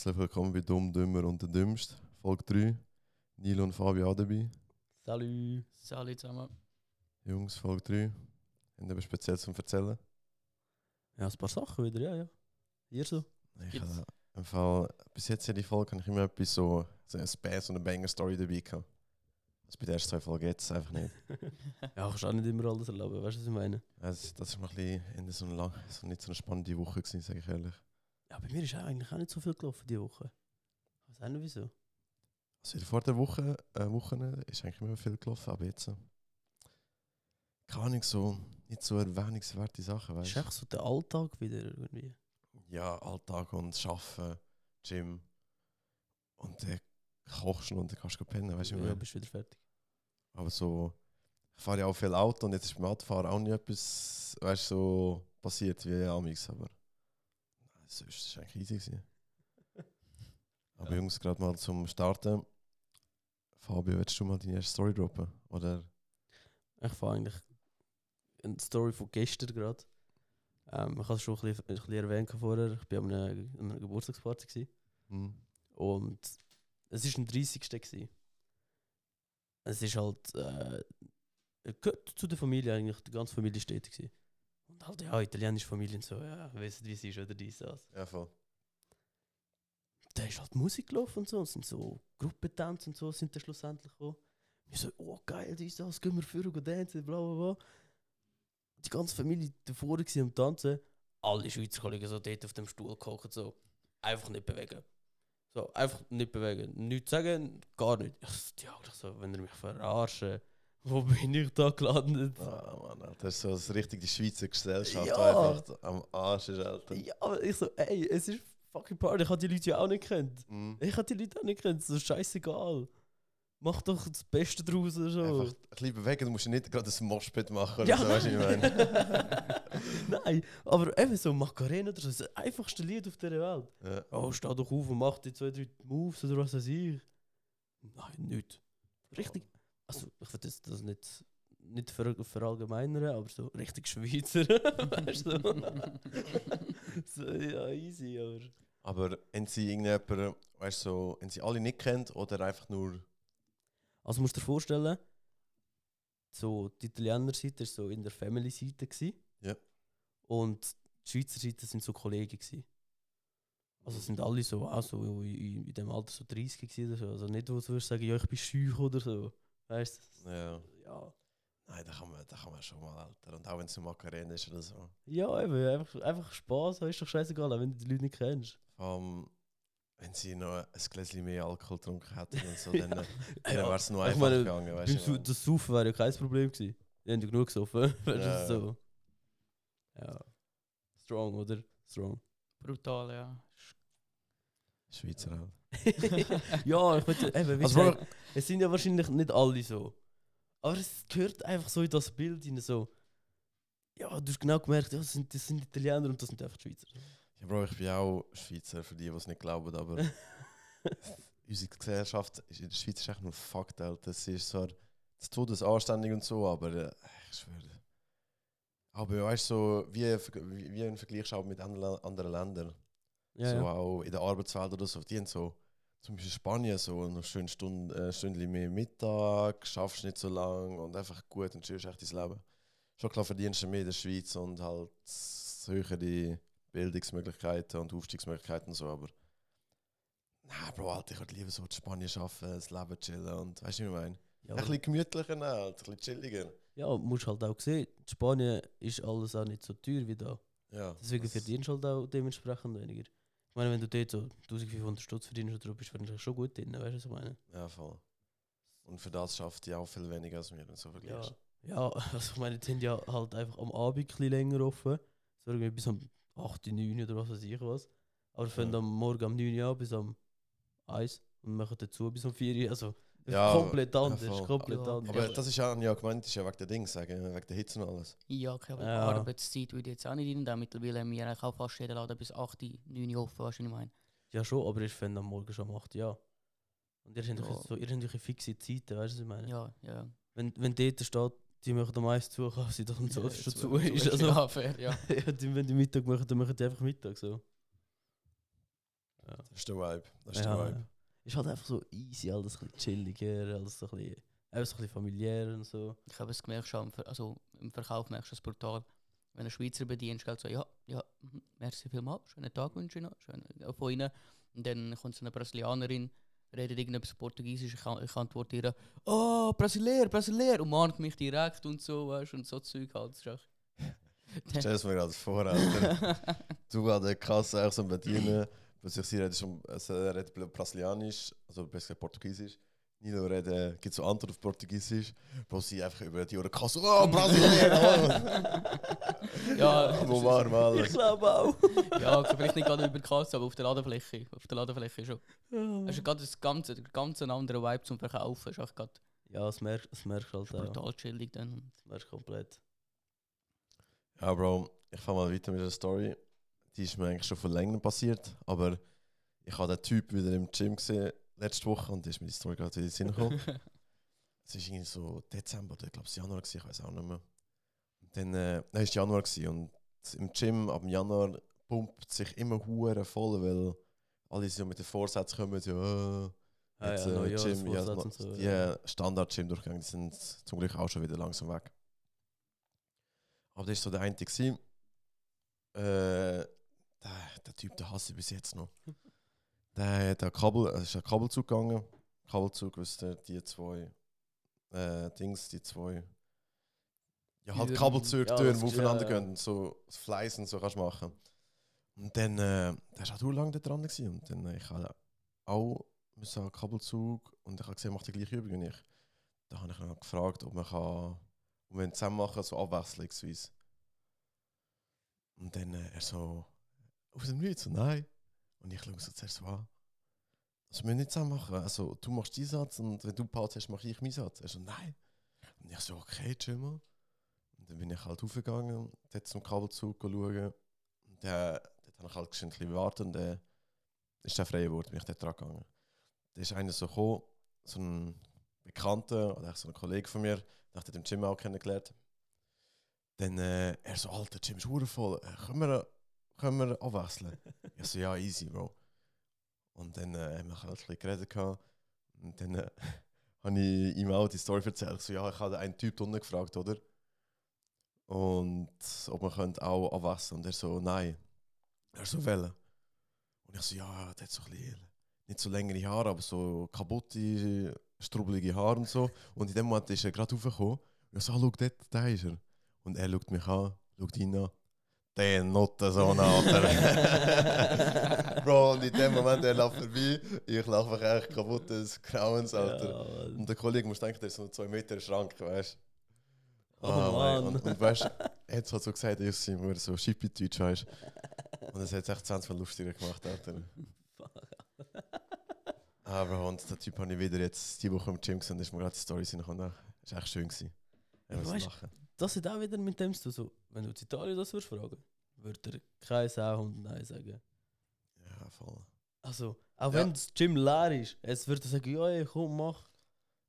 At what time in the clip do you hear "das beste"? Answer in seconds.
124.08-124.64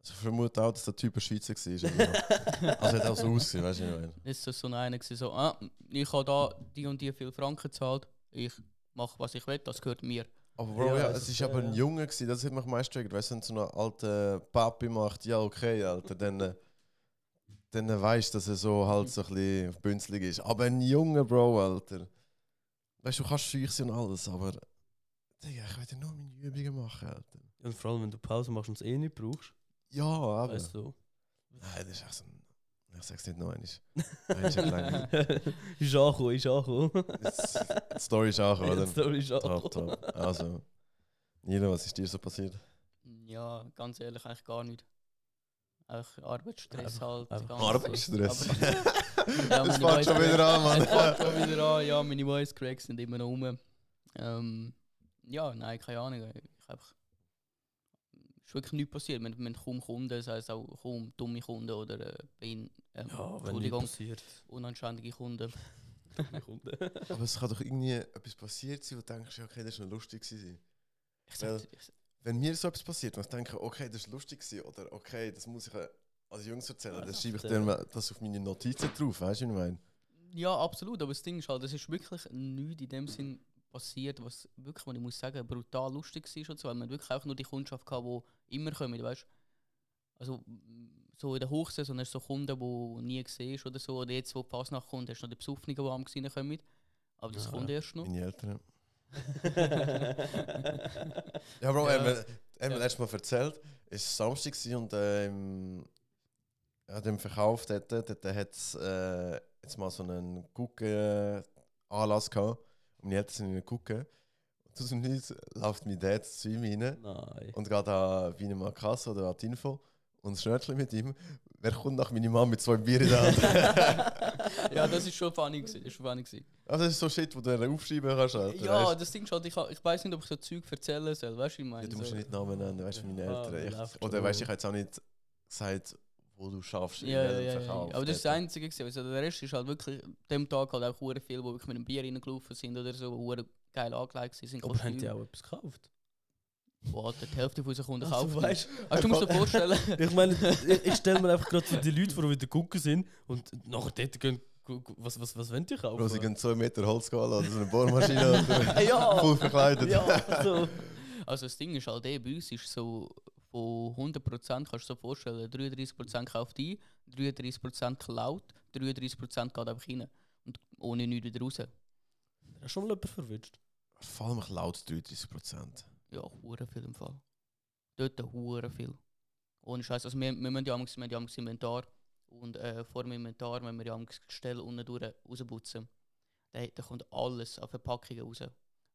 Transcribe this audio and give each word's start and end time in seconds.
Also 0.03 0.13
ich 0.13 0.19
vermute 0.19 0.61
auch, 0.63 0.71
dass 0.71 0.83
der 0.85 0.95
Typ 0.95 1.15
ein 1.15 1.21
Schweizer 1.21 1.53
war. 1.53 2.79
also 2.81 2.97
hat 2.97 3.05
auch 3.05 3.15
so 3.15 3.27
ausgesehen, 3.27 3.63
weißt 3.63 3.79
du, 3.79 3.83
ich 3.85 3.91
meine? 3.91 4.13
Ist 4.23 4.47
das 4.47 4.59
so 4.59 4.67
einer 4.67 4.97
gewesen, 4.97 5.15
so, 5.15 5.31
ah, 5.31 5.59
ich 5.89 6.11
habe 6.11 6.25
da 6.25 6.55
die 6.75 6.87
und 6.87 6.99
die 6.99 7.11
viel 7.13 7.31
Franken 7.31 7.61
gezahlt, 7.69 8.07
ich 8.31 8.51
mache 8.93 9.17
was 9.19 9.35
ich 9.35 9.45
will, 9.45 9.59
das 9.59 9.79
gehört 9.79 10.01
mir. 10.01 10.25
Aber 10.57 10.73
Bro, 10.73 10.87
Ja, 10.87 10.97
ja, 10.97 11.09
es 11.11 11.17
es 11.17 11.23
ist, 11.29 11.29
ist 11.35 11.41
aber 11.43 11.59
ein 11.59 11.73
Junge 11.73 12.05
gewesen, 12.07 12.27
das 12.27 12.43
hat 12.43 12.51
mich 12.51 12.65
meisten 12.65 12.93
getriggert. 12.93 13.13
Weißt 13.13 13.31
du, 13.31 13.35
wenn 13.35 13.41
so 13.41 13.53
ein 13.53 13.59
alter 13.79 14.39
Papi 14.39 14.89
macht, 14.89 15.25
ja 15.25 15.39
okay, 15.39 15.83
Alter, 15.83 16.15
dann, 16.15 16.41
äh, 16.41 16.53
dann 17.71 18.01
weißt 18.01 18.33
du, 18.33 18.37
dass 18.37 18.47
er 18.47 18.55
so 18.55 18.87
halt 18.87 19.09
so 19.09 19.21
ein 19.23 19.27
bisschen 19.33 19.81
bünzlig 19.81 20.23
ist. 20.23 20.39
Aber 20.41 20.65
ein 20.65 20.81
Junge, 20.81 21.23
Bro, 21.25 21.61
Alter. 21.61 22.07
Weißt 23.03 23.19
du, 23.19 23.23
du 23.23 23.29
kannst 23.29 23.45
schüch 23.45 23.71
sein 23.71 23.89
und 23.89 23.95
alles, 23.97 24.27
aber 24.29 24.51
Digga, 25.43 25.65
ich 25.65 25.77
will 25.77 25.85
ja 25.91 25.97
nur 25.97 26.13
meine 26.13 26.33
Übungen 26.39 26.75
machen, 26.75 27.07
Alter. 27.07 27.39
Und 27.63 27.73
vor 27.75 27.91
allem, 27.91 28.03
wenn 28.03 28.11
du 28.11 28.17
Pause 28.17 28.51
machst 28.51 28.69
und 28.69 28.75
es 28.75 28.81
eh 28.81 28.97
nicht 28.97 29.15
brauchst, 29.15 29.53
Ja, 29.89 30.05
aber. 30.05 30.53
weißt 30.53 30.73
du. 30.75 30.93
Nein, 31.51 31.85
das 31.87 31.97
ist 31.97 32.03
echt 32.03 32.13
so 32.13 32.23
ein. 32.25 32.41
Ich 32.97 33.03
sag's 33.03 33.25
nicht 33.25 33.39
noch 33.39 33.49
einmal. 33.51 33.69
Ist 35.79 35.95
angekommen, 35.95 36.35
ist 36.35 36.45
angekommen. 36.45 36.91
Die 37.95 37.99
Story 37.99 38.29
ist 38.29 38.39
auch, 38.39 38.61
Die 38.61 38.65
oder? 38.71 38.85
Story 38.87 39.19
ist 39.19 39.31
Top, 39.31 39.43
angekommen. 39.55 39.95
top. 39.97 40.15
Also, 40.15 40.61
Nilo, 41.43 41.71
was 41.71 41.85
ist 41.85 41.97
dir 41.97 42.07
so 42.07 42.19
passiert? 42.19 42.59
Ja, 43.25 43.63
ganz 43.75 43.99
ehrlich, 43.99 44.25
eigentlich 44.25 44.43
gar 44.43 44.63
nicht. 44.63 44.83
Einfach 45.91 46.23
Arbeitsstress 46.23 47.01
halt. 47.01 47.31
Arbeitsstress. 47.31 48.47
Ja, 49.49 49.63
das 49.63 49.77
fängt 49.77 50.05
schon 50.05 50.17
wieder 50.17 50.47
an, 50.47 50.81
Es 50.81 50.87
fängt 50.87 50.95
Mann. 50.95 51.15
schon 51.17 51.49
wieder 51.49 51.75
an, 51.75 51.85
ja, 51.85 52.01
meine 52.01 52.25
Voice 52.25 52.55
Cracks 52.55 52.85
sind 52.85 52.99
immer 52.99 53.17
noch 53.17 53.27
rum. 53.27 53.57
Ähm, 54.15 54.73
ja, 55.23 55.53
nein, 55.53 55.79
keine 55.79 55.99
Ahnung. 55.99 56.31
Ich 56.33 56.69
einfach, 56.69 56.95
ist 58.45 58.53
wirklich 58.53 58.73
nichts 58.73 58.91
passiert. 58.91 59.21
Wir, 59.21 59.37
wir 59.37 59.45
haben 59.45 59.53
kaum 59.53 59.81
Kunden, 59.81 60.09
das 60.09 60.27
heisst 60.27 60.49
auch 60.49 60.65
kaum 60.81 61.13
dumme 61.17 61.39
Kunden 61.41 61.69
oder 61.69 61.99
äh, 61.99 62.17
ähm, 62.39 62.69
Ja, 62.95 63.37
Entschuldigung, 63.37 63.87
unanständige 64.47 65.11
Kunden. 65.11 65.53
Aber 67.09 67.21
es 67.21 67.37
kann 67.37 67.49
doch 67.49 67.61
irgendwie 67.61 67.91
etwas 67.93 68.35
passiert 68.35 68.83
sein, 68.83 68.97
wo 68.97 69.01
du 69.01 69.13
denkst, 69.13 69.37
ja, 69.37 69.43
okay, 69.45 69.63
das 69.63 69.77
war 69.77 69.85
noch 69.85 69.93
lustig. 69.93 70.21
Gewesen. 70.23 70.57
Ich 71.27 71.37
sag, 71.37 71.61
ich, 71.61 71.93
Wenn 72.23 72.39
mir 72.39 72.55
so 72.55 72.67
etwas 72.67 72.83
passiert 72.83 73.17
und 73.17 73.23
ich 73.23 73.29
denke, 73.29 73.61
okay, 73.61 73.89
das 73.89 74.05
war 74.07 74.13
lustig 74.13 74.39
gewesen, 74.39 74.61
oder 74.61 74.91
okay, 74.91 75.31
das 75.31 75.47
muss 75.47 75.67
ich 75.67 75.73
äh, 75.73 75.87
als 76.29 76.45
Jungs 76.45 76.69
erzählen, 76.69 76.95
Ja, 76.95 77.05
dann 77.05 77.13
schreibe 77.13 77.37
ich 77.37 77.43
dann 77.43 77.65
das 77.93 78.11
auf 78.11 78.21
meine 78.21 78.39
Notizen 78.39 78.89
drauf, 78.93 79.21
weißt 79.21 79.41
du, 79.41 79.45
was 79.47 79.51
ich 79.51 79.57
meine? 79.57 79.77
ja, 80.33 80.55
absolut, 80.57 81.01
aber 81.01 81.11
das 81.11 81.23
Ding 81.23 81.39
ist 81.39 81.49
halt, 81.49 81.63
es 81.63 81.73
ist 81.73 81.89
wirklich 81.89 82.25
nichts 82.31 82.81
in 82.81 82.89
dem 82.89 83.07
Sinn 83.07 83.39
passiert, 83.71 84.23
was 84.23 84.47
wirklich, 84.55 84.85
was 84.85 84.95
ich 84.95 85.01
muss 85.01 85.19
sagen, 85.19 85.45
brutal 85.47 85.91
lustig 85.93 86.25
war 86.35 86.49
und 86.51 86.59
so, 86.59 86.67
weil 86.67 86.75
man 86.75 86.89
wirklich 86.89 87.11
auch 87.11 87.25
nur 87.25 87.35
die 87.35 87.43
Kundschaft 87.43 87.89
hatte, 87.89 88.23
die 88.49 88.55
immer 88.55 88.71
kommen, 88.71 89.01
weißt 89.01 89.25
Also 90.19 90.43
so 91.17 91.35
in 91.35 91.39
der 91.39 91.49
Hochsaison 91.49 91.99
hast 91.99 92.13
du 92.13 92.19
so 92.19 92.25
Kunden, 92.25 92.59
die 92.59 93.03
nie 93.03 93.23
siehst 93.27 93.65
oder 93.65 93.79
so, 93.79 93.97
oder 93.97 94.13
jetzt, 94.13 94.35
wo 94.35 94.43
die 94.43 94.49
Fasnacht 94.49 94.87
kommt, 94.87 95.09
hast 95.09 95.21
du 95.21 95.25
noch 95.25 95.31
die 95.31 95.37
Besoffenen, 95.37 95.75
die 95.75 95.81
am 95.81 96.05
reinkommen. 96.05 96.59
Aber 97.19 97.33
das 97.33 97.45
Ja. 97.45 97.51
kommt 97.51 97.69
erst 97.69 97.95
noch. 97.95 98.07
Meine 98.07 98.21
Eltern. 98.25 98.59
Ja, 101.61 101.71
Bro, 101.71 101.87
Ja. 101.87 101.93
ja. 101.95 101.99
haben 101.99 102.05
wir 102.05 102.25
Ja. 102.69 102.77
Mal 102.99 103.09
erzählt, 103.13 103.59
es 103.89 104.19
war 104.19 104.27
Samstag 104.27 104.55
und 104.75 104.93
äh, 104.93 105.25
im, 105.25 105.85
ja, 106.89 107.01
dem 107.01 107.19
Verkauf 107.19 107.65
dort, 107.65 107.91
dort 107.91 108.25
hat 108.25 108.51
es 108.51 108.75
äh, 108.75 109.39
jetzt 109.63 109.77
mal 109.77 109.89
so 109.89 110.03
einen 110.03 110.45
Gucken-Anlass 110.53 112.29
gehabt. 112.29 112.59
Und 112.97 113.05
meine 113.05 113.15
Eltern 113.17 113.33
sind 113.33 113.65
Gucken. 113.65 114.05
Und 114.67 114.77
dem 114.91 115.01
Nichts 115.01 115.33
läuft 115.55 115.85
mein 115.85 115.99
Dad 115.99 116.25
zu 116.25 116.49
ihm 116.49 116.61
rein 116.61 116.97
Nein. 117.01 117.51
und 117.53 117.69
geht 117.69 117.87
an 117.87 118.39
Wiener 118.39 118.55
Markasse 118.55 119.09
oder 119.11 119.27
an 119.27 119.35
die 119.41 119.47
Info 119.47 119.81
und 120.21 120.39
schnörtelt 120.39 120.77
mit 120.77 120.93
ihm. 120.93 121.13
Wer 121.63 121.71
kommt 121.73 121.95
nach 121.97 122.11
meiner 122.11 122.29
Mama 122.29 122.45
mit 122.47 122.61
zwei 122.61 122.77
Bier 122.77 123.01
in 123.01 123.09
der 123.09 123.21
Hand? 123.21 123.37
ja, 124.75 124.87
das 124.87 125.05
ist 125.05 125.15
schon 125.15 125.31
funny 125.33 125.59
gewesen, 125.61 125.79
das 125.83 125.87
ist 125.89 125.93
schon 125.97 126.05
funny 126.05 126.23
gewesen. 126.23 126.45
also 126.65 126.83
das 126.85 126.93
ist 126.93 126.99
so 126.99 127.09
Shit, 127.09 127.35
wo 127.35 127.41
du 127.41 127.55
dann 127.57 127.71
aufschreiben 127.73 128.09
kannst. 128.09 128.35
Alter, 128.35 128.65
Ja, 128.65 128.87
weisst? 128.87 129.01
das 129.01 129.11
Ding 129.11 129.23
ist 129.23 129.31
halt, 129.31 129.45
ich, 129.45 129.55
ha- 129.55 129.69
ich 129.69 129.83
weiß 129.83 130.03
nicht, 130.05 130.13
ob 130.15 130.21
ich 130.23 130.27
so 130.29 130.35
Zeug 130.37 130.63
erzählen 130.71 131.13
soll, 131.13 131.37
weißt 131.37 131.57
du, 131.59 131.61
ich 131.61 131.67
meine. 131.67 131.83
Ja, 131.83 131.89
du 131.89 131.97
musst 131.97 132.09
so. 132.09 132.15
ja 132.15 132.19
nicht 132.21 132.31
Namen 132.31 132.57
nennen, 132.57 132.83
weißt 132.83 132.99
du, 133.03 133.07
meine 133.07 133.27
Ah, 133.27 133.45
Eltern. 133.47 133.87
schon. 133.89 134.07
Oder 134.09 134.23
weißt 134.23 134.39
du, 134.39 134.43
ich 134.43 134.47
habe 134.49 134.53
jetzt 134.53 134.65
auch 134.65 134.71
nicht 134.71 135.01
gesagt, 135.47 135.97
wo 136.37 136.49
du 136.49 136.61
schaffst. 136.63 137.03
in 137.03 137.09
Ja, 137.09 137.23
ja, 137.25 137.39
ja, 137.39 137.59
ja. 137.59 137.69
Aber 137.69 138.03
das 138.05 138.15
ist 138.15 138.25
das 138.25 138.31
Einzige. 138.33 138.67
Gewesen. 138.67 138.83
Also 138.85 139.03
der 139.11 139.21
Rest 139.21 139.43
ist 139.43 139.53
halt 139.53 139.67
wirklich, 139.67 140.01
dem 140.31 140.49
Tag 140.49 140.73
halt 140.73 140.83
auch 140.83 140.99
hure 140.99 141.19
viel, 141.21 141.43
wo 141.43 141.51
wirklich 141.51 141.67
mit 141.67 141.75
einem 141.75 141.85
Bier 141.85 142.01
reingelaufen 142.03 142.55
sind 142.55 142.75
oder 142.75 142.91
so, 142.93 143.11
hure 143.11 143.45
geil 143.71 143.93
angelegt 143.93 144.33
sind. 144.33 144.63
Aber 144.63 144.83
haben 144.83 144.97
die 144.97 145.07
auch 145.09 145.21
etwas 145.21 145.43
gekauft? 145.43 145.90
Boah, 146.83 147.07
Alter, 147.07 147.25
die 147.27 147.35
Hälfte 147.35 147.63
von 147.63 147.69
unseren 147.69 147.85
Kunden 147.85 148.05
Also, 148.11 148.27
kaufen. 148.27 148.41
weißt 148.41 148.67
Also, 148.89 149.01
du 149.03 149.07
musst 149.09 149.21
dir 149.21 149.33
vorstellen, 149.37 149.79
Ich 149.99 150.11
meine, 150.11 150.33
ich, 150.67 150.85
ich 150.85 150.95
stelle 150.95 151.19
mir 151.21 151.33
einfach 151.33 151.47
gerade 151.49 151.65
so 151.67 151.75
die 151.77 151.91
Leute 151.91 152.13
vor, 152.13 152.23
die 152.23 152.29
wieder 152.31 152.47
gucken 152.47 152.79
sind 152.81 153.07
und 153.27 153.67
nachher 153.67 153.91
dort 153.91 154.19
gehen, 154.19 154.41
was, 154.97 155.19
was, 155.19 155.35
was 155.35 155.51
wollen 155.51 155.65
die 155.65 155.75
kaufen? 155.75 155.97
Bro, 155.97 156.07
sie 156.07 156.19
gehen 156.19 156.35
2 156.35 156.55
Meter 156.55 156.85
Holz 156.85 157.11
holen 157.11 157.31
oder 157.33 157.49
so 157.49 157.57
eine 157.57 157.65
Bohrmaschine 157.65 158.29
oder 158.45 158.81
ja, 158.81 159.15
voll 159.19 159.37
verkleidet. 159.37 159.89
ja, 159.89 160.43
so. 160.43 160.67
also 161.25 161.45
das 161.45 161.57
Ding 161.57 161.75
ist 161.75 161.85
halt, 161.87 162.05
eh, 162.05 162.17
bei 162.17 162.35
uns 162.35 162.51
ist 162.51 162.67
so 162.67 163.09
von 163.51 163.93
100% 163.95 164.47
kannst 164.47 164.71
du 164.71 164.77
dir 164.77 164.85
so 164.85 164.95
vorstellen, 164.95 165.49
33% 165.51 166.25
kauft 166.25 166.57
ein, 166.57 166.77
33% 167.15 167.95
klaut, 167.97 168.43
33% 168.73 169.45
geht 169.53 169.67
einfach 169.67 169.87
rein. 169.87 170.07
Und 170.45 170.59
ohne 170.79 171.05
nichts 171.05 171.25
wieder 171.25 171.41
raus. 171.41 171.59
Hast 171.59 171.69
du 172.63 172.69
schon 172.69 172.83
mal 172.83 172.89
jemanden 172.89 173.07
verwünscht? 173.09 173.59
Vor 173.99 174.27
allem 174.27 174.41
laut 174.49 174.81
33 174.89 175.29
Prozent. 175.29 175.85
Ja, 176.11 176.21
hure 176.41 176.67
viel 176.67 176.83
im 176.83 176.93
Fall. 176.93 177.15
Dort 177.95 178.21
hure 178.33 178.69
viel. 178.69 178.93
Ohne 179.61 179.83
Scheiß. 179.83 180.05
Also 180.05 180.19
wir, 180.19 180.31
wir 180.33 180.51
müssen 180.51 180.65
ja 180.65 180.75
amigs- 180.75 180.97
wir 180.97 181.03
haben 181.03 181.11
ja 181.11 181.17
amigs 181.17 181.37
Inventar 181.37 181.85
und 182.29 182.55
äh, 182.57 182.83
vor 182.83 183.03
dem 183.03 183.11
Inventar, 183.13 183.63
wenn 183.63 183.77
wir 183.77 183.85
ja 183.85 183.97
das 183.97 184.21
Gestell 184.21 184.59
unten 184.59 184.85
durch 184.85 185.03
rausputzen, 185.27 185.87
da, 186.51 186.65
da 186.67 186.83
kommt 186.83 187.05
alles 187.11 187.59
an 187.59 187.67
Verpackungen 187.69 188.23
raus. 188.23 188.43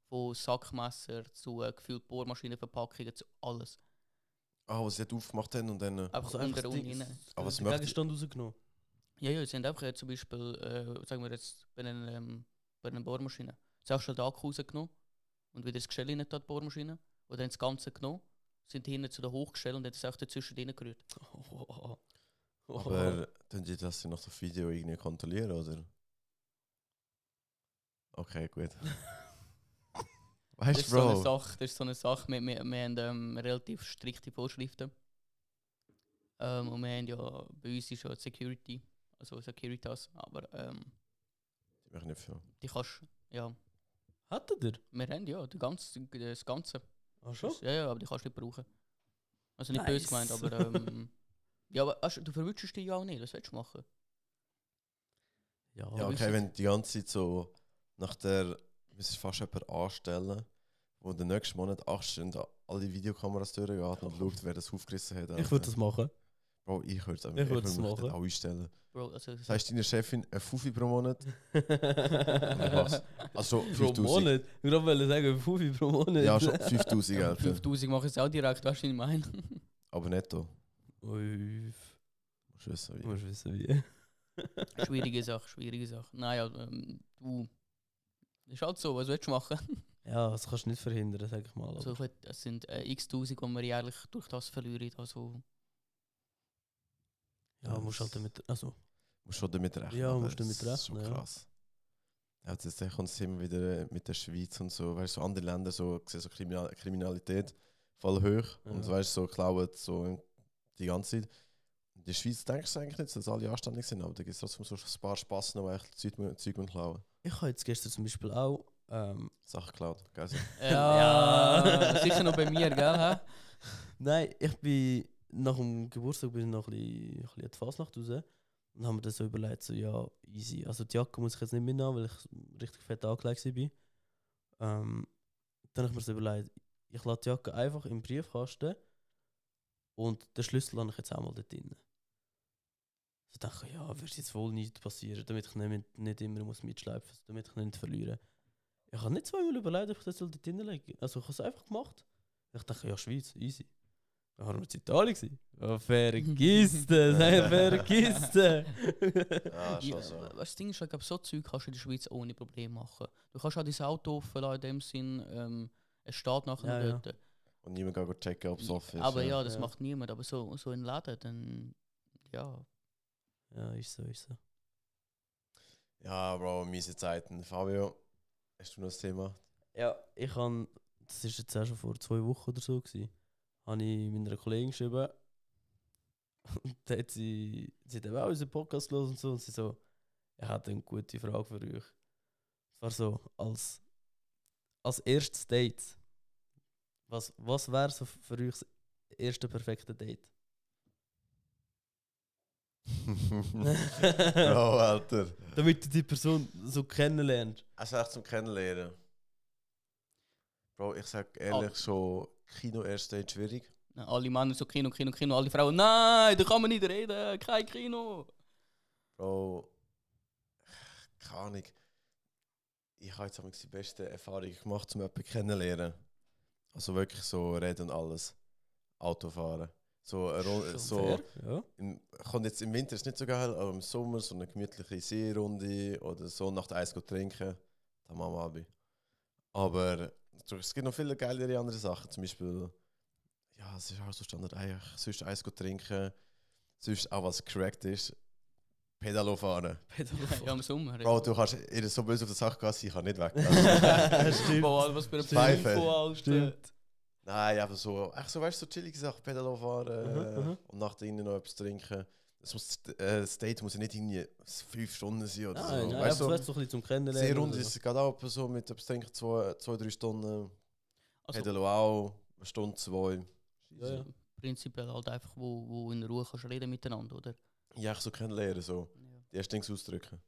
Von 0.08 0.34
Sackmesser 0.34 1.24
zu 1.32 1.62
äh, 1.62 1.72
gefühlt 1.72 2.06
Bohrmaschinenverpackungen 2.06 3.14
zu 3.14 3.24
alles. 3.40 3.78
Ah, 4.66 4.84
was 4.84 4.96
sie 4.96 5.04
dort 5.04 5.14
aufgemacht 5.14 5.54
haben 5.54 5.70
und 5.70 5.80
dann. 5.80 5.98
äh, 5.98 6.02
Einfach 6.02 6.24
Also 6.24 6.38
einfach 6.38 6.62
das 6.62 6.72
Ding- 6.72 7.00
rein. 7.02 7.18
Aber 7.34 7.46
was 7.46 7.56
den 7.56 7.64
möchte- 7.64 7.78
Gegenstand 7.80 8.10
rausgenommen. 8.12 8.54
Ja, 9.20 9.30
ja, 9.30 9.46
sie 9.46 9.56
haben 9.56 9.64
einfach 9.64 9.82
äh, 9.84 9.94
zum 9.94 10.08
Beispiel, 10.08 10.54
äh, 10.56 11.06
sagen 11.06 11.22
wir 11.22 11.30
jetzt, 11.30 11.66
bei 11.74 11.80
einer, 11.82 12.12
ähm, 12.12 12.44
bei 12.82 12.90
einer 12.90 13.00
Bohrmaschine, 13.00 13.56
zuerst 13.82 14.04
schon 14.04 14.14
den 14.14 14.24
Akku 14.26 14.48
rausgenommen 14.48 14.90
und 15.56 15.64
wieder 15.64 15.78
das 15.78 15.88
Gestell 15.88 16.08
rein 16.08 16.24
da, 16.28 16.38
die 16.38 16.46
Bohrmaschine. 16.46 16.98
Oder 17.28 17.42
haben 17.42 17.48
das 17.50 17.58
Ganze 17.58 17.90
genommen, 17.90 18.20
sind 18.68 18.86
hinten 18.86 19.10
zu 19.10 19.22
der 19.22 19.32
Hochgestell 19.32 19.74
und 19.74 19.84
haben 19.86 19.92
es 19.92 20.04
auch 20.04 20.16
dazwischen 20.16 20.56
reingerührt. 20.56 20.98
Oh, 21.32 21.96
oh, 22.68 22.80
Aber 22.80 23.28
tun 23.48 23.64
die 23.64 23.76
das 23.76 24.04
nach 24.04 24.20
dem 24.20 24.32
Video 24.40 24.70
irgendwie 24.70 24.96
kontrollieren, 24.96 25.50
oder? 25.52 25.84
Okay, 28.12 28.48
gut. 28.48 28.70
Das 30.58 30.68
weißt 30.68 30.80
ist, 30.80 30.86
du, 30.88 30.90
so 30.92 31.00
eine 31.02 31.12
Bro? 31.12 31.22
Sache, 31.22 31.58
das 31.58 31.70
ist 31.70 31.76
so 31.76 31.84
eine 31.84 31.94
Sache. 31.94 32.28
Wir, 32.28 32.40
wir, 32.40 32.64
wir 32.64 32.84
haben 32.84 32.96
ähm, 32.98 33.38
relativ 33.38 33.82
strikte 33.82 34.30
Vorschriften. 34.30 34.90
Ähm, 36.38 36.68
und 36.68 36.80
wir 36.82 36.96
haben 36.96 37.06
ja, 37.06 37.46
bei 37.62 37.74
uns 37.76 37.90
ist 37.90 38.02
ja 38.02 38.14
Security, 38.16 38.82
also 39.18 39.40
Securitas, 39.40 40.08
aber 40.14 40.48
ähm, 40.54 40.92
Die 41.86 41.90
machen 41.92 42.08
nicht 42.08 42.20
viel. 42.20 42.40
die 42.62 42.68
kannst, 42.68 43.02
ja, 43.30 43.54
Hattet 44.28 44.64
ihr? 44.64 44.72
wir 44.90 45.06
haben 45.06 45.26
ja 45.26 45.46
die 45.46 45.58
ganze, 45.58 46.00
das 46.00 46.44
Ganze. 46.44 46.80
Ach 47.22 47.34
schon? 47.34 47.52
Ja, 47.62 47.70
ja, 47.70 47.90
aber 47.90 47.98
die 47.98 48.06
kannst 48.06 48.24
du 48.24 48.28
nicht 48.28 48.36
brauchen. 48.36 48.64
Also 49.56 49.72
nicht 49.72 49.82
Nice. 49.82 49.92
böse 49.92 50.06
gemeint, 50.08 50.30
aber 50.32 50.52
ähm, 50.52 51.08
ja, 51.70 51.82
aber 51.82 51.98
hast, 52.02 52.20
du 52.22 52.32
verwünschst 52.32 52.76
dich 52.76 52.86
ja 52.86 52.96
auch 52.96 53.04
nicht, 53.04 53.22
was 53.22 53.32
willst 53.32 53.52
du 53.52 53.56
machen? 53.56 53.84
Ja, 55.74 55.90
Ja, 55.96 56.08
okay, 56.08 56.32
wenn 56.32 56.52
die 56.52 56.62
ganze 56.62 57.00
Zeit 57.00 57.08
so 57.08 57.52
nach 57.96 58.14
der. 58.16 58.56
Müsstest 58.90 59.18
fast 59.18 59.40
jemanden 59.40 59.70
anstellen, 59.70 60.42
wo 61.00 61.12
den 61.12 61.26
nächsten 61.28 61.58
Monat 61.58 61.86
acht 61.86 62.04
Stunden 62.04 62.42
alle 62.66 62.90
Videokameras 62.90 63.52
durchgeht 63.52 64.02
und 64.02 64.16
schaut, 64.16 64.42
wer 64.42 64.54
das 64.54 64.72
aufgerissen 64.72 65.18
hat. 65.18 65.38
ich 65.38 65.50
würde 65.50 65.66
das 65.66 65.76
machen. 65.76 66.08
Bro, 66.66 66.82
ich 66.84 67.06
würde 67.06 67.18
es 67.18 67.24
Ich 67.24 67.48
würd 67.50 67.64
das 67.64 67.78
mich 67.78 67.90
machen. 67.90 68.10
auch 68.10 68.22
einstellen. 68.22 68.68
Bro, 68.92 69.08
also, 69.12 69.34
Das 69.36 69.48
heißt, 69.48 69.70
deine 69.70 69.84
Chefin 69.84 70.26
ein 70.30 70.40
Fuffi 70.40 70.70
pro 70.72 70.86
Monat? 70.88 71.18
Pro 71.52 71.62
was? 71.62 73.02
Also 73.34 73.60
5000. 73.62 74.02
Monat? 74.02 74.42
Ich 74.62 74.72
wollte 74.72 75.06
sagen, 75.08 75.38
5 75.40 75.78
pro 75.78 75.90
Monat. 75.90 76.24
Ja, 76.24 76.40
schon 76.40 76.58
5000, 76.58 77.20
ja, 77.20 77.28
Alter. 77.28 77.42
5000 77.42 77.90
mache 77.92 78.06
ich 78.06 78.12
es 78.12 78.18
auch 78.18 78.28
direkt, 78.28 78.64
weißt 78.64 78.82
du, 78.82 78.88
was 78.88 78.90
ich 78.90 78.96
meine? 78.96 79.22
Aber 79.92 80.08
netto. 80.08 80.46
Ui, 81.02 81.72
Musst 82.52 82.66
wissen, 82.68 82.98
wie. 83.00 83.06
musst 83.06 83.26
wissen, 83.26 83.54
wie. 83.54 83.82
schwierige 84.84 85.22
Sache, 85.22 85.48
schwierige 85.48 85.86
Sache. 85.86 86.08
Naja, 86.12 86.50
ähm, 86.58 86.98
du. 87.20 87.46
Ist 88.46 88.62
halt 88.62 88.78
so, 88.78 88.94
was 88.96 89.08
willst 89.08 89.26
du 89.26 89.30
machen? 89.30 89.58
Ja, 90.08 90.30
das 90.30 90.46
kannst 90.48 90.66
du 90.66 90.70
nicht 90.70 90.80
verhindern, 90.80 91.28
sag 91.28 91.44
ich 91.44 91.54
mal. 91.56 91.74
Also, 91.74 91.92
ich 91.94 91.98
würd- 91.98 92.12
es 92.22 92.40
sind 92.40 92.68
äh, 92.68 92.84
x 92.84 93.08
Tausend, 93.08 93.40
die 93.42 93.44
wir 93.48 93.62
jährlich 93.64 93.96
durch 94.12 94.28
das 94.28 94.48
verlieren. 94.48 94.88
Also, 94.98 95.42
ja, 97.66 97.78
musst 97.80 98.00
halt 98.00 98.14
damit. 98.16 98.42
Also, 98.48 98.72
Musst 99.24 99.38
schon 99.38 99.50
damit 99.50 99.76
rechnen. 99.76 100.00
Ja, 100.00 100.14
musst 100.14 100.38
damit 100.38 100.62
Das 100.62 100.80
ist 100.80 100.86
schon 100.86 100.96
rechnen, 100.96 101.12
ja. 101.12 101.18
krass. 101.18 101.46
Ja, 102.44 102.52
jetzt 102.52 102.94
kommt 102.96 103.08
es 103.08 103.20
immer 103.20 103.40
wieder 103.40 103.86
mit 103.90 104.06
der 104.06 104.14
Schweiz 104.14 104.60
und 104.60 104.70
so. 104.70 104.94
Weißt 104.96 105.16
du, 105.16 105.20
so 105.20 105.24
andere 105.26 105.44
Länder 105.44 105.72
so, 105.72 106.00
sehen 106.06 106.20
so 106.20 106.28
Kriminal 106.28 106.68
Kriminalität 106.76 107.54
voll 107.98 108.20
hoch. 108.22 108.46
Und 108.64 108.84
Ja. 108.84 108.88
weißt 108.90 109.16
du, 109.16 109.22
so 109.22 109.26
klauen 109.26 109.68
so 109.74 110.24
die 110.78 110.86
ganze 110.86 111.22
Zeit. 111.22 111.30
In 111.94 112.04
der 112.04 112.12
Schweiz 112.12 112.44
denkst 112.44 112.72
du 112.72 112.80
eigentlich 112.80 112.98
nicht, 112.98 113.16
dass 113.16 113.26
alle 113.28 113.50
anständig 113.50 113.84
sind, 113.84 114.00
aber 114.02 114.14
da 114.14 114.22
gibt 114.22 114.34
es 114.34 114.38
trotzdem 114.38 114.64
so 114.64 114.76
ein 114.76 115.00
paar 115.00 115.16
Spassen, 115.16 115.60
die 115.60 115.72
echt 115.74 115.98
Zeug, 115.98 116.12
Zeug 116.38 116.58
und 116.58 116.70
klauen. 116.70 117.02
ich 117.22 117.32
habe 117.34 117.48
jetzt 117.48 117.64
gestern 117.64 117.90
zum 117.90 118.04
Beispiel 118.04 118.30
auch. 118.30 118.64
Ähm, 118.88 119.28
Sachen 119.42 119.66
geklaut. 119.72 120.04
Geil. 120.14 120.28
so. 120.28 120.36
äh, 120.60 120.70
Ja. 120.70 121.66
ja, 121.66 122.00
sicher 122.02 122.22
noch 122.22 122.36
bei 122.36 122.48
mir, 122.48 122.70
gell? 122.70 122.96
hä? 122.98 123.16
nein, 123.98 124.34
ich 124.38 124.56
bin 124.58 125.08
nach 125.30 125.56
dem 125.56 125.90
Geburtstag 125.90 126.32
bin 126.32 126.42
ich 126.42 126.52
noch 126.52 126.68
ein 126.68 126.70
bisschen, 126.72 127.16
ein 127.16 127.22
bisschen 127.22 127.42
in 127.42 127.50
die 127.50 127.58
Fasnacht 127.58 127.96
raus. 127.96 128.22
Und 128.74 128.86
haben 128.86 128.96
mir 128.96 129.02
dann 129.02 129.12
so 129.12 129.24
überlegt, 129.24 129.62
so, 129.62 129.72
ja, 129.72 130.06
easy. 130.26 130.64
Also 130.66 130.84
die 130.84 130.96
Jacke 130.96 131.20
muss 131.20 131.34
ich 131.34 131.40
jetzt 131.40 131.52
nicht 131.52 131.62
mitnehmen, 131.62 131.94
weil 131.94 132.04
ich 132.04 132.60
richtig 132.60 132.82
fett 132.82 133.04
angelegt 133.04 133.44
war. 133.44 133.70
Ähm, 134.58 135.06
dann 135.72 135.84
habe 135.84 135.92
ich 135.92 135.94
mir 135.94 136.00
so 136.02 136.12
überlegt, 136.12 136.50
ich 136.90 137.04
lade 137.04 137.20
die 137.22 137.28
Jacke 137.28 137.54
einfach 137.54 137.84
im 137.86 138.02
Briefkasten 138.02 138.74
und 139.94 140.28
den 140.36 140.44
Schlüssel 140.44 140.78
habe 140.78 140.90
ich 140.90 140.98
jetzt 140.98 141.14
auch 141.14 141.22
mal 141.22 141.32
dort 141.32 141.50
drin. 141.52 141.74
So 143.30 143.38
dachte 143.38 143.66
ich, 143.66 143.74
ja, 143.74 144.00
wird 144.00 144.16
jetzt 144.16 144.34
wohl 144.34 144.52
nichts 144.52 144.80
passieren, 144.80 145.24
damit 145.26 145.46
ich 145.46 145.54
nicht, 145.54 145.98
nicht 145.98 146.20
immer 146.20 146.44
muss 146.44 146.62
mitschleifen 146.62 147.08
muss, 147.08 147.22
damit 147.24 147.48
ich 147.48 147.56
nicht 147.56 147.76
verliere. 147.76 148.18
Ich 148.90 149.00
habe 149.00 149.12
nicht 149.12 149.26
zweimal 149.26 149.56
überlegt, 149.56 149.90
ob 149.90 149.98
ich 149.98 150.04
das 150.04 150.18
dort 150.18 150.44
drin 150.44 150.58
legen 150.58 150.96
Also 151.00 151.20
ich 151.20 151.24
habe 151.24 151.32
es 151.32 151.40
einfach 151.40 151.66
gemacht. 151.66 152.04
Ich 152.52 152.62
dachte, 152.62 152.88
ja, 152.88 152.96
Schweiz, 152.96 153.34
easy. 153.36 153.66
Waren 154.38 154.56
wir 154.56 154.62
in 154.62 154.80
Italien. 154.80 155.14
gewesen. 155.14 155.38
Ja, 155.58 155.78
vergiss 155.78 156.86
das, 156.86 157.16
hey, 157.18 157.48
vergiss 157.48 158.30
das. 158.30 158.34
Ja, 158.34 159.78
Ja, 159.78 159.80
schon 159.80 160.02
so. 160.02 160.20
du, 160.20 160.36
das 160.36 160.54
Ding 160.54 160.68
ist, 160.70 160.80
ich 160.82 160.88
glaube, 160.90 161.04
so 161.04 161.16
Zeug 161.18 161.42
kannst 161.44 161.66
du 161.66 161.70
in 161.70 161.72
der 161.72 161.80
Schweiz 161.80 162.06
ohne 162.10 162.34
Probleme 162.34 162.74
machen. 162.74 163.06
Du 163.32 163.38
kannst 163.38 163.56
auch 163.56 163.62
dein 163.64 163.86
Auto 163.86 164.18
offen 164.18 164.42
lassen, 164.42 164.54
in 164.56 164.60
dem 164.60 164.80
Sinn, 164.82 165.24
ähm, 165.30 165.70
es 166.04 166.14
steht 166.16 166.46
nachher 166.46 166.82
Ja, 166.90 166.98
dort. 166.98 167.18
Und 167.62 167.72
niemand 167.72 167.96
geht 167.96 168.20
checken, 168.20 168.50
ob 168.50 168.60
es 168.60 168.68
offen 168.68 169.00
ist. 169.00 169.06
Aber 169.06 169.22
ja, 169.22 169.42
das 169.42 169.54
Ja. 169.54 169.60
macht 169.60 169.80
niemand. 169.80 170.10
Aber 170.10 170.22
so, 170.22 170.54
so 170.58 170.70
in 170.70 170.84
Läden, 170.84 171.16
dann, 171.18 171.74
ja. 172.32 172.64
ja, 173.54 173.70
ist 173.72 173.94
so, 173.94 174.02
ist 174.04 174.24
so. 174.24 174.36
Ja, 176.00 176.36
Bro, 176.36 176.66
miese 176.66 176.94
Zeiten. 176.94 177.42
Fabio, 177.42 177.96
hast 178.58 178.76
du 178.76 178.80
noch 178.82 178.88
das 178.88 178.98
Thema? 178.98 179.34
Ja, 179.74 179.96
ich 180.14 180.34
habe, 180.36 180.68
das 181.06 181.24
ist 181.24 181.38
jetzt 181.38 181.56
auch 181.56 181.64
schon 181.66 181.76
vor 181.76 181.98
zwei 181.98 182.22
Wochen 182.22 182.50
oder 182.50 182.60
so, 182.60 182.80
gewesen, 182.80 183.08
habe 183.66 183.82
ich 183.82 184.10
meiner 184.12 184.36
Kollegin 184.36 184.70
geschrieben. 184.70 185.08
Und 186.62 186.76
hat 186.90 187.10
sie, 187.10 187.72
sie 187.84 187.96
hat 187.96 188.06
eben 188.06 188.16
auch 188.16 188.28
unseren 188.28 188.50
Podcast 188.50 188.88
gehört 188.88 189.08
und 189.08 189.18
so. 189.18 189.32
Und 189.32 189.40
sie 189.42 189.50
so, 189.50 189.76
ich 190.38 190.46
hatte 190.46 190.70
eine 190.70 190.82
gute 190.82 191.18
Frage 191.18 191.44
für 191.44 191.60
euch. 191.60 191.84
Es 192.76 192.82
war 192.82 192.90
so, 192.90 193.20
als, 193.36 193.82
als 194.82 195.00
erstes 195.00 195.46
Date. 195.46 195.82
Was, 197.08 197.32
was 197.36 197.70
wäre 197.70 197.90
so 197.90 198.04
für 198.04 198.38
euch 198.38 198.52
das 198.52 198.66
erste 199.18 199.48
perfekte 199.48 199.94
Date? 199.94 200.28
Bro, 203.04 204.78
Alter. 204.78 205.26
Damit 205.56 205.84
du 205.84 205.88
die 205.88 206.02
Person 206.02 206.48
so 206.64 206.84
kennenlernst. 206.84 207.64
Also 207.74 207.96
echt 207.96 208.12
zum 208.12 208.22
Kennenlernen. 208.22 208.92
Bro, 210.76 210.94
ich 210.94 211.06
sag 211.06 211.36
ehrlich 211.40 211.76
schon, 211.76 212.28
Kino 212.46 212.82
erst 212.82 213.12
Date 213.12 213.30
schwierig. 213.30 213.70
Ja, 213.94 214.06
alle 214.06 214.30
Männer 214.30 214.54
so 214.54 214.64
Kino, 214.66 214.90
Kino, 214.90 215.10
Kino, 215.10 215.36
alle 215.36 215.50
Frauen, 215.50 215.74
nein, 215.74 216.36
da 216.36 216.44
kann 216.44 216.60
man 216.60 216.70
nicht 216.70 216.82
reden, 216.82 217.38
kein 217.38 217.64
Kino. 217.66 218.26
Bro, 219.16 219.70
keine 221.18 221.40
Ahnung. 221.40 221.62
Ich 222.98 223.16
habe 223.16 223.30
jetzt 223.46 223.62
die 223.62 223.66
beste 223.66 224.08
Erfahrung 224.08 224.52
gemacht, 224.62 224.94
um 224.94 225.00
jemanden 225.00 225.24
kennenzulernen. 225.24 225.94
Also 226.74 226.94
wirklich 226.94 227.22
so 227.22 227.56
reden 227.56 227.82
und 227.82 227.90
alles. 227.90 228.34
Autofahren. 228.98 229.68
So, 230.02 230.28
eine 230.28 230.78
so 230.78 231.18
ja. 231.44 231.64
im, 231.78 232.00
kommt 232.30 232.44
jetzt 232.44 232.62
im 232.62 232.72
Winter 232.72 232.94
ist 232.94 233.04
nicht 233.04 233.18
so 233.18 233.26
geil, 233.26 233.50
aber 233.54 233.70
im 233.70 233.82
Sommer 233.82 234.20
so 234.20 234.36
eine 234.36 234.46
gemütliche 234.46 235.00
Seerunde 235.00 235.98
oder 236.00 236.28
so 236.28 236.50
nach 236.50 236.68
der 236.68 236.76
Eis 236.76 236.92
trinken, 236.92 237.56
da 238.06 238.14
machen 238.14 238.34
wir 238.34 238.40
Abi. 238.40 238.66
Aber 239.52 240.12
es 240.58 240.74
gibt 240.74 240.84
noch 240.84 240.94
viele 240.94 241.16
geilere 241.16 241.58
andere 241.58 241.76
Sachen, 241.78 242.10
zum 242.10 242.22
Beispiel, 242.22 242.70
ja, 243.58 243.76
es 243.76 243.90
ist 243.90 244.00
auch 244.00 244.12
so 244.12 244.24
Standard, 244.24 244.54
eigentlich 244.54 244.82
sonst 244.96 245.22
Eis 245.22 245.42
go 245.42 245.50
trinken, 245.50 246.12
sonst 246.78 247.10
auch 247.10 247.24
was 247.24 247.44
correct 247.44 247.84
ist, 247.84 248.14
Pedalo 249.00 249.36
fahren. 249.36 249.78
ja, 250.44 250.52
im 250.52 250.62
Sommer. 250.62 250.96
Bro, 250.98 251.20
du 251.20 251.34
kannst 251.34 251.56
ihr 251.70 251.88
so 251.88 252.02
böse 252.02 252.24
auf 252.24 252.30
der 252.30 252.36
Sache 252.36 252.58
gehen, 252.58 252.74
ich 252.88 252.92
kann 252.92 253.04
nicht 253.04 253.18
weg. 253.18 253.32
Stimmt. 254.44 254.62
Boah, 254.62 254.94
was 254.94 255.06
für 255.06 255.16
ein 255.18 255.24
Pfeife. 255.24 255.76
Alter. 255.80 256.52
Nein, 257.22 257.58
einfach 257.58 257.76
so, 257.76 258.12
echt 258.16 258.30
so, 258.30 258.40
weißt 258.40 258.62
du, 258.62 258.66
so 258.66 258.70
chillige 258.70 258.96
Sachen, 258.98 259.20
Pedalo 259.22 259.56
fahren 259.56 260.12
Mhm, 260.14 260.18
äh, 260.24 260.40
mhm. 260.40 260.58
und 260.68 260.78
nach 260.78 260.94
drinnen 260.94 261.24
noch 261.24 261.36
etwas 261.36 261.54
trinken. 261.56 262.06
Das, 262.46 262.54
muss, 262.54 262.78
äh, 262.98 263.20
das 263.22 263.38
Date 263.38 263.60
muss 263.60 263.74
ja 263.74 263.80
nicht 263.80 263.92
irgendwie 263.92 264.24
fünf 264.68 264.94
Stunden 264.94 265.26
sein 265.26 265.46
oder 265.48 265.62
Nein, 265.62 265.80
so. 265.80 265.90
nein, 265.90 266.00
weißt 266.00 266.20
du, 266.20 266.24
so, 266.24 266.28
so 266.30 266.34
ein 266.34 266.54
bisschen 266.54 266.70
zum 266.70 266.82
Kennenlernen. 266.82 267.20
Sehr 267.20 267.36
rund 267.36 267.54
ist 267.56 267.66
es 267.66 267.82
gerade 267.82 267.98
auch 267.98 268.16
so 268.22 268.46
mit 268.46 268.70
etwas 268.70 268.86
trinken, 268.86 269.12
zwei, 269.12 269.54
zwei, 269.54 269.76
drei 269.76 269.90
Stunden. 269.90 270.48
Also, 271.24 271.40
Pedalo 271.40 271.66
auch, 271.66 272.14
eine 272.36 272.46
Stunde, 272.46 272.76
zwei. 272.76 273.20
Ja, 273.70 273.94
ja. 273.94 274.04
prinzipiell 274.40 274.86
halt 274.86 275.08
einfach, 275.08 275.36
wo, 275.36 275.66
wo 275.68 275.90
in 275.90 276.04
Ruhe 276.04 276.24
kannst 276.24 276.48
reden 276.48 276.70
miteinander, 276.70 277.16
oder? 277.16 277.34
Ja, 277.74 277.90
ich 277.90 277.98
so 277.98 278.12
kennenlernen, 278.12 278.62
so. 278.62 278.88
Ja. 278.94 279.18
Die 279.32 279.36
ersten 279.38 279.60
Dinge 279.60 279.74
ausdrücken. 279.74 280.22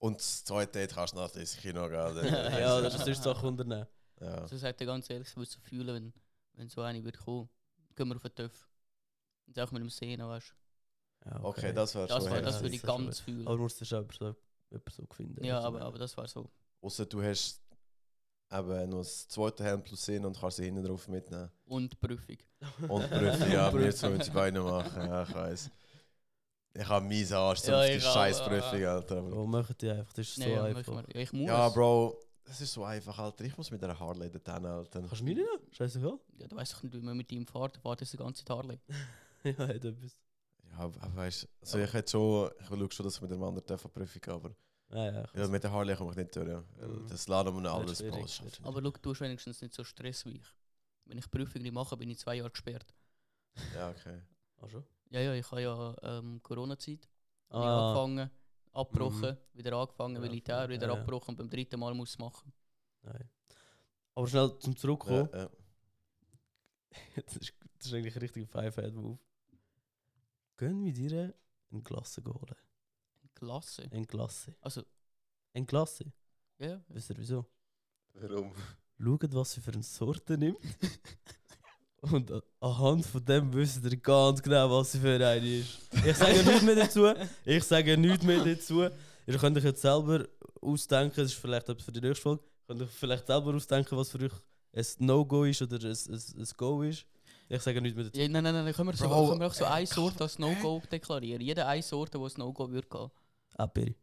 Und 0.00 0.18
das 0.18 0.44
zweite 0.44 0.72
Date 0.72 0.92
kannst 0.94 1.14
du 1.14 1.16
nach 1.16 1.34
ins 1.34 1.56
Kino 1.56 1.88
gehen. 1.88 2.26
ja, 2.26 2.58
ja, 2.60 2.80
das 2.82 2.94
ist 2.96 3.06
sonst 3.06 3.22
Sachen 3.22 3.48
unternehmen. 3.48 3.86
ja. 4.20 4.34
Also 4.34 4.58
sagt 4.58 4.82
er 4.82 4.86
ganz 4.86 5.08
ehrlich, 5.08 5.28
ich 5.28 5.36
würde 5.36 5.50
so 5.50 5.60
fühlen, 5.60 5.94
wenn, 5.94 6.12
wenn 6.52 6.68
so 6.68 6.82
eine 6.82 7.02
wird 7.02 7.16
kommen, 7.16 7.48
gehen 7.96 8.08
wir 8.08 8.16
auf 8.16 8.22
den 8.22 8.34
TÜV. 8.34 8.68
Und 9.46 9.58
auch 9.58 9.70
mit 9.70 9.80
dem 9.80 9.88
Sehen, 9.88 10.20
weißt 10.20 10.50
du. 10.50 10.61
Ja, 11.24 11.40
Okay, 11.44 11.72
das 11.72 11.94
wäre 11.94 12.06
Das, 12.08 12.22
schon 12.24 12.32
war, 12.32 12.42
das 12.42 12.60
würde 12.62 12.74
ich 12.74 12.82
ganz 12.82 13.20
fühlen. 13.20 13.46
Aber 13.46 13.56
musst 13.58 13.80
du 13.80 13.84
schon 13.84 14.06
so, 14.18 14.34
so 14.90 15.06
finden. 15.14 15.44
ja, 15.44 15.60
aber, 15.60 15.80
aber 15.82 15.98
das 15.98 16.16
war 16.16 16.26
so. 16.26 16.50
Außer 16.80 17.06
du 17.06 17.22
hast 17.22 17.60
eben 18.52 18.90
noch 18.90 18.98
das 18.98 19.28
zweite 19.28 19.64
Helm 19.64 19.82
plus 19.82 20.04
sehen 20.04 20.24
und 20.24 20.38
kannst 20.38 20.56
sie 20.58 20.64
hinten 20.64 20.84
drauf 20.84 21.06
mitnehmen. 21.08 21.50
Und 21.66 21.98
Prüfung. 22.00 22.36
Und 22.88 23.08
Prüfung, 23.10 23.50
ja, 23.52 23.72
wir 23.72 23.80
müssen 23.80 24.18
die 24.18 24.30
Beine 24.30 24.60
machen, 24.60 25.06
ja, 25.06 25.22
ich 25.22 25.34
weiß. 25.34 25.70
Ich 26.74 26.88
habe 26.88 27.06
mies 27.06 27.30
Arsch 27.32 27.64
Ja, 27.64 27.80
auf 27.80 27.86
die 27.86 27.96
auch, 27.98 28.12
scheiß 28.14 28.38
ja. 28.40 28.48
Prüfung, 28.48 28.84
Alter. 28.84 29.16
aber- 29.18 29.36
Oh, 29.36 29.46
machen 29.46 29.76
die 29.80 29.90
einfach, 29.90 30.12
das 30.14 30.26
ist 30.26 30.36
so 30.36 30.42
Ja, 30.48 30.64
einfach. 30.64 31.04
ja, 31.14 31.20
ich 31.20 31.32
muss. 31.32 31.46
Ja, 31.46 31.68
Bro, 31.68 32.18
das 32.44 32.60
ist 32.60 32.72
so 32.72 32.82
einfach, 32.84 33.18
Alter. 33.18 33.44
Ich 33.44 33.56
muss 33.56 33.70
mit 33.70 33.82
einer 33.84 33.98
Harley 33.98 34.30
dorthin, 34.30 34.66
Alter. 34.66 35.00
Kannst 35.02 35.20
du 35.20 35.24
nicht 35.24 35.36
nehmen? 35.36 35.48
Scheißegal. 35.70 36.18
Ja, 36.38 36.46
du 36.48 36.56
weißt 36.56 36.72
doch 36.74 36.82
nicht, 36.82 36.94
wie 36.94 37.00
man 37.00 37.16
mit 37.16 37.30
ihm 37.30 37.46
fährt. 37.46 37.76
Fährt 37.78 38.00
das 38.00 38.10
die 38.10 38.16
ganze 38.16 38.44
Zeit 38.44 38.56
Harley. 38.56 38.78
ja, 39.44 39.52
hat 39.58 39.84
etwas. 39.84 40.16
Ja, 40.72 40.78
aber 40.78 41.14
weißt 41.16 41.48
also 41.60 41.78
ich 41.78 41.92
hätte 41.92 42.10
schon, 42.10 42.50
ich 42.58 42.66
schaue 42.66 42.90
schon, 42.90 43.04
dass 43.04 43.16
ich 43.16 43.20
mit 43.22 43.30
dem 43.30 43.42
anderen 43.42 43.66
darf 43.66 43.92
Prüfung 43.92 44.20
gehe, 44.20 44.34
aber 44.34 44.54
Ja, 44.90 45.12
ja. 45.12 45.24
ja, 45.34 45.48
mit 45.48 45.62
der 45.62 45.70
Harley 45.70 45.94
komme 45.96 46.10
ich 46.10 46.16
nicht 46.16 46.34
durch. 46.34 46.48
Ja. 46.48 46.60
Mhm. 46.86 47.06
Das 47.08 47.28
laden 47.28 47.62
wir 47.62 47.70
alles, 47.72 48.00
ich 48.00 48.64
Aber 48.64 48.82
schau, 48.82 48.90
du 48.90 49.10
hast 49.10 49.20
wenigstens 49.20 49.60
nicht 49.60 49.74
so 49.74 49.84
Stress 49.84 50.24
wie 50.26 50.36
ich. 50.36 50.46
Wenn 51.04 51.18
ich 51.18 51.30
Prüfung 51.30 51.62
nicht 51.62 51.72
mache, 51.72 51.96
bin 51.96 52.10
ich 52.10 52.18
zwei 52.18 52.36
Jahre 52.36 52.50
gesperrt. 52.50 52.94
Ja, 53.74 53.90
okay. 53.90 54.20
Ach 54.60 54.68
schon? 54.70 54.84
Ja, 55.10 55.20
ja, 55.20 55.34
ich 55.34 55.50
habe 55.50 55.60
ja 55.62 55.96
ähm, 56.02 56.40
Corona-Zeit. 56.42 57.06
Ah, 57.50 57.90
Angefangen, 57.90 58.30
abgebrochen, 58.72 59.36
wieder 59.52 59.76
angefangen, 59.76 60.14
Ja, 60.14 60.20
Militär, 60.20 60.68
wieder 60.70 60.86
ja, 60.86 60.92
abgebrochen 60.94 61.30
und 61.32 61.36
beim 61.36 61.50
dritten 61.50 61.78
Mal 61.78 61.92
muss 61.94 62.10
ich 62.10 62.14
es 62.14 62.18
machen. 62.18 62.52
nein. 63.02 63.28
Aber 64.14 64.26
schnell 64.26 64.58
zum 64.58 64.76
Zurückkommen. 64.76 65.28
Ja, 65.32 65.38
ja. 65.42 65.50
das, 67.26 67.36
ist, 67.36 67.52
das 67.78 67.86
ist 67.86 67.94
eigentlich 67.94 68.14
ein 68.14 68.20
richtiger 68.20 68.46
Five-Head-Move. 68.46 69.18
Gehen 70.62 70.84
wir 70.84 70.92
dir 70.92 71.34
eine 71.72 71.82
Glasse 71.82 72.22
holen. 72.24 72.54
Klasse. 73.34 73.82
Eine 73.90 74.06
Glasse. 74.06 74.54
Also, 74.60 74.82
Eine 75.52 75.66
Glasse? 75.66 76.04
ja, 76.58 76.66
ja. 76.68 76.84
Wisst 76.86 77.10
ihr 77.10 77.16
wieso? 77.18 77.44
Warum? 78.14 78.52
Schaut, 78.96 79.34
was 79.34 79.52
sie 79.54 79.60
für 79.60 79.72
eine 79.72 79.82
Sorte 79.82 80.38
nimmt. 80.38 80.58
Und 82.02 82.30
a- 82.30 82.42
anhand 82.60 83.04
von 83.06 83.24
dem 83.24 83.52
wisst 83.52 83.82
ihr 83.84 83.96
ganz 83.96 84.40
genau, 84.40 84.70
was 84.70 84.92
sie 84.92 85.00
für 85.00 85.14
eine 85.26 85.44
ist. 85.58 85.80
Ich 86.06 86.16
sage 86.16 86.44
nichts 86.44 86.62
mehr 86.62 86.76
dazu. 86.76 87.06
Ich 87.44 87.64
sage 87.64 87.98
nichts 87.98 88.24
mehr 88.24 88.44
dazu. 88.44 88.82
Ihr 89.26 89.38
könnt 89.38 89.56
euch 89.56 89.64
jetzt 89.64 89.82
selber 89.82 90.24
ausdenken, 90.60 91.16
das 91.16 91.32
ist 91.32 91.40
vielleicht 91.40 91.68
etwas 91.68 91.84
für 91.84 91.90
die 91.92 92.00
nächste 92.00 92.22
Folge, 92.22 92.44
könnt 92.68 92.82
euch 92.82 92.90
vielleicht 92.90 93.26
selber 93.26 93.52
ausdenken, 93.54 93.96
was 93.98 94.10
für 94.10 94.18
euch 94.20 94.32
ein 94.74 94.86
No-Go 95.06 95.42
ist 95.42 95.60
oder 95.62 95.76
ein, 95.78 95.90
ein, 95.90 96.22
ein 96.38 96.48
Go 96.56 96.82
ist. 96.82 97.04
Ich 97.52 97.60
sage 97.60 97.82
nichts 97.82 97.94
mehr 97.94 98.06
dazu. 98.06 98.18
ja 98.18 98.28
nein, 98.28 98.42
nein, 98.42 98.64
nein, 98.64 98.72
können 98.72 98.88
wir, 98.88 98.96
so, 98.96 99.06
Bro, 99.06 99.28
können 99.28 99.40
wir 99.40 99.46
auch 99.48 99.52
so 99.54 99.66
eine 99.66 99.86
Sorte 99.86 100.24
als 100.24 100.38
No-Go 100.38 100.82
deklarieren. 100.90 101.42
Jede 101.42 101.66
eine 101.66 101.82
Sorte, 101.82 102.18
wo 102.18 102.26
es 102.26 102.38
No-Go 102.38 102.70
würde 102.70 102.88
gehen. 102.88 103.10
Aperi. 103.58 103.94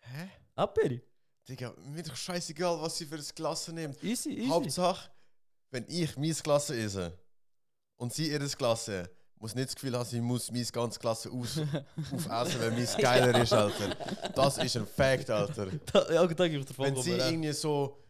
Hä? 0.00 0.28
Aperi? 0.56 1.00
Digga, 1.48 1.72
mir 1.84 2.02
doch 2.02 2.16
scheißegal, 2.16 2.80
was 2.82 2.98
sie 2.98 3.06
für 3.06 3.14
ein 3.14 3.24
Glas 3.32 3.68
nimmt. 3.68 4.02
Easy, 4.02 4.30
easy. 4.30 4.48
Hauptsache, 4.48 5.08
wenn 5.70 5.84
ich 5.86 6.16
mein 6.16 6.32
Glas 6.32 6.70
esse 6.70 7.16
und 7.96 8.12
sie 8.12 8.32
ihr 8.32 8.40
Glas, 8.40 8.90
muss 9.38 9.54
nicht 9.54 9.68
das 9.68 9.76
Gefühl 9.76 9.96
haben, 9.96 10.04
sie 10.04 10.20
muss 10.20 10.50
mein 10.50 10.66
ganzes 10.72 10.98
Glas 10.98 11.28
aus, 11.28 11.58
aufessen, 12.12 12.60
weil 12.60 12.72
mein 12.72 12.88
geiler 12.98 13.40
ist, 13.40 13.52
Alter. 13.52 13.94
Das 14.34 14.58
ist 14.58 14.76
ein 14.76 14.86
Fact, 14.88 15.30
Alter. 15.30 15.68
Da, 15.92 16.12
ja, 16.12 16.26
da 16.26 16.48
gebe 16.48 16.64
ich 16.64 16.66
dir 16.66 16.76
Wenn 16.76 16.96
sie 17.00 17.12
irgendwie 17.12 17.52
so, 17.52 18.02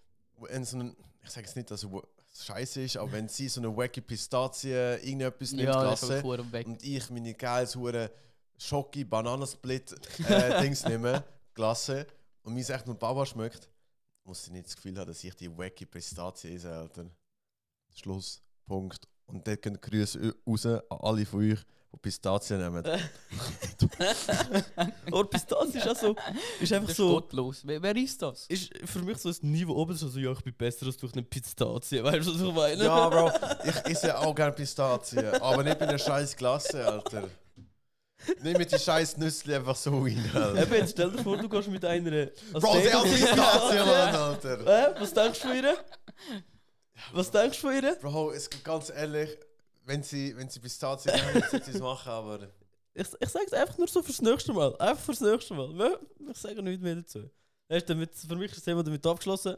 in 0.48 0.64
so 0.64 0.78
einen, 0.78 0.96
ich 1.26 1.32
sage 1.32 1.46
jetzt 1.46 1.56
nicht, 1.56 1.70
dass 1.70 1.84
es 1.84 2.44
scheiße 2.44 2.82
ist, 2.82 2.96
aber 2.96 3.12
wenn 3.12 3.28
sie 3.28 3.48
so 3.48 3.60
eine 3.60 3.76
wacky 3.76 4.00
Pistazie 4.00 4.70
irgendetwas 4.70 5.52
nimmt, 5.52 5.68
ja, 5.68 5.92
ist 5.92 6.00
Klasse, 6.00 6.22
und 6.22 6.82
ich 6.82 7.10
meine 7.10 7.34
geiles 7.34 7.74
hure 7.76 8.10
Schoki 8.58 9.04
Bananensplit 9.04 9.94
äh, 10.28 10.60
Dings 10.62 10.84
nehme, 10.84 11.24
Klasse, 11.54 12.06
und 12.42 12.54
mir 12.54 12.68
echt 12.68 12.86
nur 12.86 12.98
Baba 12.98 13.26
schmeckt, 13.26 13.68
muss 14.24 14.44
sie 14.44 14.52
nicht 14.52 14.66
das 14.66 14.76
Gefühl 14.76 14.96
haben, 14.98 15.08
dass 15.08 15.22
ich 15.22 15.34
die 15.34 15.56
wacky 15.56 15.86
Pistazie 15.86 16.54
esse, 16.54 16.72
Alter. 16.72 17.06
Schluss. 17.94 18.42
Punkt. 18.66 19.08
Und 19.26 19.46
dort 19.46 19.62
gehen 19.62 19.80
Grüße 19.80 20.34
raus 20.46 20.66
an 20.66 20.80
alle 20.88 21.26
von 21.26 21.40
euch, 21.40 21.60
die 21.96 22.00
Pistazien 22.00 22.60
nehmen. 22.60 22.84
Aber 25.06 25.24
Pistazie 25.24 25.78
ist 25.78 25.88
auch 25.88 25.96
so, 25.96 26.14
ist 26.60 26.72
einfach 26.72 26.88
Das 26.88 26.90
ist 26.90 26.96
so, 26.96 27.08
gottlos. 27.14 27.62
Wer, 27.64 27.82
wer 27.82 27.96
ist 27.96 28.20
das? 28.20 28.46
ist 28.48 28.70
für 28.84 29.00
mich 29.00 29.18
so 29.18 29.30
ein 29.30 29.36
Niveau 29.40 29.74
oben, 29.74 29.96
so, 29.96 30.06
ja, 30.18 30.32
ich 30.32 30.42
bin 30.42 30.54
besser 30.54 30.86
als 30.86 30.96
durch 30.98 31.12
eine 31.14 31.22
Pistazie, 31.22 32.04
weißt 32.04 32.26
du, 32.28 32.34
was 32.34 32.40
ich 32.40 32.54
meine? 32.54 32.84
ja, 32.84 33.08
Bro, 33.08 33.30
ich 33.64 33.92
esse 33.92 34.18
auch 34.18 34.34
gerne 34.34 34.52
Pistazien, 34.52 35.26
aber 35.40 35.62
nicht 35.64 35.80
in 35.80 35.88
einer 35.88 35.98
scheiß 35.98 36.36
Klasse, 36.36 36.86
Alter. 36.86 37.28
Nicht 38.42 38.58
mit 38.58 38.72
die 38.72 38.78
scheiß 38.78 39.16
Nüssli 39.18 39.54
einfach 39.54 39.76
so 39.76 39.98
rein, 40.02 40.30
Alter. 40.34 40.62
Eben, 40.62 40.74
jetzt 40.74 40.92
stell 40.92 41.10
dir 41.12 41.22
vor, 41.22 41.36
du 41.36 41.48
gehst 41.48 41.68
mit 41.68 41.84
einer... 41.84 42.26
Bro, 42.52 42.78
der 42.80 42.98
auf 42.98 43.04
Pistazie, 43.04 43.78
Mann, 43.78 44.14
Alter. 44.14 44.66
Äh, 44.66 45.00
was 45.00 45.14
denkst 45.14 45.40
du 45.40 45.48
von 45.48 45.56
ihr? 45.56 45.76
Was 47.12 47.30
denkst 47.30 47.60
du 47.60 47.68
von 47.68 47.74
ihr? 47.82 47.94
Bro, 48.00 48.32
es 48.32 48.50
geht 48.50 48.64
ganz 48.64 48.90
ehrlich, 48.90 49.38
wenn 49.86 50.02
sie, 50.02 50.36
wenn 50.36 50.48
sie 50.50 50.60
Pistazien 50.60 51.14
haben, 51.14 51.40
sollte 51.50 51.64
sie 51.64 51.70
es 51.72 51.80
machen, 51.80 52.10
aber... 52.10 52.48
Ich, 52.92 53.06
ich 53.20 53.28
sage 53.28 53.44
es 53.46 53.52
einfach 53.52 53.76
nur 53.78 53.88
so 53.88 54.02
fürs 54.02 54.20
nächste 54.22 54.52
Mal. 54.52 54.74
Einfach 54.78 55.04
fürs 55.04 55.20
nächste 55.20 55.54
Mal. 55.54 55.68
Wir- 55.76 56.00
Ich 56.30 56.36
sage 56.38 56.62
nichts 56.62 56.82
mehr 56.82 56.96
dazu. 56.96 57.30
Weißt 57.68 57.88
damit, 57.90 58.14
für 58.14 58.36
mich 58.36 58.50
ist 58.50 58.56
das 58.58 58.64
Thema 58.64 58.82
damit 58.82 59.04
abgeschlossen. 59.06 59.56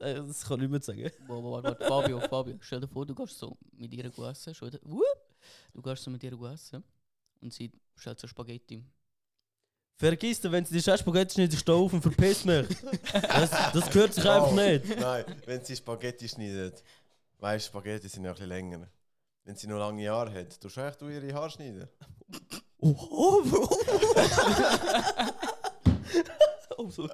Äh, 0.00 0.14
Das 0.14 0.44
kann 0.44 0.56
ich 0.60 0.68
nicht 0.68 0.70
mehr 0.70 0.80
sagen. 0.82 1.10
Warte, 1.28 1.44
warte, 1.44 1.68
warte, 1.68 1.84
Fabio, 1.86 2.20
Fabio, 2.20 2.56
stell 2.60 2.80
dir 2.80 2.88
vor, 2.88 3.06
du 3.06 3.14
gehst 3.14 3.38
so 3.38 3.56
mit 3.72 3.92
ihr 3.94 4.04
essen, 4.06 4.54
schon 4.54 4.68
wieder, 4.68 4.80
du 5.72 5.82
gehst 5.82 6.02
so 6.02 6.10
mit 6.10 6.22
ihr 6.24 6.32
essen 6.52 6.82
und 7.40 7.52
sie 7.52 7.70
stellt 7.96 8.18
so 8.18 8.26
Spaghetti. 8.26 8.84
Vergiss 9.98 10.40
dir, 10.40 10.50
wenn 10.50 10.64
sie 10.64 10.74
die 10.74 10.82
Spaghetti 10.98 11.34
schneidet, 11.34 11.60
steh 11.60 11.70
auf 11.72 11.92
und 11.92 12.02
verpiss 12.02 12.44
mich. 12.44 12.66
Das, 13.12 13.50
das 13.72 13.90
gehört 13.90 14.14
sich 14.14 14.24
einfach 14.28 14.48
Bro, 14.48 14.56
nicht. 14.56 14.98
Nein, 14.98 15.24
wenn 15.46 15.64
sie 15.64 15.76
Spaghetti 15.76 16.28
schneidet, 16.28 16.82
weißt 17.38 17.66
du, 17.66 17.70
Spaghetti 17.70 18.08
sind 18.08 18.24
ja 18.24 18.30
ein 18.30 18.34
bisschen 18.34 18.48
länger. 18.48 18.88
Wenn 19.44 19.56
sie 19.56 19.66
noch 19.66 19.78
lange 19.78 20.08
Haare 20.08 20.32
hat, 20.32 20.60
tust 20.60 20.76
du 20.76 20.92
du 21.00 21.08
ihre 21.08 21.34
Haare 21.34 21.50
schneiden? 21.50 21.88
Oh, 22.78 23.42
Bro. 23.42 23.68
oh, 26.78 26.90
so. 26.90 27.08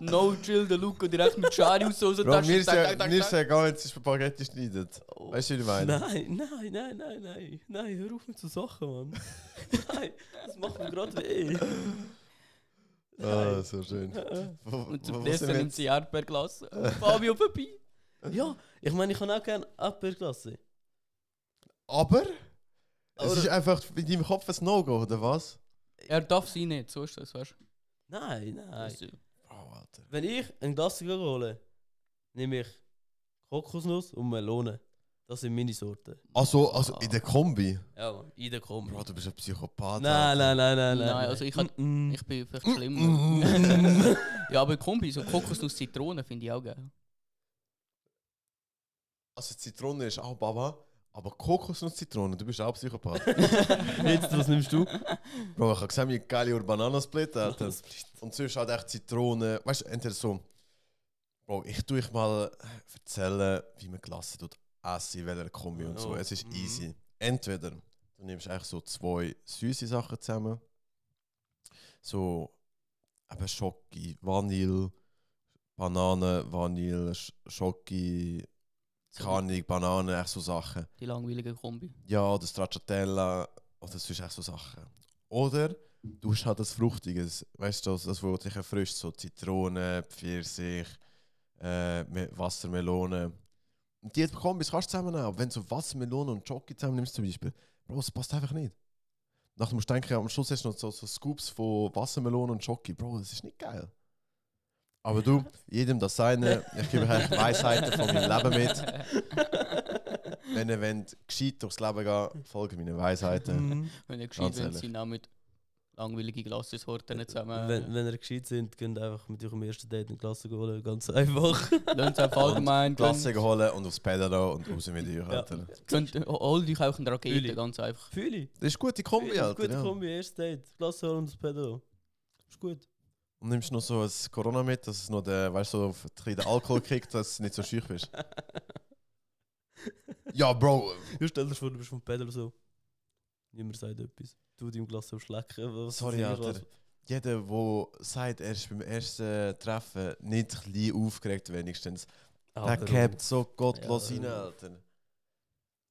No 0.00 0.34
chill, 0.36 0.66
der 0.66 0.78
Luca 0.78 1.06
direkt 1.06 1.36
mit 1.36 1.52
Schari 1.52 1.84
aus 1.84 1.98
so 1.98 2.14
Bro, 2.14 2.40
mir 2.42 2.58
ist 2.58 2.72
ja, 2.72 2.96
mir 3.06 3.18
ist 3.18 3.32
ja 3.32 3.40
egal, 3.40 3.66
wenn 3.66 3.74
es 3.74 3.90
Spaghetti 3.90 4.44
schneidet. 4.44 5.00
Weißt 5.16 5.50
du, 5.50 5.56
wie 5.56 5.60
ich 5.60 5.66
meine? 5.66 5.98
Nein, 5.98 6.36
nein, 6.36 6.72
nein, 6.72 6.96
nein, 6.96 7.22
nein. 7.22 7.60
Nein, 7.68 7.98
hör 7.98 8.14
auf 8.14 8.26
mit 8.26 8.38
so 8.38 8.48
Sachen, 8.48 8.88
Mann. 8.90 9.10
nein, 9.94 10.12
das 10.46 10.56
macht 10.56 10.78
mir 10.78 10.90
gerade 10.90 11.16
weh. 11.16 11.58
Ah, 13.22 13.62
so 13.62 13.82
schön. 13.82 14.10
Nein. 14.12 14.58
Wo, 14.64 14.76
Und 14.78 15.04
zum 15.04 15.24
wir 15.24 15.46
nimmt 15.52 15.74
sie 15.74 15.84
Erdbeerglas. 15.84 16.64
Fabio 16.98 17.34
vorbei. 17.34 17.80
Ja, 18.30 18.56
ich 18.82 18.92
meine, 18.92 19.12
ich 19.12 19.18
kann 19.18 19.30
auch 19.30 19.42
gerne 19.42 19.66
Erdbeerklasse. 19.78 20.58
Aber? 21.86 22.22
Es 23.16 23.36
ist 23.36 23.48
einfach 23.48 23.82
in 23.96 24.06
deinem 24.06 24.24
Kopf 24.24 24.48
ein 24.48 24.64
No-Go, 24.64 25.02
oder 25.02 25.20
was? 25.20 25.58
Er 25.96 26.20
darf 26.20 26.48
sie 26.48 26.64
nicht, 26.66 26.90
so 26.90 27.02
ist 27.02 27.16
das, 27.16 27.34
weißt 27.34 27.54
Nein, 28.08 28.54
du? 28.54 28.60
nein. 28.60 28.72
Also, 28.72 29.06
Oh, 29.50 29.72
Alter. 29.74 30.02
Wenn 30.08 30.24
ich 30.24 30.46
eine 30.60 30.74
Klasse 30.74 31.06
hole, 31.06 31.60
nehme 32.34 32.60
ich 32.60 32.68
Kokosnuss 33.48 34.12
und 34.14 34.28
Melone. 34.30 34.80
Das 35.26 35.40
sind 35.42 35.54
meine 35.54 35.72
Sorten. 35.72 36.16
Also, 36.34 36.72
also 36.72 36.96
in 37.00 37.10
der 37.10 37.20
Kombi? 37.20 37.78
Ja, 37.96 38.12
Mann, 38.12 38.32
in 38.34 38.50
der 38.50 38.60
Kombi. 38.60 38.90
Bro, 38.90 39.04
du 39.04 39.14
bist 39.14 39.28
ein 39.28 39.32
Psychopath. 39.32 40.02
Nein, 40.02 40.38
nein, 40.38 40.56
nein, 40.56 40.76
nein, 40.76 40.98
nein. 40.98 41.06
Nein, 41.06 41.28
also 41.28 41.44
ich 41.44 41.54
Mm, 41.56 42.08
mm. 42.08 42.12
Ich 42.12 42.26
bin 42.26 42.46
vielleicht 42.46 42.66
Mm, 42.66 42.74
schlimmer. 42.74 44.16
ja, 44.50 44.60
aber 44.60 44.76
Kombi, 44.76 45.10
so 45.12 45.22
Kokosnuss 45.22 45.76
Zitrone 45.76 46.24
finde 46.24 46.46
ich 46.46 46.52
auch 46.52 46.62
geil. 46.62 46.90
Also 49.34 49.54
Zitrone 49.54 50.06
ist 50.06 50.18
auch 50.18 50.34
Baba, 50.36 50.76
aber 51.12 51.30
Kokosnuss-Zitrone, 51.30 52.36
du 52.36 52.44
bist 52.44 52.60
auch 52.60 52.74
Psychopath. 52.74 53.26
Jetzt, 54.04 54.36
was 54.36 54.48
nimmst 54.48 54.72
du? 54.72 54.84
Bro, 55.56 55.72
ich 55.72 55.78
habe 55.78 55.88
gesehen, 55.88 56.08
wie 56.08 56.18
geile 56.18 56.60
Bananensplit, 56.62 57.36
Alter. 57.36 57.72
Und 58.20 58.34
sonst 58.34 58.56
halt 58.56 58.70
echt 58.70 58.88
Zitrone. 58.90 59.60
Weißt 59.64 59.82
du, 59.82 59.84
entweder 59.86 60.14
so. 60.14 60.40
Bro, 61.46 61.64
ich 61.64 61.84
tue 61.84 61.98
euch 61.98 62.12
mal 62.12 62.50
erzählen, 62.94 63.62
wie 63.78 63.88
man 63.88 64.00
Klasse 64.00 64.38
tut 64.38 64.56
essen, 64.82 65.20
in 65.20 65.26
welcher 65.26 65.50
Kombi 65.50 65.84
und 65.84 65.98
so. 65.98 66.10
Oh, 66.10 66.14
Es 66.16 66.30
ist 66.32 66.46
mhm. 66.46 66.52
easy. 66.54 66.94
Entweder 67.18 67.70
du 67.70 67.80
nimmst 68.18 68.48
eigentlich 68.48 68.64
so 68.68 68.80
zwei 68.80 69.34
süße 69.44 69.86
Sachen 69.86 70.20
zusammen. 70.20 70.60
So 72.00 72.50
eben 73.32 73.48
Schoki, 73.48 74.16
Vanille, 74.20 74.90
Banane, 75.76 76.44
Vanille, 76.50 77.12
Sch- 77.12 77.32
Schoki, 77.46 78.46
So 79.10 79.24
Kanig, 79.24 79.66
Banane, 79.66 80.20
echt 80.20 80.28
so 80.28 80.40
Sachen. 80.40 80.86
Die 81.00 81.06
langweilige 81.06 81.54
Kombi. 81.54 81.92
Ja, 82.06 82.32
oder 82.32 82.46
Stracciatella 82.46 83.48
oder 83.80 83.98
sonst 83.98 84.20
echt 84.20 84.32
so 84.32 84.42
Sachen. 84.42 84.84
Oder 85.28 85.74
du 86.02 86.32
hast 86.32 86.46
halt 86.46 86.60
das 86.60 86.72
Fruchtiges, 86.72 87.44
weißt 87.58 87.86
du, 87.86 87.90
das, 87.90 88.04
das 88.04 88.22
wo 88.22 88.36
dich 88.36 88.54
erfrischt, 88.54 88.94
so 88.94 89.10
Zitrone, 89.10 90.04
Pfirsich, 90.08 90.86
äh, 91.60 92.04
Me- 92.04 92.28
Wassermelone. 92.32 93.32
Und 94.02 94.16
die 94.16 94.26
Kombis 94.28 94.70
kannst 94.70 94.88
du 94.88 94.92
zusammennehmen, 94.92 95.26
aber 95.26 95.38
wenn 95.38 95.48
du 95.48 95.54
so 95.54 95.70
Wassermelone 95.70 96.32
und 96.32 96.48
Jockey 96.48 96.76
zusammen 96.76 96.96
nimmst 96.96 97.14
zum 97.14 97.24
Beispiel, 97.24 97.52
Bro, 97.84 97.96
das 97.96 98.10
passt 98.10 98.32
einfach 98.34 98.52
nicht. 98.52 98.72
Nachher 99.56 99.74
musst 99.74 99.90
du 99.90 99.94
denken, 99.94 100.14
am 100.14 100.28
Schluss 100.28 100.50
hast 100.50 100.64
du 100.64 100.70
noch 100.70 100.78
so, 100.78 100.90
so 100.90 101.06
Scoops 101.06 101.50
von 101.50 101.94
Wassermelone 101.94 102.52
und 102.52 102.64
Jockey. 102.64 102.92
Bro, 102.94 103.18
das 103.18 103.32
ist 103.32 103.44
nicht 103.44 103.58
geil. 103.58 103.90
Aber 105.02 105.22
du, 105.22 105.44
jedem 105.68 105.98
das 105.98 106.16
seine. 106.16 106.62
Ich 106.78 106.90
gebe 106.90 107.04
euch 107.04 107.30
Weisheiten 107.30 107.92
von 107.92 108.06
meinem 108.06 108.30
Leben 108.30 108.64
mit. 108.64 108.84
Wenn 110.54 110.68
ihr 110.68 110.80
wollt, 110.80 111.16
gescheit 111.26 111.62
durchs 111.62 111.80
Leben 111.80 112.04
gehen, 112.04 112.44
folgt 112.44 112.76
meinen 112.76 112.96
Weisheiten. 112.96 113.68
Mhm. 113.68 113.90
Wenn 114.08 114.20
ihr 114.20 114.28
gescheit 114.28 114.54
seid, 114.54 114.74
sind 114.74 114.96
auch 114.96 115.06
mit 115.06 115.28
langweiligen 115.96 116.42
Glassorten 116.44 117.26
zusammen. 117.26 117.68
Wenn, 117.68 117.94
wenn 117.94 118.06
ihr 118.06 118.18
gescheit 118.18 118.46
sind, 118.46 118.76
könnt 118.76 118.98
ihr 118.98 119.12
einfach 119.12 119.28
mit 119.28 119.44
eurem 119.44 119.62
ersten 119.62 119.88
Date 119.88 120.08
eine 120.08 120.18
Klasse 120.18 120.50
holen. 120.50 120.82
Ganz 120.82 121.08
einfach. 121.08 121.70
Lasst 121.94 122.18
einfach 122.18 122.42
allgemein. 122.42 122.96
Klasse 122.96 123.34
holen 123.34 123.70
und 123.70 123.86
aufs 123.86 124.00
Pedal 124.00 124.32
und 124.52 124.68
raus 124.68 124.86
mit 124.88 125.06
euch, 125.06 125.14
Ja. 125.14 125.44
Könnt, 125.86 126.14
holt 126.26 126.68
euch 126.68 126.80
auch 126.80 126.98
eine 126.98 127.10
Rakete, 127.10 127.40
Fühle. 127.40 127.54
ganz 127.54 127.78
einfach. 127.80 128.08
Fühle 128.10 128.36
ich. 128.36 128.50
Das 128.54 128.68
ist 128.68 128.78
gute 128.78 129.02
Kombi. 129.02 129.38
Alter. 129.38 129.54
Gute 129.54 129.72
ja. 129.74 129.82
Kombi, 129.82 130.08
erstes 130.08 130.34
Date. 130.34 130.76
Klasse 130.76 131.06
holen 131.08 131.18
und 131.18 131.28
das 131.28 131.36
Pedal. 131.36 131.80
Ist 132.48 132.60
gut. 132.60 132.78
Und 133.40 133.48
nimmst 133.48 133.72
noch 133.72 133.80
so 133.80 134.02
ein 134.02 134.10
Corona 134.30 134.62
mit, 134.62 134.86
dass 134.86 135.02
es 135.02 135.10
noch 135.10 135.22
der, 135.22 135.52
weißt 135.52 135.72
du, 135.74 135.78
so 135.78 135.86
ein 135.88 136.10
bisschen 136.14 136.36
den 136.36 136.46
Alkohol 136.46 136.80
kriegt, 136.82 137.12
dass 137.14 137.38
du 137.38 137.42
nicht 137.42 137.54
so 137.54 137.62
schüch 137.62 137.86
bist. 137.88 138.10
ja, 140.34 140.52
Bro. 140.52 140.92
Du 141.18 141.26
stell 141.26 141.48
dir 141.48 141.54
vor, 141.54 141.70
du 141.70 141.78
bist 141.78 141.88
vom 141.88 142.02
Pedal 142.02 142.30
so. 142.30 142.52
Niemand 143.52 143.78
sagt 143.78 143.98
etwas. 143.98 144.36
Du 144.58 144.70
deinem 144.70 144.86
Glas 144.86 145.10
am 145.12 145.20
Schlecken. 145.20 145.74
Was 145.74 145.96
Sorry, 145.96 146.22
Alter. 146.22 146.60
Jeder, 147.06 147.40
der 147.40 147.86
sagt, 148.00 148.40
er 148.40 148.52
ist 148.52 148.68
beim 148.68 148.82
ersten 148.82 149.58
Treffen 149.58 150.14
nicht 150.20 150.54
ein 150.54 150.72
bisschen 150.72 151.06
aufgeregt, 151.06 151.50
wenigstens, 151.50 152.06
der 152.54 152.76
capt 152.76 153.22
so 153.22 153.42
gottlos 153.56 154.10
Ja, 154.10 154.16
rein, 154.16 154.24
ja. 154.24 154.42
Alter. 154.42 154.70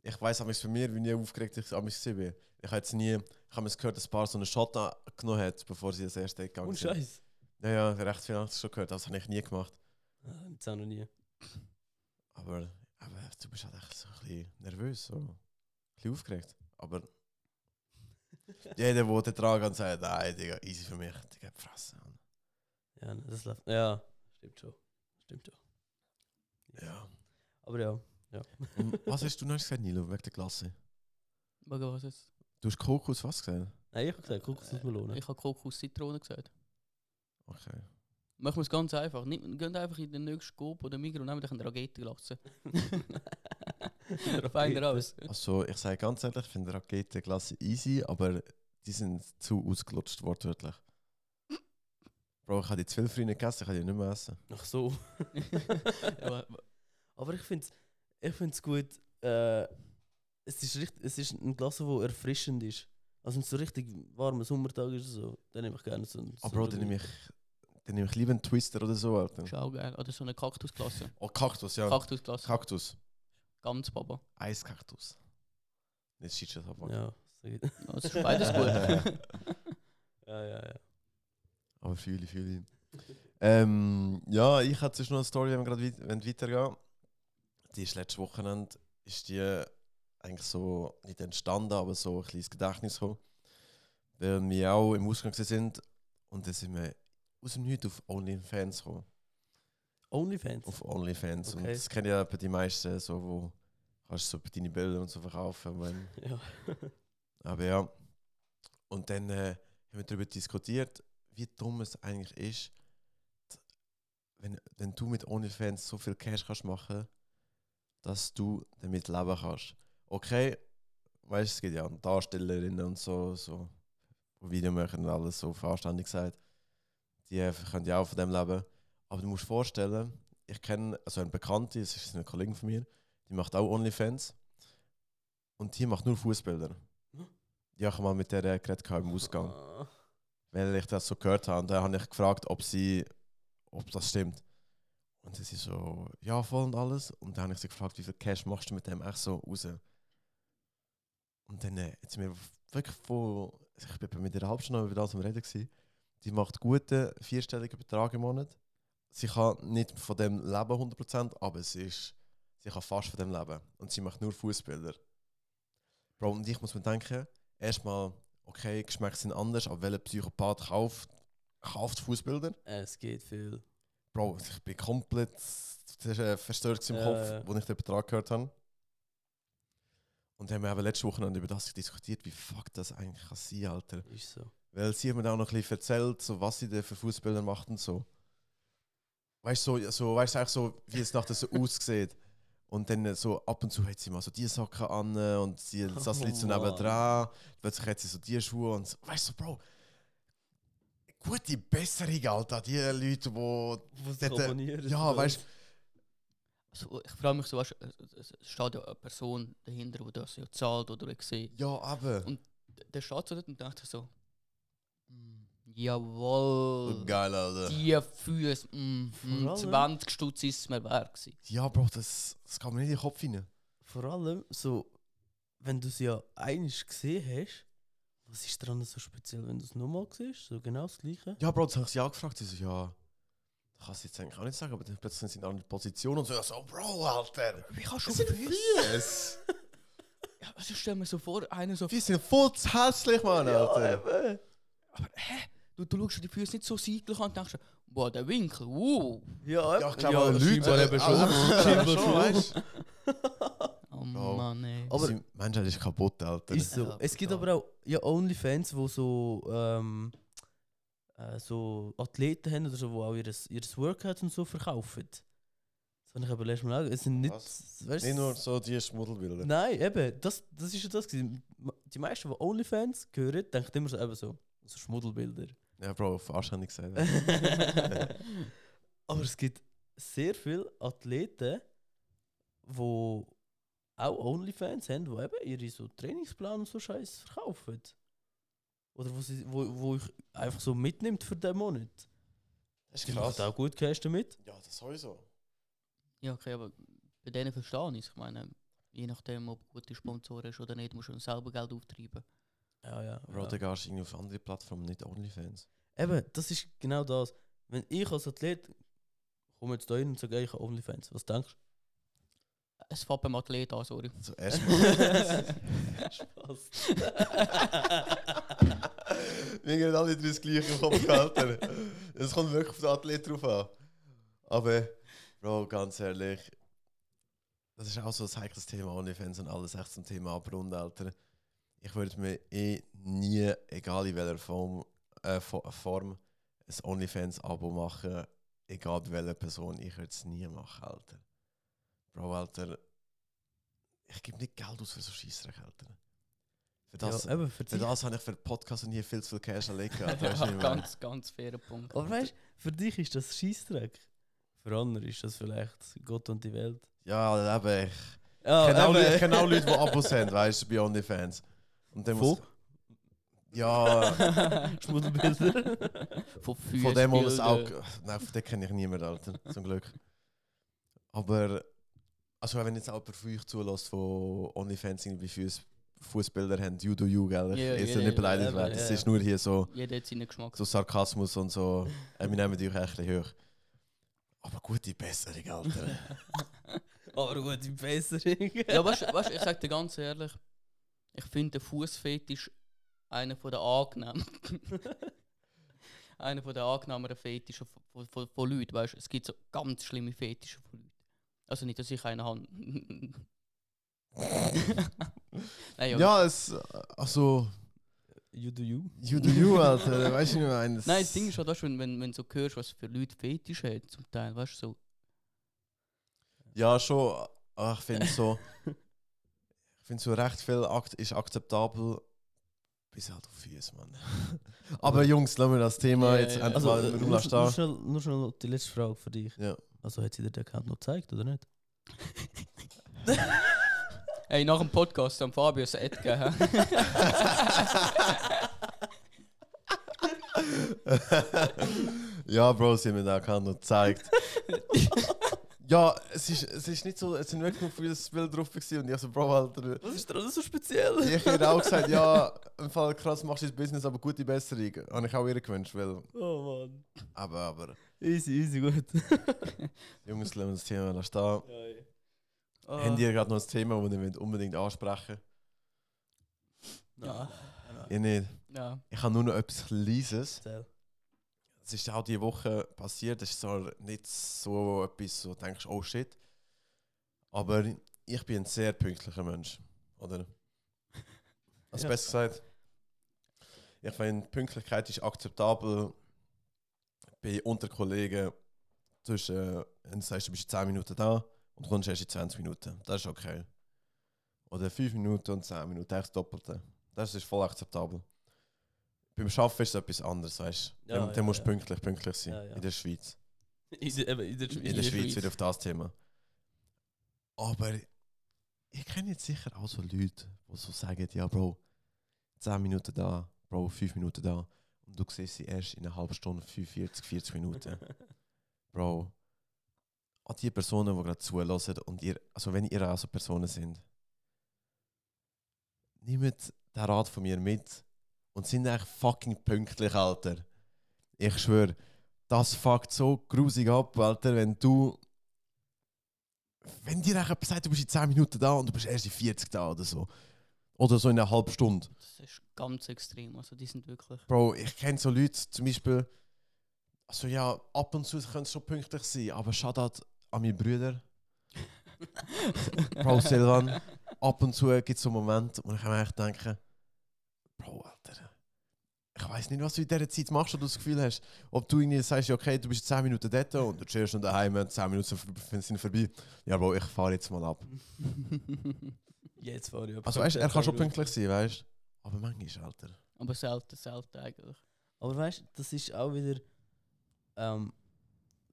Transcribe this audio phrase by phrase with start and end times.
[0.03, 2.31] Ich weiß amigs für mir, wie nie aufgeregt ich amigs war.
[2.61, 4.93] Ich habe jetzt nie, ich habe es gehört, dass ein paar so einen Shot an-
[5.17, 6.95] genommen hat, bevor sie das erste gegangen Und sind.
[6.95, 7.21] Scheiß.
[7.61, 9.73] Ja, ja, recht viel habe ich schon gehört, das habe ich nie gemacht.
[10.23, 11.05] Ah, Das auch noch nie.
[12.33, 12.69] Aber,
[12.99, 15.15] aber du bist halt echt so ein bisschen nervös, so.
[15.15, 15.37] ein
[15.95, 16.55] bisschen aufgeregt.
[16.77, 17.01] Aber
[18.77, 21.99] jeder, der den Trag und sagt, nein, Digga, easy für mich, Digga, fressen.
[23.01, 23.67] Ja, ne, das läuft.
[23.67, 24.01] Ja,
[24.37, 24.73] stimmt schon.
[25.19, 25.55] Stimmt schon.
[26.81, 27.09] Ja.
[27.63, 27.99] Aber ja.
[28.77, 30.71] Und was hast du noch gesagt, Nilo, wegen der Klasse?
[31.65, 32.29] Was jetzt?
[32.61, 33.71] Du hast Kokos was gesagt?
[33.91, 35.17] Nein, ich habe gesagt, Kokosnussmelone.
[35.17, 36.51] Ich habe Kokos Zitrone gesagt.
[37.49, 37.77] Okay.
[38.37, 39.25] Machen wir es ganz einfach.
[39.25, 42.37] Nicht, geht einfach in den nächsten Coop oder Migros und nehmen euch eine Rakete gelassen.
[44.51, 45.13] Fein raus.
[45.27, 48.41] Also, ich sage ganz ehrlich, ich finde Raketenklasse easy, aber
[48.85, 50.75] die sind zu ausgelutscht, wortwörtlich.
[52.45, 54.37] Bro, ich habe die zu viel früher gegessen, ich kann die nicht mehr essen.
[54.51, 54.95] Ach so.
[56.21, 56.45] Ja,
[57.15, 57.73] Aber ich finde es
[58.21, 58.87] ich find's gut.
[59.21, 59.63] Äh,
[60.45, 62.87] es, ist richtig, es ist ein Glas, das erfrischend ist.
[63.21, 66.19] Also wenn es so richtig warmer Sommertag ist, oder so, dann nehme ich gerne so
[66.19, 66.33] ein.
[66.41, 67.03] Aber Bro, dann nehme ich,
[67.89, 69.43] dann nehme ich lieber einen Twister oder so, Alter.
[69.43, 69.95] ist auch geil.
[69.97, 71.09] Oder so eine Kaktusklasse.
[71.19, 71.89] Oh, Kaktus, ja.
[71.89, 72.45] Kaktusklasse.
[72.45, 72.95] Kaktus.
[73.63, 74.21] Ganz Baba.
[74.35, 75.17] Eiskaktus.
[76.19, 76.87] Nicht Schiedschat, aber.
[76.91, 77.63] Ja, so geht.
[77.63, 78.67] Ja, Es ist beides gut.
[80.27, 80.79] ja, ja, ja.
[81.81, 83.15] Aber fühle fühle ich.
[83.41, 86.75] ähm, ja, ich hatte noch eine Story, wenn wir gerade weit, wenn weitergehen.
[87.75, 88.69] Die ist letztes Wochenende,
[89.05, 89.63] ist die
[90.19, 93.17] eigentlich so nicht entstanden, aber so ein kleines Gedächtnis gekommen.
[94.19, 95.81] Weil wir auch im Ausgang sind
[96.29, 96.93] und dann sind wir
[97.41, 99.05] aus dem Nichts auf OnlyFans gekommen.
[100.11, 100.65] Onlyfans.
[100.67, 101.53] Auf OnlyFans.
[101.55, 101.73] Und Okay.
[101.73, 103.51] das kennen ja die meisten, so, wo
[104.07, 105.79] kannst du so deine Bilder und so verkaufen.
[105.79, 106.39] Wenn, Ja.
[107.43, 107.89] aber ja.
[108.87, 109.57] Und dann äh, haben
[109.99, 112.71] wir darüber diskutiert, wie dumm es eigentlich ist,
[114.39, 117.07] wenn, wenn du mit OnlyFans so viel Cash kannst machen,
[118.01, 119.75] dass du damit leben kannst.
[120.07, 120.57] Okay,
[121.23, 123.69] weißt du, es gibt ja Darstellerinnen und so, so
[124.41, 126.37] Video machen und alles so verständig gesagt.
[127.29, 128.63] Die können ja auch von dem leben.
[129.07, 130.13] Aber du musst dir vorstellen,
[130.47, 132.85] ich kenne also eine Bekannte, das ist eine Kollegin von mir,
[133.27, 134.33] die macht auch OnlyFans.
[135.57, 136.75] Und die macht nur Fußbilder.
[137.13, 137.27] Hm?
[137.77, 139.53] Ja, ich habe mal mit der geredet im Ausgang.
[140.51, 141.61] Weil ich das so gehört habe.
[141.61, 143.05] Und dann habe ich gefragt, ob sie,
[143.69, 144.43] ob das stimmt.
[145.21, 147.11] Und sie so, ja, voll und alles.
[147.11, 149.35] Und dann habe ich sie gefragt, wie viel Cash machst du mit dem echt so
[149.35, 149.67] raus?
[151.47, 152.33] Und dann äh, hat sie mir
[152.71, 155.69] wirklich voll, ich bin mit ihr halb Stunde über das am Reden gewesen.
[156.23, 158.57] Die macht guten vierstelligen Betrag im Monat.
[159.11, 162.13] Sie kann nicht von dem leben 100%, aber sie ist,
[162.59, 163.59] sie kann fast von dem leben.
[163.77, 164.93] Und sie macht nur Fußbilder.
[166.19, 167.25] Bro, und ich muss mir denken,
[167.57, 171.09] erstmal, okay, Geschmäcker sind anders, aber welcher Psychopath kauft,
[171.61, 172.53] kauft Fußbilder?
[172.65, 173.63] Es geht viel.
[174.13, 175.31] Bro, ich bin komplett
[176.05, 178.51] äh, verstört im Ja, Kopf, als ich den Betrag gehört habe.
[180.37, 183.65] Und haben wir eben letzte Woche über das diskutiert, wie fuck das eigentlich kann sein,
[183.65, 184.05] Alter.
[184.07, 184.49] Ist so.
[184.71, 186.95] Weil sie hat mir dann auch noch ein bisschen erzählt, so, was sie denn für
[186.95, 188.05] Fußbilder macht und so.
[189.41, 192.15] Weißt du, so, so, weißt du eigentlich so, wie es nachher so aussieht.
[192.67, 195.85] Und dann so ab und zu hat sie mal so die Socken an und sie,
[195.85, 197.27] Oh, liegt so nebendran.
[197.61, 198.95] Plötzlich hat sie so die Schuhe und so.
[199.01, 199.59] Weißt du, Bro,
[201.19, 204.27] gute Besserung, Alter, die Leute, die.
[204.29, 205.41] Dort, äh, Ja, weißt du,
[206.71, 210.35] Also, ich frage mich so, weißt, du, es steht ja eine Person dahinter, die das
[210.35, 211.49] ja zahlt oder sehe.
[211.57, 212.23] ja, aber.
[212.27, 212.39] Und
[212.93, 214.07] Der steht so dort und dachte so,
[215.73, 217.69] jawohl, So geil, Alter.
[217.69, 221.37] die Füße, mm, mm, allem- 20 Stutz ist es mir wert gewesen.
[221.45, 223.45] Ja, Bro, das, das kann man nicht in den Kopf rein.
[223.83, 224.91] Vor allem, so,
[225.59, 227.65] wenn du sie ja einig gesehen hast,
[228.27, 230.45] was ist daran so speziell, wenn du es nochmal siehst?
[230.47, 231.35] So genau das Gleiche?
[231.39, 232.37] Ja, Bro, das habe ich sie auch gefragt.
[232.37, 232.93] Sie so, ja,
[233.77, 235.49] das kannst du jetzt eigentlich auch nicht sagen, aber dann plötzlich sind sie in einer
[235.51, 237.65] anderen Position und so, ja, so, Bro, Alter.
[237.71, 238.13] Wie kannst du
[238.93, 239.39] Das.
[240.41, 243.93] Ja, also stell mir so vor, einer so, Die sind voll zu hässlich, Mann, Alter.
[244.33, 244.39] eben.
[244.99, 245.33] Aber hä?
[245.75, 247.55] Du, du schaust dir die Füße nicht so seitlich an und denkst,
[247.87, 249.21] boah, der Winkel, uh.
[249.45, 252.43] Ja, Ja, ich glaube, ja, Leute, scheinbar eben schon.
[252.43, 252.63] schon.
[254.15, 254.35] Oh.
[254.35, 254.85] Mann, ey.
[254.89, 256.55] Aber- Die Menschheit ist kaputt, Alter.
[256.55, 256.95] Ist so.
[256.99, 260.11] Es gibt aber auch ja, Onlyfans, wo so, ähm,
[261.17, 265.07] äh, so Athleten haben oder so, die auch ihr, ihr Workout und so verkaufen.
[265.11, 266.89] Das habe ich aber letztes Mal auch.
[266.91, 267.33] Es sind nicht.
[267.33, 267.87] Was?
[267.87, 269.45] Weißt, Nicht nur so die Schmuddelbilder.
[269.45, 271.07] Nein, eben, das, das ist ja das.
[271.07, 271.43] gewesen.
[271.93, 274.37] Die meisten, die Onlyfans hören, denken immer so, eben so,
[274.69, 275.47] so Schmuddelbilder.
[275.79, 276.97] Ja, Bro, auf anständig gesagt.
[279.07, 279.61] aber es gibt
[279.95, 281.61] sehr viele Athleten,
[282.63, 283.25] die
[283.95, 287.81] auch Onlyfans haben, die eben ihre so Trainingsplan und so Scheiß verkaufen.
[288.93, 290.03] Oder wo, sie, wo, wo ich
[290.33, 292.09] einfach so mitnimmt für den Monat.
[292.89, 294.37] Das Die macht auch gut Cash damit.
[294.45, 295.19] Ja, das sowieso.
[296.21, 296.71] Ja, okay, aber
[297.23, 298.09] bei denen verstehe ich es.
[298.09, 298.49] Ich meine,
[298.91, 302.23] je nachdem, ob du gute Sponsoren hast oder nicht, musst du selber Geld auftreiben.
[302.83, 303.19] Ja, ja.
[303.27, 303.47] Bro, ja.
[303.47, 305.67] da gehst du irgendwie auf andere Plattformen, nicht Onlyfans.
[305.97, 307.33] Eben, das ist genau das.
[307.67, 308.73] Wenn ich als Athlet
[309.59, 311.55] komme jetzt da hin und sage, ey, ich habe Onlyfans, was denkst
[312.89, 314.09] Es fängt beim Athlet an, sorry.
[314.15, 315.43] Also erstmal.
[315.43, 315.53] du?
[316.11, 316.69] Spaß.
[319.63, 321.57] Wir gehen alle drei das gleiche im Kopf gehalten.
[322.15, 323.67] Es kommt wirklich auf den Athlet drauf an.
[324.43, 324.87] Aber,
[325.41, 326.39] Bro, ganz ehrlich,
[327.75, 331.13] das ist auch so ein heikles Thema, Onlyfans und alles echt zum Thema Abrunden, Alter.
[331.81, 334.85] Ich würde mir eh nie, egal in welcher Form,
[335.23, 336.17] äh, Fo- Form,
[336.67, 338.25] ein Onlyfans-Abo machen,
[338.67, 339.79] egal bei welcher Person.
[339.81, 341.19] Ich würde es nie machen, Alter.
[342.13, 342.77] Bro, Alter,
[344.07, 345.87] ich gebe nicht Geld aus für so Scheissdreck, Alter.
[346.91, 349.29] Für das, ja, für für das habe ich für den Podcast und hier viel zu
[349.29, 351.95] viel Cash du, ja, ich ganz, ganz fairer Punkt.
[351.95, 353.99] Aber weißt für dich ist das Scheissdreck.
[354.63, 356.81] Für andere ist das vielleicht Gott und die Welt.
[357.05, 357.89] Ja, eben.
[358.41, 361.43] Ich Ja, kenne auch, ich kenne auch Leute, die Abos haben, weißt du, bei OnlyFans.
[361.91, 362.39] Und dann muss.
[362.39, 362.47] Von?
[363.51, 364.13] Ja,
[364.81, 365.77] Schmuddelbilder.
[366.41, 367.67] Von, von dem muss es auch.
[368.05, 369.91] Nein, von dem kenne ich niemanden, Alter, zum Glück.
[371.11, 371.63] Aber.
[372.41, 375.61] Also, wenn jetzt jemand von euch zulässt, wo OnlyFans irgendwie Fuß-
[375.99, 377.57] Fußbilder haben, you do you, gell?
[377.57, 378.73] Ja, ich ja, nicht beleidigt ja, werden.
[378.73, 378.95] Das ja.
[378.95, 380.55] ist nur hier so, Jeder hat seinen Geschmack.
[380.55, 381.85] so Sarkasmus und so.
[382.17, 383.27] Äh, wir nehmen dich echt ein bisschen hoch.
[384.41, 385.89] Aber gute Besserung, Alter.
[387.13, 388.49] Aber gut, die Besserung.
[388.67, 390.31] ja, weißt du, ich sag dir ganz ehrlich,
[391.13, 392.51] ich finde der Fußfetisch
[393.09, 394.23] einer von der angenehmen.
[396.17, 399.33] einer von der angenehmeren Fetische von, von, von, von Leuten, weißt du, es gibt so
[399.51, 400.91] ganz schlimme Fetische von Leuten.
[401.47, 402.45] Also nicht, dass ich einen habe.
[405.77, 406.51] Nein, ja, ja, es.
[406.97, 407.47] Also.
[408.31, 408.83] You do you.
[409.01, 410.11] You do you, Alter.
[410.13, 410.75] Weißt du, wie ich meine?
[410.75, 412.85] Das- Nein, das Ding ist halt, weißt, wenn, wenn, wenn du so hörst, was für
[412.85, 414.75] Leute Fetisch haben, zum Teil, weißt du, so.
[416.53, 417.27] Ja, schon.
[417.55, 418.37] aber Ich finde so.
[419.89, 421.99] Ich finde so recht viel akt ist akzeptabel.
[422.91, 423.97] Bis halt auf Füße, Mann.
[424.81, 426.45] Aber Jungs, lassen wir das Thema Ja, jetzt ja.
[426.45, 429.35] endlich Also, mal im Raum nur, schnell, nur schnell noch die letzte Frage für dich.
[429.37, 429.55] Ja.
[429.81, 431.47] Also hat sie dir den Account noch gezeigt, oder nicht?
[434.31, 436.35] Hey, nach dem Podcast haben Fabio ein Ad gegeben.
[442.27, 444.07] ja, Bro, sie haben mir da gerade noch gezeigt.
[445.69, 448.79] Ja, es ist, es ist nicht so, es sind wirklich nur viele Bilder drauf gewesen
[448.79, 449.79] und ich so, Bro, Alter.
[449.83, 450.99] Was ist daran so speziell?
[451.01, 454.71] Ich hätte auch gesagt, ja, im Fall krass machst du das Business, aber gute Besserung.
[454.91, 456.83] Habe ich auch ihr gewünscht, weil, Oh Mann.
[457.13, 458.85] aber, aber, Easy, easy, gut.
[460.05, 461.41] Jungs, lassen wir das Thema da stehen.
[462.65, 462.85] Ah.
[462.85, 465.17] Habt ihr gerade noch ein Thema, das ihr wollt unbedingt ansprechen
[466.97, 467.29] Ja.
[467.89, 468.27] Ich nicht.
[468.55, 468.79] Ja.
[468.89, 470.37] Ich habe nur noch etwas Kleines.
[470.37, 470.65] Erzähl.
[471.69, 473.21] Es ist auch diese Woche passiert.
[473.21, 476.17] Es ist zwar nicht so etwas, wo du denkst, oh shit.
[477.29, 477.63] Aber
[478.07, 479.59] ich bin ein sehr pünktlicher Mensch.
[479.99, 480.25] Oder?
[481.71, 481.89] Also Ja.
[481.89, 482.43] besser gesagt,
[483.83, 485.93] ich finde, Pünktlichkeit ist akzeptabel
[487.21, 488.31] bei Unterkollegen
[489.03, 492.39] zwischen, wenn du sagst, du bist in 10 Minuten da und kommst erst in 20
[492.39, 492.81] Minuten.
[492.87, 493.43] Das ist okay.
[494.49, 496.63] Oder 5 Minuten und 10 Minuten, das Doppelte.
[496.95, 498.01] Das ist voll akzeptabel.
[499.19, 500.93] Beim Arbeiten ist es etwas anderes, weißt du?
[500.93, 501.51] Ja, dann ja, musst du ja.
[501.51, 502.51] pünktlich, pünktlich sein.
[502.55, 503.17] In der Schweiz.
[503.69, 504.63] In der, in der In, Schweiz.
[504.63, 505.15] der der Schweiz Schweiz.
[505.17, 505.93] wieder auf das Thema.
[507.35, 507.73] Aber
[508.71, 511.57] ich kenne jetzt sicher auch so Leute, die so sagen, ja Bro,
[512.39, 514.47] 10 Minuten da, Bro, 5 Minuten da.
[514.87, 517.77] Und du siehst sie erst in einer halben Stunde, 45, 40 Minuten.
[518.71, 519.11] Bro,
[520.23, 523.81] an die Personen, die gerade zulassen und ihr, also wenn ihr auch so Personen sind,
[525.99, 527.83] nehmt den Rat von mir mit
[528.39, 530.37] und sind echt fucking pünktlich, Alter.
[531.17, 531.75] Ich schwöre,
[532.29, 534.97] das fuckt so grusig ab, Alter, wenn du.
[536.83, 539.11] Wenn dir jemand sagt, du bist in 10 Minuten da und du bist erst in
[539.11, 540.07] 40 da oder so.
[540.77, 541.89] Oder so in einer halben Stunde.
[541.97, 543.35] Das ist ganz extrem.
[543.35, 544.25] Also die sind wirklich.
[544.27, 546.07] Bro, ich kenne so Leute, zum Beispiel,
[547.07, 551.01] also ja, ab und zu können sie schon pünktlich sein, aber Shoutout an meine Brüder.
[553.03, 553.81] Bro, Silvan,
[554.21, 556.57] ab und zu gibt es so Momente, wo ich mir echt denke,
[557.59, 558.28] Bro, Alter,
[559.21, 561.67] ich weiß nicht, was du in dieser Zeit machst, wo du das Gefühl hast, ob
[561.67, 564.89] du irgendwie sagst, okay, du bist 10 Minuten dort und du chillst schon daheim, 10
[564.89, 565.17] Minuten
[565.61, 566.09] sind- vorbei.
[566.45, 567.61] Ja, Bro, ich fahre jetzt mal ab.
[569.41, 570.05] Jetzt fahre ich ab.
[570.05, 571.63] Also weißt, er kann schon pünktlich sein, weißt
[572.03, 572.89] aber manchmal, Alter.
[573.17, 574.57] Aber selten, selten eigentlich.
[574.99, 576.39] Aber weißt du, das ist auch wieder,
[577.37, 577.71] ähm,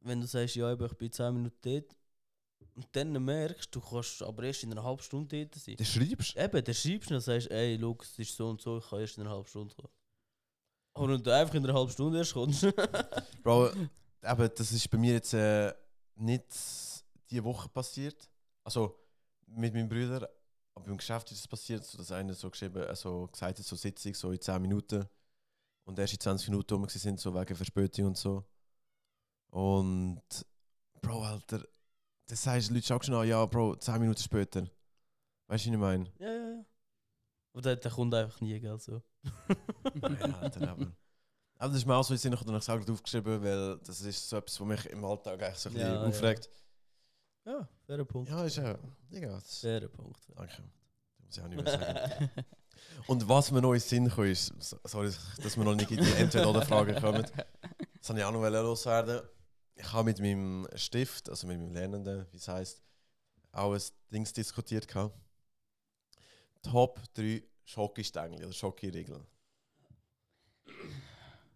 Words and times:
wenn 0.03 0.21
du 0.21 0.27
sagst, 0.27 0.55
ja, 0.57 0.73
ich 0.73 0.93
bin 0.95 1.11
10 1.13 1.35
Minuten 1.35 1.57
dort, 1.63 1.97
und 2.75 2.87
dann 2.93 3.25
merkst 3.25 3.75
du, 3.75 3.81
kannst 3.81 4.23
aber 4.23 4.43
erst 4.45 4.63
in 4.65 4.73
einer 4.73 4.85
halben 4.85 5.03
Stunde 5.03 5.47
dort 5.47 5.55
sein. 5.55 5.77
Du 5.77 5.85
schreibst. 5.85 6.37
Eben, 6.37 6.63
dann 6.65 6.75
schreibst 6.75 7.11
du 7.11 7.15
und 7.15 7.21
sagst, 7.21 7.51
ey, 7.51 7.79
schau, 7.81 7.97
es 8.03 8.19
ist 8.19 8.37
so 8.37 8.51
und 8.51 8.61
so, 8.61 8.79
ich 8.79 8.89
kann 8.89 9.01
erst 9.01 9.17
in 9.17 9.23
einer 9.23 9.31
halben 9.31 9.47
Stunde 9.49 9.75
kommen. 9.75 9.89
Aber 10.97 11.11
wenn 11.11 11.23
du 11.23 11.35
einfach 11.35 11.55
in 11.55 11.65
einer 11.65 11.75
halben 11.75 11.91
Stunde 11.91 12.19
erst 12.19 12.33
kommst, 12.33 12.67
Bro, 13.43 13.71
aber 14.23 14.49
das 14.49 14.73
ist 14.73 14.91
bei 14.91 14.97
mir 14.97 15.13
jetzt 15.13 15.35
äh, 15.35 15.73
nicht 16.15 16.47
diese 17.31 17.45
Woche 17.45 17.69
passiert. 17.69 18.31
Also 18.65 18.99
mit 19.47 19.75
meinem 19.75 19.91
Bruder, 19.91 20.27
aber 20.75 20.87
im 20.87 20.97
Geschäft 20.97 21.31
ist 21.31 21.41
es 21.41 21.47
passiert, 21.47 21.85
so 21.85 21.99
dass 21.99 22.11
einer 22.13 22.33
so 22.33 22.51
geschrieben, 22.51 22.83
also 22.85 23.27
gesagt 23.27 23.59
hat, 23.59 23.65
so 23.65 23.77
Sitzung 23.77 24.15
so 24.15 24.33
in 24.33 24.41
10 24.41 24.63
Minuten 24.63 25.07
und 25.85 25.99
erst 25.99 26.15
in 26.15 26.21
20 26.21 26.49
Minuten 26.49 26.75
rum 26.75 26.89
sind, 26.89 27.21
so 27.21 27.35
wegen 27.35 27.55
Verspätung 27.55 28.07
und 28.07 28.17
so. 28.17 28.43
Und 29.51 30.23
Bro, 31.03 31.25
Alter, 31.25 31.63
das 32.27 32.43
sagst 32.43 32.71
du 32.71 32.75
Leute 32.75 32.97
auch 32.97 33.03
schon, 33.03 33.15
an, 33.15 33.29
ja, 33.29 33.45
Bro, 33.45 33.77
10 33.77 34.01
Minuten 34.01 34.23
später. 34.23 34.63
Weißt 35.47 35.67
du, 35.67 35.71
was 35.71 35.75
ich 35.75 35.77
meine? 35.77 36.11
ja, 36.19 36.33
ja, 36.33 36.51
ja. 36.57 36.65
Aber 37.57 37.63
der, 37.63 37.77
der 37.77 37.91
kommt 37.91 38.13
einfach 38.15 38.39
nie, 38.43 38.61
gell, 38.61 38.79
so. 38.79 39.03
ja, 39.23 40.39
Alter, 40.41 40.69
aber. 40.73 40.93
Aber 41.57 41.69
das 41.71 41.79
ist 41.79 41.87
mir 41.87 41.95
auch 41.97 42.03
so 42.05 42.13
in 42.13 42.19
Sinn 42.19 42.35
ich 42.35 42.39
habe 42.39 42.55
es 42.55 42.69
aufgeschrieben, 42.91 43.43
weil 43.43 43.79
das 43.79 44.03
ist 44.03 44.29
so 44.29 44.37
etwas, 44.37 44.61
was 44.61 44.67
mich 44.67 44.85
im 44.91 45.03
Alltag 45.07 45.43
eigentlich 45.43 45.57
so 45.57 45.71
ein 45.71 45.73
bisschen 45.73 45.89
Ja, 45.89 46.03
ja. 46.03 46.07
aufregt. 46.07 46.51
Ja, 47.47 47.67
fairer 47.87 48.05
Punkt. 48.05 48.29
Ja, 48.29 48.45
ist 48.45 48.57
ja. 48.57 48.77
Digga, 49.11 49.37
das, 49.37 49.61
Fairer 49.61 49.89
Punkt. 49.89 50.21
danke. 50.37 50.53
Das 50.53 51.25
muss 51.25 51.37
ich 51.39 51.43
auch 51.43 51.49
nicht 51.49 51.65
mehr 51.65 51.73
sagen. 51.73 52.31
Und 53.07 53.27
was 53.27 53.51
mir 53.51 53.63
noch 53.63 53.73
in 53.73 53.81
Sinn 53.81 54.11
kam, 54.11 54.25
ist, 54.25 54.53
so- 54.59 54.79
sorry, 54.85 55.11
dass 55.43 55.57
wir 55.57 55.65
noch 55.65 55.75
nicht 55.77 55.91
in 55.91 56.05
die 56.05 56.13
Entweder-Oder-Frage 56.13 57.01
kommen. 57.01 57.23
Das 57.23 58.11
wollte 58.11 58.21
ich 58.21 58.25
auch 58.27 58.33
noch 58.33 58.43
loswerden. 58.51 59.23
Ich 59.77 59.93
habe 59.95 60.05
mit 60.05 60.21
meinem 60.21 60.69
Stift, 60.75 61.31
also 61.31 61.47
mit 61.47 61.59
meinem 61.59 61.73
Lernenden, 61.73 62.27
wie 62.33 62.37
es 62.37 62.49
heisst, 62.49 62.83
auch 63.53 63.73
ein 63.73 63.81
Dings 64.13 64.35
diskutiert. 64.35 64.87
gehabt. 64.89 65.19
Top 66.71 67.01
3 67.15 67.43
Schokistängel 67.65 68.45
oder 68.45 68.53
Schokiregeln. 68.53 69.25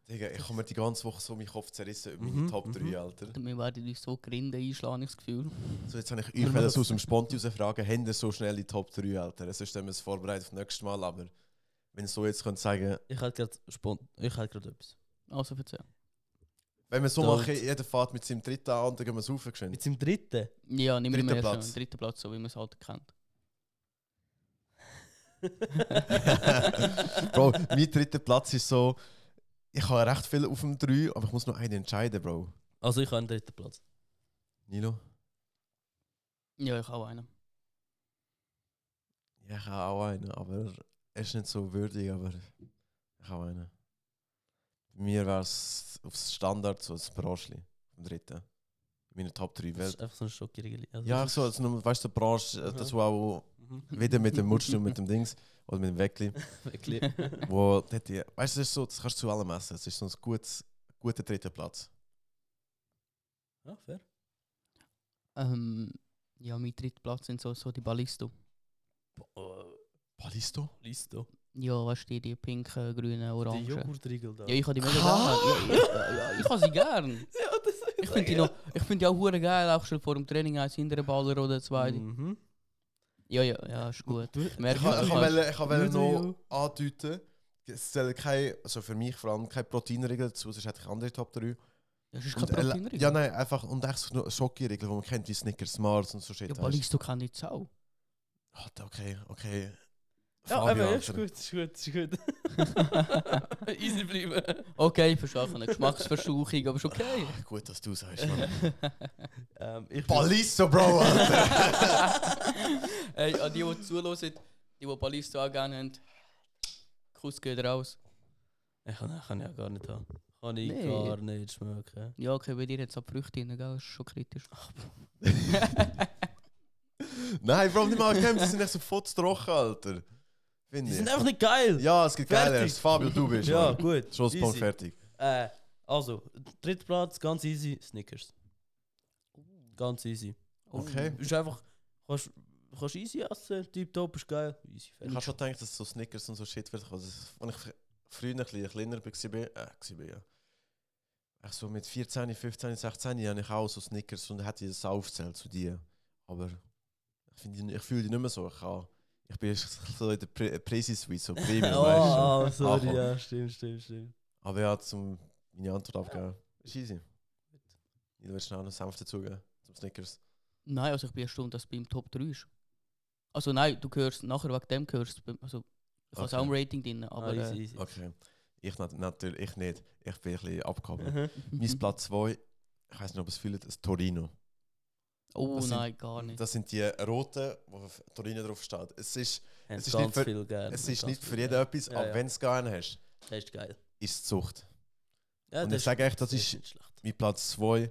Digga, 0.08 0.28
ich 0.28 0.42
habe 0.42 0.54
mir 0.54 0.64
die 0.64 0.74
ganze 0.74 1.04
Woche 1.04 1.20
so 1.20 1.36
meinen 1.36 1.46
Kopf 1.46 1.70
zerrissen 1.70 2.14
über 2.14 2.24
meine 2.24 2.36
Mhm, 2.42 2.48
Top 2.50 2.72
3, 2.72 2.80
mhm. 2.80 2.94
Alter. 2.96 3.26
Wir 3.32 3.58
werden 3.58 3.88
uns 3.88 4.02
so 4.02 4.16
Grinde 4.16 4.58
einschlagen, 4.58 5.02
ich 5.02 5.08
das 5.10 5.16
Gefühl. 5.16 5.50
So, 5.86 5.98
jetzt 5.98 6.10
habe 6.10 6.20
ich 6.32 6.46
euch 6.46 6.52
das 6.52 6.76
aus 6.76 6.88
dem 6.88 6.98
Sponti 6.98 7.38
fragen, 7.38 7.86
habt 7.86 8.06
ihr 8.08 8.14
so 8.14 8.32
schnell 8.32 8.56
die 8.56 8.64
Top 8.64 8.90
3, 8.90 9.20
Alter? 9.20 9.52
Sonst 9.52 9.76
haben 9.76 9.86
wir 9.86 9.90
es 9.92 10.00
vorbereitet 10.00 10.46
auf 10.46 10.50
das 10.50 10.58
nächste 10.58 10.84
Mal, 10.84 11.04
aber 11.04 11.26
wenn 11.92 12.04
ihr 12.04 12.08
so 12.08 12.26
jetzt 12.26 12.42
könnt 12.42 12.58
sagen, 12.58 12.96
Ich 13.06 13.20
hätte 13.20 13.32
gerade 13.46 13.58
spont 13.68 14.00
ich 14.16 14.36
hätte 14.36 14.48
gerade 14.48 14.68
etwas. 14.70 14.96
Also 15.28 15.54
erzähl. 15.54 15.78
wenn 16.88 17.02
wir 17.04 17.08
so 17.08 17.22
Dort. 17.22 17.40
machen, 17.40 17.54
jeder 17.54 17.84
fährt 17.84 18.12
mit 18.12 18.24
seinem 18.24 18.42
dritten 18.42 18.70
an 18.70 18.96
dann 18.96 19.06
gehen 19.06 19.14
wir 19.14 19.22
saufen 19.22 19.52
geschwind. 19.52 19.70
Mit 19.70 19.82
seinem 19.82 19.96
dritten. 19.96 20.48
Ja, 20.70 20.98
nimm 20.98 21.12
Dritter 21.12 21.34
wir 21.36 21.40
Platz. 21.40 21.72
dritten 21.72 21.98
Platz, 21.98 22.20
so 22.20 22.32
wie 22.32 22.36
man 22.36 22.46
es 22.46 22.56
halt 22.56 22.80
kennt. 22.80 23.14
Bro, 27.32 27.52
mein 27.70 27.90
dritter 27.90 28.18
Platz 28.18 28.52
ist 28.54 28.68
so, 28.68 28.96
ich 29.72 29.88
habe 29.88 30.10
recht 30.10 30.26
viel 30.26 30.44
auf 30.46 30.60
dem 30.60 30.76
3, 30.76 31.10
aber 31.14 31.26
ich 31.26 31.32
muss 31.32 31.46
noch 31.46 31.56
einen 31.56 31.72
entscheiden, 31.74 32.20
Bro. 32.20 32.52
Also 32.80 33.00
ich 33.00 33.08
habe 33.08 33.18
einen 33.18 33.28
dritten 33.28 33.52
Platz. 33.52 33.82
Nilo? 34.66 34.98
Ja, 36.58 36.78
ich 36.78 36.88
auch 36.88 37.06
einen. 37.06 37.26
Ja, 39.48 39.56
ich 39.56 39.66
habe 39.66 39.90
auch 39.90 40.04
einen, 40.04 40.30
aber 40.32 40.72
er 41.14 41.22
ist 41.22 41.34
nicht 41.34 41.46
so 41.46 41.72
würdig, 41.72 42.10
aber 42.10 42.32
ich 42.58 43.28
habe 43.28 43.46
einen. 43.46 43.70
Bei 44.92 45.02
mir 45.02 45.26
wäre 45.26 45.40
es 45.40 45.98
aufs 46.02 46.34
Standard 46.34 46.82
so 46.82 46.94
das 46.94 47.10
Branchli, 47.10 47.62
vom 47.94 48.04
dritten. 48.04 48.42
Meine 49.14 49.32
Top 49.32 49.54
3 49.54 49.70
Das 49.72 49.78
Welt. 49.78 49.88
ist 49.94 50.00
einfach 50.00 50.16
so 50.16 50.24
ein 50.26 50.30
Schockierigli. 50.30 50.86
Also 50.92 51.08
Ja, 51.08 51.24
das 51.24 51.34
so, 51.34 51.42
also, 51.42 51.62
nur, 51.62 51.84
weißt 51.84 52.04
du, 52.04 52.08
die 52.08 52.14
Branche, 52.14 52.60
äh, 52.62 52.72
das 52.72 52.92
war 52.92 53.06
auch 53.06 53.42
Mhm. 53.68 53.82
wieder 53.90 54.18
mit 54.18 54.36
dem 54.36 54.46
Mutsch 54.46 54.68
und 54.74 54.82
mit 54.82 54.96
dem 54.98 55.06
Dings 55.06 55.36
oder 55.66 55.78
mit 55.78 55.90
dem 55.90 55.98
Weckli, 55.98 56.32
Wirklich. 56.64 57.02
wo 57.48 57.80
dort, 57.80 58.08
die- 58.08 58.22
weißt 58.34 58.56
du, 58.56 58.60
das 58.60 58.68
ist 58.68 58.74
so, 58.74 58.84
das 58.86 59.00
kannst 59.00 59.16
du 59.18 59.20
zu 59.22 59.30
allem 59.30 59.48
essen. 59.50 59.74
Es 59.76 59.86
ist 59.86 59.96
so 59.98 60.06
ein 60.06 60.12
gutes, 60.20 60.64
guter 60.98 61.22
dritter 61.22 61.50
Platz. 61.50 61.88
ja, 63.64 63.76
fair. 63.76 64.00
Ähm, 65.36 65.92
ja, 66.38 66.58
mein 66.58 66.74
dritter 66.74 67.00
Platz 67.00 67.26
sind 67.26 67.40
so, 67.40 67.54
so 67.54 67.70
die 67.70 67.80
Ballisto. 67.80 68.30
Oh, 69.36 69.64
Ballisto? 70.16 70.68
Listo. 70.82 71.26
Ja, 71.54 71.74
weißt 71.86 72.02
du, 72.04 72.14
die, 72.14 72.20
die 72.20 72.36
pinken, 72.36 72.94
grünen, 72.94 73.20
Die 73.20 73.26
orangen. 73.26 73.66
Joghurtriegel 73.66 74.34
da. 74.34 74.46
Ja, 74.46 74.54
ich 74.54 74.62
habe 74.66 74.74
die 74.74 74.80
mega 74.80 74.92
gerne. 74.92 75.74
Ja, 75.74 75.84
ja, 75.84 76.32
ja, 76.32 76.40
ich 76.40 76.48
habe 76.48 76.60
sie 76.60 76.70
gern. 76.70 77.26
Ich 78.02 78.08
finde 78.10 78.24
die, 78.30 78.34
noch- 78.36 78.50
ich 78.74 78.82
find 78.82 79.02
die 79.02 79.06
auch 79.06 79.14
hure 79.14 79.40
geil, 79.40 79.70
auch 79.70 79.84
schon 79.84 80.00
vor 80.00 80.14
dem 80.14 80.26
Training 80.26 80.58
eins 80.58 80.74
hinter 80.74 81.02
Baller 81.02 81.42
oder 81.42 81.60
zwei. 81.60 81.92
Mhm. 81.92 82.36
Ja, 83.28 83.42
ja, 83.42 83.56
ja, 83.68 83.88
ist 83.90 84.04
gut. 84.04 84.28
Du, 84.32 84.40
Ich 84.40 84.58
merke, 84.58 84.80
Ich, 84.80 84.84
ich, 84.86 85.02
ich 85.02 85.08
kann- 85.08 85.20
wollte- 85.20 85.50
ich 85.50 85.58
wollte 85.58 85.88
noch 85.90 86.34
andeuten, 86.48 87.20
es 87.66 87.92
zählen 87.92 88.14
keine, 88.14 88.56
also 88.64 88.82
für 88.82 88.94
mich 88.96 89.14
vor 89.14 89.30
allem 89.30 89.48
keine 89.48 89.64
Proteinregeln 89.64 90.30
dazu, 90.30 90.50
sonst 90.50 90.66
hätte 90.66 90.80
ich 90.82 90.88
andere 90.88 91.12
Top 91.12 91.32
3. 91.32 91.56
Das 92.12 92.24
ist 92.24 92.34
kein 92.34 92.42
Und, 92.42 92.50
äh, 92.50 92.54
Proteinriegel. 92.54 93.00
ja, 93.00 93.10
nein, 93.12 93.30
einfach, 93.32 93.62
und 93.62 93.84
echt 93.84 94.12
nur 94.12 94.28
Schokiregeln, 94.28 94.90
die 94.90 94.94
man 94.96 95.04
kennt, 95.04 95.28
wie 95.28 95.34
Snickers, 95.34 95.78
Mars 95.78 96.12
und 96.14 96.24
so 96.24 96.34
shit. 96.34 96.48
Ja, 96.48 96.56
weißt. 96.56 96.62
Ballisto 96.62 96.98
kann 96.98 97.18
nicht 97.18 97.36
Sau. 97.36 97.68
Alter, 98.52 98.86
okay, 98.86 99.16
okay. 99.28 99.70
Ja, 100.48 100.62
aber 100.62 100.94
ist 100.96 101.14
gut, 101.14 101.30
ist 101.30 101.50
gut, 101.50 101.72
ist 101.72 101.92
gut. 101.92 103.78
Easy 103.78 104.04
bleiben. 104.04 104.42
Okay, 104.76 105.16
verstehe 105.16 105.42
eine 105.54 105.66
Geschmacksversuchung, 105.66 106.66
aber 106.66 106.76
ist 106.76 106.84
okay. 106.84 107.26
Ah, 107.26 107.42
gut, 107.44 107.68
dass 107.68 107.80
du 107.80 107.94
sagst, 107.94 108.26
Mann. 108.26 108.48
ähm, 109.60 109.86
ich 109.90 110.06
Ballisto, 110.06 110.68
Bro, 110.68 111.00
Alter. 111.00 112.20
Hey, 113.14 113.38
an 113.40 113.52
die, 113.52 113.62
die 113.62 113.80
zuhören, 113.82 114.16
die, 114.20 114.32
die 114.80 114.86
Ballisto 114.86 115.40
angegeben 115.40 115.74
haben, 115.74 115.92
Kuss 117.14 117.40
geht 117.40 117.62
raus. 117.62 117.98
Ich 118.84 118.96
kann, 118.96 119.20
kann 119.26 119.40
ich 119.40 119.46
ja 119.46 119.52
gar 119.52 119.68
nicht 119.70 119.86
haben. 119.88 120.06
Kann 120.40 120.56
ich 120.56 120.72
Nee. 120.72 120.86
gar 120.86 121.16
nicht 121.18 121.52
schmecken. 121.52 122.14
Ja, 122.16 122.32
okay, 122.32 122.54
bei 122.54 122.64
dir 122.66 122.78
jetzt 122.78 122.96
ab 122.96 123.04
Früchte 123.10 123.40
rein, 123.40 123.48
gell? 123.48 123.58
Das 123.58 123.76
ist 123.76 123.82
schon 123.84 124.06
kritisch. 124.06 124.48
Nein, 127.42 127.72
Bro, 127.72 127.86
nicht 127.86 127.98
mal 127.98 128.14
gekämpft, 128.14 128.42
die 128.42 128.46
sind 128.48 128.60
echt 128.60 128.72
so 128.72 128.78
fots 128.78 129.14
trocken, 129.14 129.50
Alter. 129.50 130.02
Die 130.70 130.76
Finde 130.76 130.92
sind 130.94 131.06
ich. 131.06 131.12
einfach 131.12 131.24
nicht 131.24 131.40
geil! 131.40 131.80
Ja, 131.80 132.06
es 132.06 132.14
gibt 132.14 132.28
Fertig. 132.28 132.52
geileres. 132.52 132.78
Fabio, 132.78 133.10
du 133.10 133.26
bist. 133.28 133.48
Ja, 133.48 133.72
Mann. 133.72 133.76
gut. 133.78 134.14
Schlusspunkt 134.14 134.48
easy. 134.54 134.58
fertig. 134.58 134.94
Äh, 135.18 135.48
also, 135.86 136.22
dritter 136.60 136.84
Platz, 136.84 137.18
ganz 137.18 137.42
easy, 137.44 137.78
Snickers. 137.82 138.32
Ganz 139.76 140.04
easy. 140.04 140.34
Okay. 140.70 141.12
Ist 141.18 141.32
einfach, 141.32 141.60
kannst, 142.06 142.30
kannst 142.78 142.94
easy 142.96 143.20
essen, 143.22 143.66
tiptop, 143.72 144.14
ist 144.16 144.28
geil. 144.28 144.56
Easy, 144.68 144.76
Ich 144.76 144.92
fertig. 144.98 145.14
habe 145.16 145.24
schon 145.24 145.36
gedacht, 145.36 145.62
dass 145.62 145.76
so 145.76 145.84
Snickers 145.84 146.28
und 146.28 146.34
so 146.36 146.44
Shit 146.44 146.72
wird. 146.72 146.84
Also, 146.84 146.94
als 147.40 147.56
ich 147.56 147.62
fr- 147.62 147.74
früher 148.08 148.30
ein 148.30 148.36
bisschen 148.36 148.68
kleiner 148.68 149.04
war, 149.04 149.06
äh, 149.06 149.98
war 149.98 150.04
ja. 150.06 150.22
So 151.50 151.68
mit 151.70 151.86
14, 151.86 152.34
15, 152.34 152.76
16 152.76 153.26
habe 153.26 153.40
ich 153.40 153.50
auch 153.50 153.66
so 153.68 153.80
Snickers 153.80 154.30
und 154.30 154.44
hätte 154.44 154.66
ich 154.66 154.70
das 154.72 154.84
aufgezählt 154.84 155.36
zu 155.36 155.48
dir. 155.48 155.80
Aber 156.26 156.48
ich, 157.34 157.42
finde 157.42 157.64
die- 157.64 157.74
ich 157.74 157.82
fühle 157.82 158.02
die 158.04 158.10
nicht 158.10 158.18
mehr 158.20 158.28
so. 158.30 158.46
Ich, 158.46 158.54
kann, 158.60 158.86
ich 159.30 159.38
bin 159.38 159.54
so 159.54 160.10
in 160.10 160.18
der 160.18 160.26
Pre 160.26 160.58
Presi-Suite, 160.58 161.20
so 161.20 161.34
Premium, 161.34 161.72
Oh, 161.74 161.82
weißt 161.84 162.16
oh, 162.18 162.44
du. 162.46 162.52
sorry, 162.52 162.80
Ankommen. 162.80 162.96
ja, 162.96 163.18
stimmt, 163.18 163.52
stimmt, 163.52 163.82
stimmt. 163.82 164.14
Aber 164.42 164.60
ja, 164.60 164.78
zum 164.78 165.18
meine 165.52 165.72
Antwort 165.72 166.06
abgeben. 166.06 166.34
Ist 166.62 166.76
easy. 166.76 167.00
Jeder 168.18 168.32
wird 168.34 168.42
schnell 168.42 168.62
noch 168.62 168.70
Senf 168.72 168.96
dazugeben 168.96 169.40
zum 169.62 169.74
Snickers. 169.74 170.20
Nein, 170.66 170.92
also 170.92 171.06
ich 171.06 171.12
bin 171.12 171.22
erstaunt, 171.22 171.54
dass 171.54 171.62
es 171.62 171.66
beim 171.66 171.88
Top 171.88 172.10
3 172.10 172.24
ist. 172.24 172.46
Also 173.32 173.52
nein, 173.52 173.78
du 173.80 173.88
gehörst, 173.88 174.22
nachher 174.24 174.50
wegen 174.50 174.68
dem 174.68 174.86
gehörst 174.86 175.22
also 175.40 175.62
ich 176.12 176.18
habe 176.18 176.26
Okay. 176.26 176.36
auch 176.36 176.42
ein 176.42 176.50
Rating 176.52 176.82
drin, 176.82 177.04
aber 177.04 177.28
ah, 177.28 177.34
easy, 177.34 177.54
äh, 177.54 177.62
easy. 177.62 177.78
Okay. 177.78 178.12
Ich 178.62 178.76
nat 178.78 178.92
natürlich 178.98 179.38
ich 179.40 179.56
nicht. 179.56 179.82
Ich 180.04 180.18
bin 180.20 180.34
ein 180.34 180.40
bisschen 180.40 180.62
abgehoben. 180.64 181.14
Mhm. 181.14 181.30
mein 181.52 181.78
Platz 181.78 182.04
2, 182.04 182.36
ich 182.92 183.00
weiß 183.00 183.14
nicht, 183.14 183.20
ob 183.20 183.28
es 183.28 183.38
fühlt, 183.38 183.64
ist 183.64 183.82
Torino. 183.82 184.28
Oh 185.34 185.56
das 185.56 185.64
sind- 185.66 185.76
nein, 185.78 185.96
gar 185.98 186.22
nicht. 186.22 186.38
Das 186.40 186.52
sind 186.52 186.70
die 186.72 186.82
roten, 186.82 187.54
wo 187.66 187.78
auf 187.78 188.02
Torino 188.14 188.42
drauf 188.42 188.62
steht. 188.62 188.92
Es 188.98 189.16
ist, 189.16 189.42
Haben 189.68 189.78
Es 189.78 189.86
ist 189.86 189.94
nicht 189.96 190.12
für- 190.14 190.70
es 190.72 190.88
ist 190.88 191.06
nicht 191.06 191.22
für 191.24 191.36
jeden 191.36 191.52
geil. 191.52 191.62
etwas, 191.62 191.86
Ja, 191.86 191.98
aber 191.98 192.08
ja. 192.08 192.14
wenn 192.14 192.26
du 192.26 192.30
es 192.32 192.40
gerne 192.40 192.70
hast, 192.76 192.98
Das 193.20 193.30
ist 193.38 193.52
geil. 193.52 193.76
ist 194.00 194.14
es 194.16 194.24
Zucht. 194.24 194.66
Ja, 195.52 195.62
Und 195.62 195.72
ich 195.72 195.82
sage 195.82 196.02
echt, 196.04 196.20
das 196.20 196.30
das 196.30 196.40
ist- 196.40 196.48
schlecht. 196.50 196.76
Mein 197.04 197.16
Platz 197.16 197.50
2, 197.52 197.90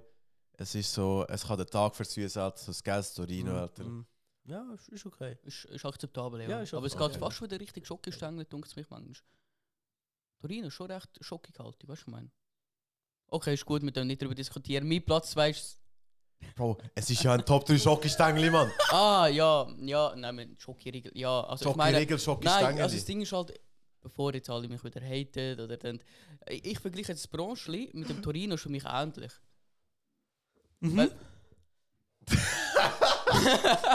es 0.58 0.74
ist 0.74 0.92
so, 0.92 1.24
es 1.26 1.42
kann 1.46 1.56
den 1.56 1.66
Tag 1.66 1.94
versüßen, 1.96 2.42
halt, 2.42 2.58
so 2.58 2.66
das 2.66 2.82
geiles 2.84 3.14
Torino, 3.14 3.52
Mhm, 3.52 3.58
Alter. 3.58 3.84
mhm. 3.84 4.06
Ja, 4.44 4.72
ist, 4.74 4.88
ist 4.88 5.06
okay. 5.06 5.38
Ist, 5.42 5.64
ist 5.66 5.84
akzeptabel, 5.86 6.42
ja. 6.42 6.48
Ja, 6.50 6.60
ist 6.62 6.74
aber 6.74 6.86
es 6.86 6.94
okay. 6.94 7.08
geht 7.08 7.16
fast 7.18 7.40
wieder 7.42 7.58
richtig 7.58 7.86
Schokostängel, 7.86 8.44
denkt 8.44 8.68
es 8.68 8.76
mich 8.76 8.88
manchmal. 8.90 9.14
Torino 10.40 10.66
ist 10.68 10.74
schon 10.74 10.90
recht 10.90 11.08
schockighaltig, 11.22 11.88
weißt 11.88 11.88
du, 11.88 11.90
was 11.92 12.00
ich 12.00 12.06
meine? 12.08 12.30
Okay, 13.28 13.54
ist 13.54 13.64
gut, 13.64 13.82
wir 13.82 13.92
können 13.92 14.08
nicht 14.08 14.20
darüber 14.20 14.34
diskutieren. 14.34 14.86
Mein 14.88 15.02
Platz 15.04 15.30
2 15.30 15.50
ist. 15.50 15.79
Bro, 16.56 16.78
es 16.94 17.08
ist 17.10 17.22
ja 17.22 17.32
ein 17.34 17.44
Top 17.44 17.64
3 17.66 17.78
Schokistängel, 17.78 18.50
Mann. 18.50 18.70
Ah, 18.90 19.26
ja, 19.28 19.66
ja, 19.80 20.14
nein, 20.16 20.34
mit 20.34 20.60
Schokoriegel. 20.60 21.12
Ja, 21.14 21.42
also 21.44 21.70
ich 21.70 21.76
meine. 21.76 21.98
Schokiregel, 21.98 22.16
Nein, 22.16 22.24
Schokistängel. 22.24 22.82
also 22.82 22.96
das 22.96 23.04
Ding 23.04 23.20
ist 23.22 23.32
halt, 23.32 23.60
bevor 24.00 24.34
jetzt 24.34 24.50
alle 24.50 24.68
mich 24.68 24.82
wieder 24.84 25.00
haten 25.00 25.60
oder 25.60 25.76
dann. 25.76 26.00
Ich, 26.48 26.64
ich 26.64 26.78
vergleiche 26.78 27.12
jetzt 27.12 27.24
das 27.24 27.28
Branchli 27.30 27.90
mit 27.92 28.08
dem 28.08 28.22
Torino 28.22 28.56
für 28.56 28.68
mich 28.70 28.84
ähnlich. 28.84 29.32
Mhm. 30.80 30.96
Weil- 30.96 31.12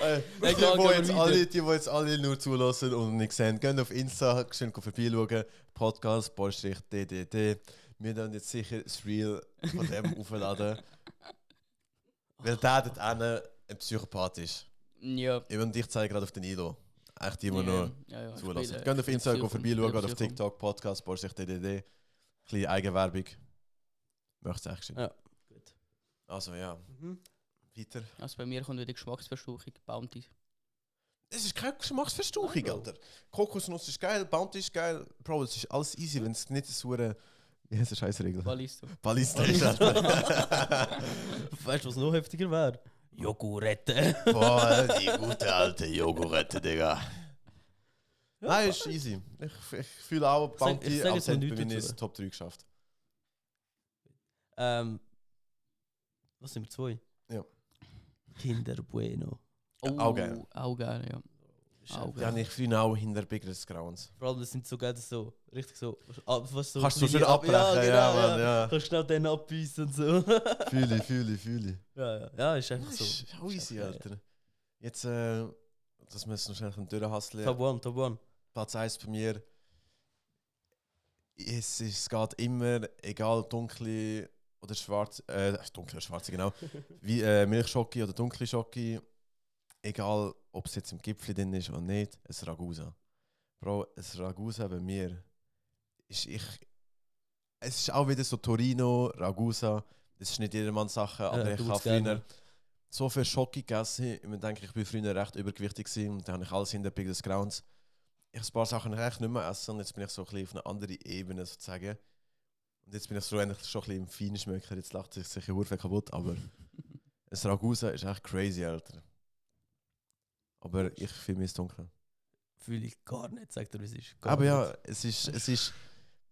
Äh, 0.00 0.20
die, 0.40 0.60
wir 0.60 0.96
jetzt 0.96 1.10
alle, 1.10 1.46
die, 1.46 1.64
wo 1.64 1.72
jetzt 1.72 1.88
alle 1.88 2.18
nur 2.18 2.38
zulassen 2.38 2.94
und 2.94 3.16
nicht 3.16 3.32
sehen, 3.32 3.58
gehen 3.58 3.80
auf 3.80 3.90
Insta, 3.90 4.46
schön 4.52 4.72
vorbeischauen. 4.72 5.44
Podcast, 5.74 6.36
Bollstrich, 6.36 6.78
DDD. 6.92 7.58
Wir 7.98 8.14
dann 8.14 8.32
jetzt 8.32 8.48
sicher 8.48 8.80
das 8.82 9.04
Reel 9.04 9.44
von 9.72 9.86
dem 9.86 10.14
aufladen. 10.20 10.78
Weil 12.38 12.56
der 12.56 12.82
dort 12.82 12.98
einen 12.98 13.40
ein 13.68 13.76
Psychopath 13.78 14.38
ist. 14.38 14.66
Ja. 15.00 15.44
Ich 15.48 15.58
und 15.58 15.74
ich 15.76 15.88
zeige 15.88 16.12
gerade 16.12 16.24
auf 16.24 16.32
den 16.32 16.44
Ilo. 16.44 16.76
Echt 17.20 17.42
immer 17.44 17.62
nur 17.62 17.90
ja, 18.06 18.34
zulassen. 18.36 18.76
Geht 18.76 18.88
auf 18.88 18.98
ich 18.98 19.04
bin 19.06 19.14
Insta 19.14 19.32
Psycho- 19.32 19.48
vorbeischauen 19.48 20.04
auf. 20.04 20.14
TikTok, 20.14 20.58
Podcast, 20.58 21.04
Bollstrich, 21.04 21.32
DDD. 21.34 21.84
Kleine 22.46 22.70
Eigenwerbung. 22.70 23.24
Möchtest 24.40 24.66
du 24.66 24.70
echt 24.70 24.84
schön. 24.84 24.96
Ja. 24.96 25.12
Gut. 25.48 25.74
Also 26.28 26.54
ja, 26.54 26.78
Mhm. 27.00 27.18
weiter. 27.76 28.02
Also 28.18 28.36
bei 28.36 28.46
mir 28.46 28.62
kommt 28.62 28.78
wieder 28.80 28.92
Geschmacksversuchung, 28.92 29.72
Bounty. 29.84 30.24
Es 31.30 31.44
ist 31.44 31.54
keine 31.56 31.76
Geschmacksverstauchung. 31.76 32.70
Alter. 32.70 32.94
Kokosnuss 33.32 33.88
ist 33.88 34.00
geil, 34.00 34.24
Bounty 34.24 34.60
ist 34.60 34.72
geil. 34.72 35.04
Bro, 35.22 35.42
es 35.42 35.56
ist 35.56 35.66
alles 35.70 35.98
easy, 35.98 36.22
wenn 36.22 36.32
es 36.32 36.48
nicht 36.48 36.66
so 36.66 36.92
eine... 36.92 37.16
Wie 37.70 37.78
heißt 37.78 37.90
der 37.90 37.96
Scheißregel? 37.96 38.42
Ballisto. 38.42 38.86
Ballista 39.02 39.42
ist, 39.42 39.62
Alter. 39.62 39.94
Weißt 41.64 41.84
du, 41.84 41.88
was 41.88 41.96
noch 41.96 42.12
heftiger 42.14 42.50
wäre? 42.50 42.80
Jogurette. 43.12 44.16
Boah, 44.32 44.88
die 44.98 45.06
gute 45.18 45.54
alte 45.54 45.86
Jogurette, 45.86 46.60
Digga. 46.60 47.00
Nein, 48.40 48.70
ist 48.70 48.86
easy. 48.86 49.20
Ich, 49.40 49.78
ich 49.78 49.86
fühle 49.86 50.30
auch 50.30 50.56
Bounty, 50.56 50.90
mir 50.90 51.02
dazu. 51.04 51.32
nicht 51.36 51.96
Top 51.96 52.14
3 52.14 52.24
geschafft. 52.28 52.64
ähm, 54.56 55.00
was 56.40 56.52
sind 56.52 56.62
wir? 56.62 56.70
Zwei? 56.70 56.98
Ja. 57.28 57.44
Kinder 58.38 58.76
Bueno. 58.76 59.40
Ja, 59.82 59.90
auch 59.98 60.14
geil. 60.14 60.46
Auch 60.54 60.76
geil, 60.76 61.06
ja. 61.10 61.20
Einfach- 61.90 62.18
Die 62.18 62.24
habe 62.26 62.40
ich 62.40 62.48
früher 62.48 62.80
auch 62.82 62.94
hinter 62.96 63.22
Biggeres 63.22 63.66
Grauens. 63.66 64.10
Vor 64.18 64.28
allem, 64.28 64.40
das 64.40 64.50
sind 64.50 64.66
so 64.66 64.76
geil, 64.78 64.92
das 64.94 65.08
so, 65.08 65.32
richtig 65.54 65.76
so. 65.76 65.98
ah, 66.26 66.40
Was 66.52 66.72
so 66.72 66.80
Kannst 66.80 67.00
du 67.00 67.06
so 67.06 67.18
kleine 67.18 67.24
schön 67.24 67.24
Ab- 67.24 67.44
abbrechen, 67.44 67.88
ja, 67.94 68.12
Mann, 68.12 68.40
ja. 68.40 68.66
Kannst 68.70 68.86
schnell 68.86 69.04
den 69.04 69.26
abbeißen 69.26 69.84
und 69.86 69.94
so. 69.94 70.22
Fühle 70.70 70.96
ich, 70.96 71.02
fühle 71.04 71.34
ich, 71.34 71.40
fühle 71.40 71.70
ich. 71.70 71.76
ja, 71.96 72.18
ja, 72.18 72.30
ja, 72.36 72.56
ist 72.56 72.72
einfach 72.72 72.92
so. 72.92 73.04
Ist 73.04 73.26
auch 73.40 73.50
easy. 73.50 73.80
Alter. 73.80 74.18
Jetzt, 74.80 75.04
äh, 75.04 75.44
dass 76.10 76.26
wir 76.26 76.34
es 76.34 76.48
noch 76.48 76.56
schnell 76.56 76.72
durchhasseln. 76.72 77.44
Top 77.44 77.58
One, 77.60 77.80
Top 77.80 77.96
One. 77.96 78.18
Platz 78.52 78.74
1 78.76 78.98
bei 78.98 79.08
mir. 79.10 79.42
Es, 81.36 81.80
es 81.80 82.08
geht 82.08 82.34
immer, 82.34 82.80
egal 83.02 83.44
dunkle 83.48 84.28
oder 84.60 84.74
schwarz, 84.74 85.22
äh, 85.28 85.56
dunkle 85.72 85.96
oder 85.96 86.00
schwarze, 86.00 86.32
genau. 86.32 86.52
Wie 87.00 87.22
äh, 87.22 87.46
Milchschocke 87.46 88.02
oder 88.02 88.12
dunkle 88.12 88.46
Schocke. 88.46 89.00
Egal, 89.80 90.34
ob 90.58 90.66
es 90.66 90.74
jetzt 90.74 90.92
im 90.92 90.98
Gipfel 90.98 91.34
drin 91.34 91.52
ist 91.54 91.70
oder 91.70 91.80
nicht, 91.80 92.18
ein 92.28 92.46
Ragusa. 92.46 92.94
Bro, 93.60 93.86
ein 93.96 94.20
Ragusa 94.20 94.68
bei 94.68 94.80
mir 94.80 95.22
ist 96.08 96.26
ich. 96.26 96.42
Es 97.60 97.80
ist 97.80 97.92
auch 97.92 98.06
wieder 98.08 98.22
so 98.22 98.36
Torino, 98.36 99.06
Ragusa. 99.16 99.84
Das 100.16 100.30
ist 100.30 100.38
nicht 100.38 100.54
jedermanns 100.54 100.94
Sache, 100.94 101.28
aber 101.28 101.48
Ja, 101.48 101.54
ich 101.54 101.60
du 101.60 101.68
habe 101.68 101.80
früher 101.80 102.22
so 102.90 103.08
viel 103.08 103.24
Schocke 103.24 103.60
gegessen. 103.60 104.14
Ich 104.14 104.40
denke, 104.40 104.64
ich 104.64 104.72
bin 104.72 104.84
früher 104.84 105.14
recht 105.14 105.36
übergewichtig 105.36 105.86
gewesen 105.86 106.12
und 106.12 106.28
dann 106.28 106.34
habe 106.34 106.44
ich 106.44 106.52
alles 106.52 106.70
hinter 106.70 106.90
Big 106.90 107.06
des 107.06 107.22
Grounds 107.22 107.64
ich 108.32 108.42
ein 108.48 108.52
paar 108.52 108.66
Sachen 108.66 108.92
echt 108.92 109.20
nicht 109.20 109.30
mehr 109.30 109.48
essen 109.48 109.72
und 109.72 109.78
jetzt 109.78 109.94
bin 109.94 110.04
ich 110.04 110.10
so 110.10 110.22
ein 110.22 110.26
bisschen 110.26 110.46
auf 110.46 110.54
einer 110.54 110.66
anderen 110.66 110.98
Ebene 111.04 111.46
sozusagen. 111.46 111.96
Und 112.86 112.94
jetzt 112.94 113.08
bin 113.08 113.18
ich 113.18 113.24
so 113.24 113.38
eigentlich 113.38 113.66
schon 113.68 113.82
ein 113.82 113.86
bisschen 113.86 114.02
im 114.02 114.08
Feinschmecker, 114.08 114.76
jetzt 114.76 114.92
lacht 114.92 115.14
sich 115.14 115.26
sicher 115.26 115.54
hure 115.54 115.76
kaputt, 115.76 116.12
aber 116.12 116.32
ein 117.30 117.38
Ragusa 117.42 117.90
ist 117.90 118.04
echt 118.04 118.24
crazy, 118.24 118.64
Alter. 118.64 119.02
Aber 120.60 120.96
ich 120.98 121.10
fühle 121.10 121.38
mich 121.38 121.52
dunkel. 121.52 121.88
Fühle 122.56 122.86
ich 122.86 123.04
gar 123.04 123.28
nicht, 123.28 123.52
sagt 123.52 123.74
er, 123.74 123.80
wie 123.80 123.84
es 123.84 123.94
ist. 123.94 124.16
Aber 124.20 124.44
ja, 124.44 124.74
es 124.82 125.04
ist, 125.04 125.28
es 125.28 125.48
ist, 125.48 125.72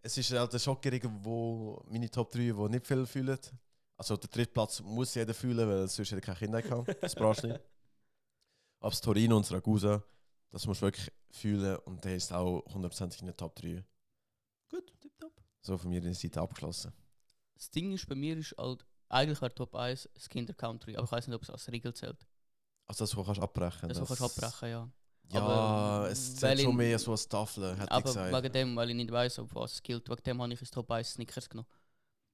es 0.03 0.19
ist 0.19 0.33
halt 0.33 0.53
der 0.53 0.59
Schockgericht, 0.59 1.07
wo 1.23 1.83
meine 1.89 2.11
Top 2.11 2.31
3, 2.31 2.39
die 2.39 2.53
nicht 2.53 2.87
viel 2.87 3.07
fühlen. 3.07 3.39
Also 3.97 4.17
der 4.17 4.29
dritte 4.29 4.53
Platz 4.53 4.81
muss 4.81 5.15
jeder 5.15 5.33
fühlen, 5.33 5.69
weil 5.69 5.89
sonst 5.89 6.11
hätte 6.11 6.21
keine 6.21 6.39
Kinder 6.39 6.63
gehabt. 6.63 6.97
Das 7.03 7.15
brauchst 7.15 7.45
du 7.45 7.49
nicht. 7.49 7.61
Aber 8.81 8.91
das 8.91 9.01
Torino 9.01 9.37
und 9.37 9.51
Ragusa, 9.51 10.03
das 10.51 10.67
musst 10.67 10.83
du 10.83 10.87
wirklich 10.87 11.11
fühlen 11.31 11.77
und 11.87 12.05
der 12.05 12.17
ist 12.17 12.33
auch 12.33 12.63
hundertprozentig 12.73 13.21
in 13.21 13.27
der 13.27 13.37
Top 13.37 13.57
3. 13.57 13.83
Gut, 14.69 14.93
tipptopp. 15.01 15.33
So 15.63 15.79
von 15.79 15.91
mir 15.91 16.01
die 16.01 16.13
Seite 16.13 16.41
abgeschlossen. 16.41 16.93
Das 17.55 17.71
Ding 17.71 17.93
ist, 17.93 18.07
bei 18.07 18.15
mir 18.15 18.37
ist 18.37 18.55
halt, 18.59 18.85
eigentlich 19.09 19.41
wäre 19.41 19.55
Top 19.55 19.75
1 19.75 20.11
das 20.13 20.29
Kinder 20.29 20.53
Country, 20.53 20.97
aber 20.97 21.05
ich 21.05 21.13
weiß 21.13 21.27
nicht, 21.27 21.37
ob 21.37 21.43
es 21.43 21.51
als 21.51 21.71
Regel 21.73 21.95
zählt. 21.95 22.27
Also 22.87 23.05
das, 23.05 23.11
was 23.17 23.23
du 23.23 23.25
kannst 23.25 23.41
abbrechen 23.41 23.89
Das, 23.89 23.99
das 23.99 24.09
kannst 24.09 24.21
du 24.21 24.25
abbrechen, 24.47 24.69
ja. 24.71 24.89
Ja, 25.33 25.41
Aber, 25.43 26.11
es 26.11 26.37
zählt 26.37 26.61
schon 26.61 26.77
mehr 26.77 26.99
so 27.01 27.11
als 27.11 27.29
Tafel, 27.29 27.73
hätte 27.73 27.83
ich 27.85 27.91
Aber 27.91 28.03
gesagt. 28.03 28.33
wegen 28.45 28.53
dem, 28.53 28.77
weil 28.77 28.91
ich 28.91 28.97
nicht 28.97 29.11
weiß, 29.11 29.41
ob 29.41 29.53
was 29.57 29.73
es 29.75 29.83
gilt, 29.83 30.09
wegen 30.09 30.23
dem 30.23 30.41
habe 30.43 30.53
ich 30.53 30.61
ins 30.61 30.71
Top 30.71 30.89
1 30.91 31.11
Snickers 31.15 31.49
genommen. 31.49 31.69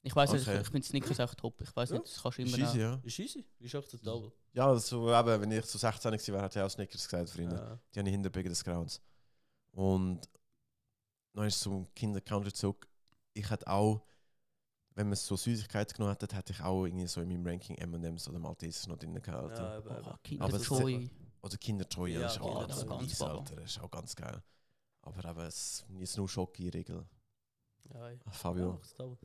Ich 0.03 0.14
weiß 0.14 0.32
nicht, 0.32 0.42
Okay. 0.42 0.57
ich, 0.57 0.62
ich 0.62 0.68
finde 0.68 0.86
Snickers 0.86 1.20
auch 1.20 1.34
top. 1.34 1.59
Ich 1.62 1.74
weiß 1.74 1.90
Ja. 1.90 1.98
nicht, 1.98 2.09
das 2.14 2.22
kannst 2.22 2.38
du 2.38 2.42
Ist 2.42 2.48
immer 2.55 2.66
easy, 2.68 2.76
nehmen. 2.78 2.92
ja. 2.92 3.00
Ist 3.03 3.18
easy, 3.18 3.46
ist 3.61 3.74
akzeptabel. 3.74 4.32
Ja, 4.53 4.74
so, 4.76 5.09
eben, 5.14 5.40
wenn 5.40 5.53
ich 5.53 5.64
so 5.64 5.78
16 5.78 6.11
gewesen 6.12 6.34
wäre, 6.34 6.42
hätte 6.44 6.59
ich 6.59 6.64
auch 6.66 6.68
Snickers 6.70 7.09
gesagt, 7.09 7.30
Freunde. 7.30 7.55
Ja. 7.57 7.78
Die 7.94 7.98
habe 8.00 8.09
ich 8.11 8.12
hinter 8.14 8.30
des 8.30 8.64
Grounds. 8.64 9.00
Und 9.70 10.20
dann 11.34 11.46
ist 11.46 11.61
zum 11.61 11.86
Kinder-Country 11.94 12.53
zurück. 12.53 12.86
Ich 13.32 13.48
hätte 13.48 13.66
auch, 13.68 14.03
wenn 14.95 15.09
man 15.09 15.16
so 15.16 15.36
Süßigkeiten 15.36 15.95
genommen 15.97 16.16
hätte, 16.18 16.34
hätte 16.36 16.53
ich 16.53 16.61
auch 16.61 16.84
irgendwie 16.84 17.07
so 17.07 17.20
in 17.20 17.28
meinem 17.28 17.47
Ranking 17.47 17.76
M&M's 17.76 18.28
oder 18.28 18.38
Maltesers 18.38 18.86
noch 18.86 18.97
drin 18.99 19.14
gehabt. 19.14 19.59
Ja. 19.59 19.78
Oh, 19.80 20.43
Aber 20.45 20.57
es- 20.57 20.68
Joy. 20.68 21.11
Oder 21.43 21.57
Kinder-Joy, 21.57 22.12
Ja, 22.12 22.20
das 22.20 22.32
ist 22.36 22.40
auch 22.40 22.45
Kinder- 22.47 22.66
ganz, 22.66 22.74
das 22.80 22.88
ganz 22.88 23.03
mies. 23.03 23.22
Alter. 23.22 23.57
Das 23.57 23.64
ist 23.70 23.80
auch 23.80 23.90
ganz 23.90 24.14
geil. 24.14 24.43
Aber 25.03 25.28
eben, 25.30 25.40
es 25.40 25.84
ist 25.99 26.16
nur 26.16 26.28
Schocki-Regel. 26.28 27.05
Ja, 27.93 28.11
ja. 28.11 28.16
Ah, 28.26 28.30
Fabio. 28.30 28.74
akzeptabel. 28.74 29.16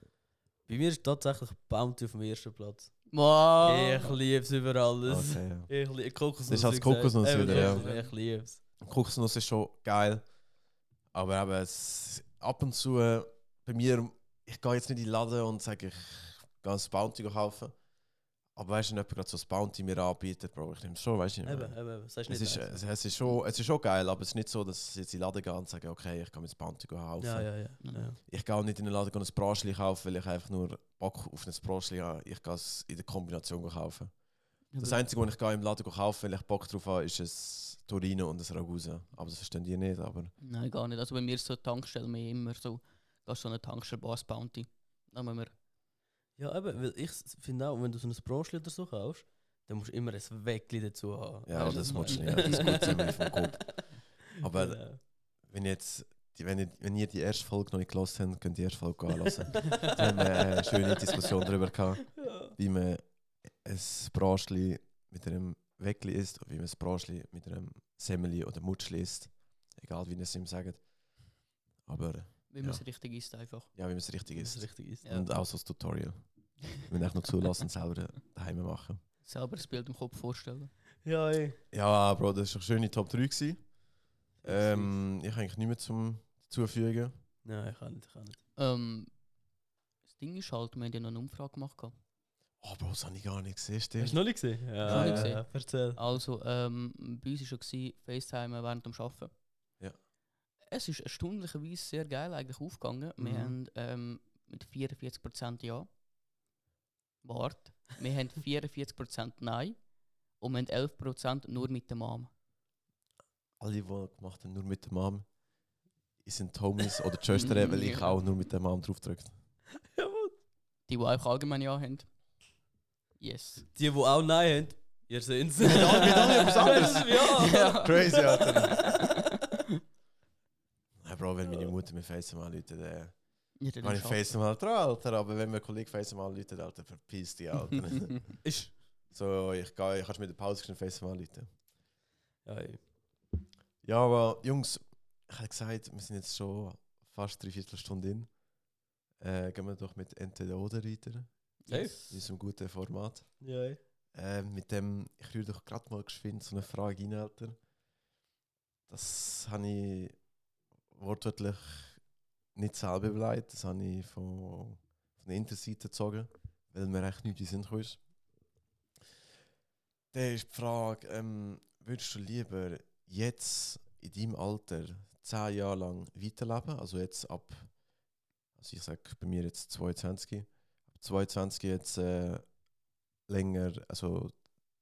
Bei 0.68 0.78
mir 0.78 0.90
ist 0.90 1.04
tatsächlich 1.04 1.50
Bounty 1.70 2.06
auf 2.06 2.12
dem 2.12 2.22
ersten 2.24 2.52
Platz. 2.54 2.92
Wow. 3.12 4.02
Ich 4.04 4.10
liebe 4.10 4.44
es 4.44 4.52
über 4.52 4.76
alles. 4.76 5.32
Okay, 5.32 5.50
ja. 5.50 5.64
Ich 5.84 5.90
liebe 5.90 6.12
Kokosnuss. 6.12 6.50
Das 6.50 6.60
ist 6.60 6.66
als. 6.66 6.82
Kokosnuss 6.82 7.38
wieder, 7.38 7.56
ja. 7.56 7.76
ja. 7.94 8.00
Ich 8.02 8.12
liebe 8.12 8.44
es. 8.44 8.62
Kokosnuss 8.90 9.36
ist 9.36 9.46
schon 9.46 9.70
geil. 9.84 10.22
Aber 11.14 11.42
eben, 11.42 11.52
es, 11.52 12.24
ab 12.40 12.62
und 12.64 12.74
zu, 12.74 13.00
äh, 13.00 13.24
bei 13.66 13.74
mir, 13.74 14.10
ich 14.48 14.62
gehe 14.62 14.74
jetzt 14.74 14.90
nicht 14.90 15.00
in 15.00 15.06
den 15.06 15.12
Laden 15.12 15.42
und 15.42 15.62
sage, 15.62 15.88
ich 15.88 15.94
gehe 16.64 16.74
ein 16.74 16.80
Bounty 16.90 17.24
kaufen. 17.24 17.72
Aber 18.56 18.70
weißt 18.70 18.90
du, 18.90 18.96
wenn 18.96 18.98
jemand 18.98 19.14
gerade 19.14 19.30
so 19.30 19.38
ein 19.38 19.48
Bounty 19.48 19.84
mir 19.84 19.98
anbietet, 20.00 20.52
Bro, 20.52 20.74
ich 20.74 20.82
nehme 20.82 20.96
es 20.96 21.02
schon, 21.02 21.20
weißt 21.20 21.38
du 21.38 21.42
nicht. 21.42 21.52
Eben, 21.52 21.72
mehr. 21.74 21.78
eben, 21.78 22.06
Es 22.06 22.18
ist, 22.18 22.58
es, 22.58 22.84
es, 22.84 23.06
ist 23.06 23.16
schon, 23.16 23.46
es 23.46 23.60
ist 23.60 23.66
schon 23.66 23.80
geil, 23.80 24.10
aber 24.10 24.22
es 24.22 24.30
ist 24.30 24.36
nicht 24.36 24.50
so, 24.50 24.64
dass 24.64 24.90
ich 24.90 24.96
jetzt 24.96 25.14
in 25.14 25.20
den 25.20 25.28
Laden 25.28 25.44
gehe 25.44 25.54
und 25.54 25.70
sage, 25.70 25.88
okay, 25.92 26.24
ich 26.24 26.32
kann 26.32 26.42
mir 26.42 26.48
das 26.48 26.56
Bounty 26.56 26.88
kaufen. 26.88 27.26
Ja, 27.26 27.40
ja, 27.40 27.58
ja. 27.58 27.70
Ja. 27.84 28.14
Ich 28.32 28.44
gehe 28.44 28.56
auch 28.56 28.64
nicht 28.64 28.80
in 28.80 28.86
den 28.86 28.94
Laden 28.94 29.12
und 29.14 29.30
ein 29.30 29.36
Braschli 29.36 29.74
kaufen, 29.74 30.06
weil 30.06 30.16
ich 30.20 30.26
einfach 30.26 30.50
nur 30.50 30.80
Bock 30.98 31.30
auf 31.32 31.46
ein 31.46 31.54
Braschli 31.62 32.00
habe. 32.00 32.24
Ich 32.26 32.42
gehe 32.42 32.54
es 32.54 32.84
in 32.88 32.96
der 32.96 33.06
Kombination 33.06 33.70
kaufen. 33.70 34.10
Das 34.72 34.92
Einzige, 34.92 35.22
was 35.22 35.34
ich 35.34 35.38
gehe 35.38 35.54
im 35.54 35.62
Laden 35.62 35.84
kaufen 35.84 36.24
weil 36.24 36.40
ich 36.40 36.46
Bock 36.46 36.68
drauf 36.68 36.86
habe, 36.88 37.04
ist 37.04 37.20
ein 37.20 37.88
Torino 37.88 38.30
und 38.30 38.40
ein 38.40 38.58
Ragusa. 38.58 39.00
Aber 39.16 39.30
das 39.30 39.38
verstehen 39.38 39.64
die 39.64 39.78
nicht. 39.78 40.00
Aber 40.00 40.24
Nein, 40.40 40.72
gar 40.72 40.88
nicht. 40.88 40.98
Also 40.98 41.14
bei 41.14 41.22
mir 41.22 41.36
ist 41.36 41.46
so 41.46 41.56
Tankstelle 41.56 42.08
mehr 42.08 42.32
immer 42.32 42.54
so, 42.56 42.80
gehst 43.28 43.42
so 43.42 43.50
eine 43.50 43.62
Tankstelle 43.62 44.00
Boss 44.02 44.24
Bounty. 44.24 44.68
Müssen 45.12 45.38
wir 45.38 45.48
Ja, 46.38 46.58
eben, 46.58 46.82
weil 46.82 46.94
ich 46.96 47.12
finde 47.40 47.70
auch, 47.70 47.82
wenn 47.82 47.92
du 47.92 47.98
so 47.98 48.08
ein 48.08 48.16
Brötchen 48.24 48.60
oder 48.60 48.70
so 48.70 48.86
kaufst, 48.86 49.26
dann 49.68 49.78
musst 49.78 49.92
du 49.92 49.96
immer 49.98 50.14
ein 50.14 50.46
Weckli 50.46 50.80
dazu 50.80 51.18
haben. 51.20 51.44
ja, 51.50 51.66
Weißt 51.66 51.78
das 51.78 51.94
was 51.94 51.94
musst 51.94 52.18
du 52.18 52.24
ich 52.24 52.36
nicht. 52.36 52.54
Das 52.60 52.66
geht 52.66 52.84
ziemlich 52.84 53.16
vom 53.16 53.32
Kopf. 53.32 53.58
Aber 54.44 54.68
Genau. 54.68 55.00
wenn, 55.52 55.66
jetzt, 55.66 56.06
die, 56.38 56.46
wenn, 56.46 56.60
ihr, 56.60 56.72
wenn 56.80 56.96
ihr 56.96 57.08
die 57.08 57.20
erste 57.20 57.44
Folge 57.46 57.72
noch 57.72 57.80
nicht 57.80 57.92
gelassen 57.92 58.32
habt, 58.32 58.42
könnt 58.42 58.54
ihr 58.58 58.62
die 58.62 58.64
erste 58.64 58.80
Folge 58.80 59.08
anhören. 59.08 59.52
da 59.54 59.98
haben 60.08 60.18
wir 60.18 60.36
eine 60.36 60.64
schöne 60.64 60.96
Diskussion 60.96 61.42
darüber 61.42 61.70
gehabt, 61.70 62.06
Ja. 62.18 62.50
wie 62.58 62.70
man 62.70 62.98
ein 63.66 63.80
Braschli 64.14 64.80
mit 65.10 65.28
einem 65.28 65.56
Weckli 65.80 66.14
isst 66.14 66.42
und 66.42 66.50
wie 66.52 66.56
man 66.56 66.66
ein 66.66 66.72
Braschli 66.80 67.24
mit 67.32 67.48
einem 67.48 67.70
Semmeli 67.98 68.46
oder 68.46 68.62
Mutschli 68.62 69.02
isst. 69.02 69.30
Egal, 69.82 70.06
wie 70.08 70.14
ihr 70.14 70.22
es 70.22 70.36
ihm 70.36 70.46
sagt. 70.46 70.80
Aber 71.88 72.14
wie 72.50 72.62
man 72.62 72.66
Ja. 72.66 72.72
es 72.72 72.86
richtig 72.86 73.14
isst 73.14 73.36
einfach. 73.36 73.66
ja, 73.76 73.86
wie 73.86 73.90
man 73.90 73.98
es 73.98 74.12
richtig 74.14 74.38
isst. 74.38 74.62
richtig 74.62 74.88
ist. 74.88 75.04
Ja. 75.04 75.18
Und 75.18 75.32
auch 75.34 75.46
so 75.46 75.54
das 75.54 75.64
Tutorial. 75.64 76.14
Wenn 76.90 77.04
ich 77.04 77.14
noch 77.14 77.24
zulassen, 77.24 77.70
selber 77.70 78.08
daheim 78.34 78.62
machen. 78.64 79.00
Selber 79.24 79.56
das 79.58 79.68
Bild 79.68 79.88
im 79.90 79.96
Kopf 79.96 80.18
vorstellen. 80.18 80.70
Ja, 81.04 81.30
ey. 81.30 81.54
Ja, 81.74 82.14
Bro, 82.16 82.34
das 82.34 82.54
war 82.56 82.60
eine 82.60 82.64
schöne 82.64 82.90
Top 82.92 83.10
3. 83.10 83.18
Gewesen. 83.28 83.58
Ähm, 84.44 85.20
ich 85.24 85.32
habe 85.32 85.42
eigentlich 85.42 85.58
nicht 85.58 85.68
mehr 85.68 85.78
zum 85.78 86.20
Zufügen. 86.48 87.12
Nein, 87.44 87.70
ich 87.72 87.78
kann 87.80 87.94
nicht, 87.94 88.06
ich 88.08 88.14
kann 88.14 88.24
nicht. 88.24 88.40
Ähm, 88.58 89.08
das 90.06 90.18
Ding 90.18 90.36
ist 90.38 90.52
halt, 90.52 90.76
wir 90.76 90.86
haben 90.86 90.94
ja 90.94 91.00
noch 91.00 91.10
eine 91.10 91.20
Umfrage 91.20 91.52
gemacht. 91.54 91.78
gehabt. 91.78 91.96
Oh, 92.62 92.76
Bro, 92.80 92.90
das 92.90 93.06
habe 93.06 93.16
ich 93.18 93.24
gar 93.24 93.42
nicht 93.42 93.56
gesehen, 93.56 93.76
Hast 93.76 93.86
stimmt. 93.86 94.12
du 94.12 94.16
noch 94.16 94.24
nicht 94.24 94.34
gesehen? 94.42 94.66
Ja, 94.68 95.06
ja, 95.06 95.12
gesehen. 95.12 95.32
ja, 95.32 95.46
erzähl. 95.54 95.94
Also, 95.98 96.44
ähm, 96.44 96.94
bei 97.22 97.32
uns 97.32 97.42
war 97.52 97.60
schon 97.60 97.94
FaceTime 98.06 98.64
während 98.64 98.86
dem 98.86 98.94
Arbeiten. 98.98 99.30
Es 100.70 100.88
ist 100.90 101.00
erstaunlicherweise 101.00 101.78
sehr 101.84 102.06
geil 102.06 102.34
eigentlich 102.34 102.60
aufgegangen. 102.60 103.12
Wir 103.18 103.32
Mhm. 103.34 103.38
haben 103.38 103.68
ähm, 103.76 104.20
mit 104.48 104.66
44% 104.66 105.64
Ja. 105.64 105.88
Wart. 107.24 107.72
Wir 108.00 108.14
haben 108.16 108.30
44% 108.44 109.34
Nein. 109.40 109.76
Und 110.40 110.54
wir 110.54 110.60
haben 110.60 110.68
11% 110.90 111.50
nur 111.50 111.70
mit 111.70 111.90
der 111.90 111.98
Mom. 111.98 112.28
Alle, 113.60 113.74
die 113.74 113.82
gemacht 113.82 114.44
haben, 114.44 114.54
nur 114.54 114.64
mit 114.64 114.86
der 114.86 114.94
Mom, 114.94 115.24
sind 116.28 116.60
Homies 116.62 117.02
oder 117.02 117.18
die 117.18 117.26
Schwestern, 117.26 117.58
weil 117.72 117.84
ich 117.84 118.00
auch 118.02 118.22
nur 118.22 118.36
mit 118.36 118.52
der 118.52 118.60
Mom 118.60 118.82
drauf 118.82 119.00
drückt. 119.00 119.26
Jawohl. 119.98 120.32
Die, 120.90 120.98
die 120.98 121.04
einfach 121.06 121.32
allgemein 121.32 121.62
Ja 121.62 121.80
haben. 121.80 121.98
Yes. 123.20 123.66
Die, 123.80 123.90
die 123.90 123.90
auch 123.90 124.22
Nein 124.22 124.66
haben, 124.68 124.76
ihr 125.08 125.22
seht 125.22 125.48
es. 125.50 125.58
Mit 125.58 125.72
allem 125.72 126.48
etwas 126.48 126.58
anderes. 126.58 126.94
ja. 127.54 127.84
Crazy, 127.84 128.18
Alter. 128.18 128.87
Bro, 131.18 131.38
wenn 131.38 131.50
meine 131.50 131.68
Mutter 131.68 131.94
mir 131.94 132.04
FaceTime 132.04 132.44
anruft, 132.44 132.72
dann 132.72 132.80
Ja, 133.60 133.72
dann 133.72 133.84
kann 133.84 133.96
ich 133.96 134.02
FaceTime 134.02 134.44
halt 134.44 134.62
dran, 134.62 134.90
Alter. 134.90 135.14
Aber 135.14 135.38
wenn 135.38 135.50
mein 135.50 135.62
Kollege 135.62 135.90
FaceTime 135.90 136.22
anruft, 136.24 136.54
Alter, 136.54 136.84
verpiss 136.84 137.36
dich, 137.36 137.52
Alter. 137.52 137.84
Ist. 138.44 138.72
so, 139.12 139.52
ich 139.54 139.76
gehe, 139.76 140.00
ich 140.00 140.06
kannst 140.06 140.20
mit 140.20 140.30
der 140.30 140.36
Pause 140.36 140.64
schnell 140.64 140.78
FaceTime 140.78 141.12
anrufen. 141.12 141.48
Ja, 142.46 142.54
ey. 142.56 142.80
Ja, 143.84 143.98
aber 143.98 144.40
Jungs, 144.44 144.80
ich 145.30 145.38
habe 145.38 145.48
gesagt, 145.48 145.94
wir 145.94 146.02
sind 146.02 146.16
jetzt 146.18 146.36
schon 146.36 146.74
fast 147.14 147.44
drei 147.44 147.52
Viertelstunde 147.52 148.10
in. 148.10 148.28
Äh, 149.20 149.52
gehen 149.52 149.66
wir 149.66 149.76
doch 149.76 149.96
mit 149.96 150.16
Entweder 150.18 150.58
oder 150.58 150.84
weiter. 150.84 151.26
Yes. 151.66 152.12
In 152.12 152.18
diesem 152.18 152.40
guten 152.40 152.70
Format. 152.70 153.26
Ja, 153.40 153.64
ey. 153.64 153.78
Äh, 154.14 154.42
mit 154.44 154.72
dem, 154.72 155.06
ich 155.20 155.34
rühre 155.34 155.46
doch 155.46 155.66
gerade 155.66 155.90
mal 155.90 156.04
geschwind 156.04 156.44
so 156.44 156.56
eine 156.56 156.64
Frage 156.64 157.04
rein, 157.04 157.14
Alter. 157.14 157.56
Das 158.90 159.48
habe 159.50 159.68
ich 159.68 160.17
wortwörtlich 160.98 161.56
nicht 162.56 162.76
selber 162.76 163.08
überlegt, 163.08 163.54
das 163.54 163.64
habe 163.64 163.84
ich 163.84 164.06
von, 164.06 164.78
von 165.16 165.28
der 165.28 165.36
Interseite 165.36 165.88
gezogen, 165.88 166.28
weil 166.74 166.88
mir 166.88 167.08
echt 167.08 167.24
nichts 167.24 167.42
in 167.42 167.48
Sinn 167.48 167.62
gekommen 167.62 167.82
ist. 167.82 168.00
Da 170.14 170.22
ist 170.22 170.48
die 170.50 170.56
Frage, 170.56 171.08
ähm, 171.10 171.60
würdest 171.80 172.16
du 172.16 172.20
lieber 172.20 172.78
jetzt 173.06 173.80
in 174.02 174.12
deinem 174.14 174.36
Alter 174.36 174.86
zehn 175.22 175.56
Jahre 175.58 175.76
lang 175.76 176.08
weiterleben, 176.16 176.80
also 176.80 176.98
jetzt 176.98 177.30
ab, 177.30 177.54
also 178.58 178.76
ich 178.76 178.84
sage 178.84 179.02
bei 179.20 179.28
mir 179.28 179.44
jetzt 179.44 179.72
22, 179.72 180.40
ab 180.40 181.04
22 181.04 181.64
jetzt 181.64 181.98
äh, 181.98 182.40
länger, 183.28 183.74
also 183.88 184.32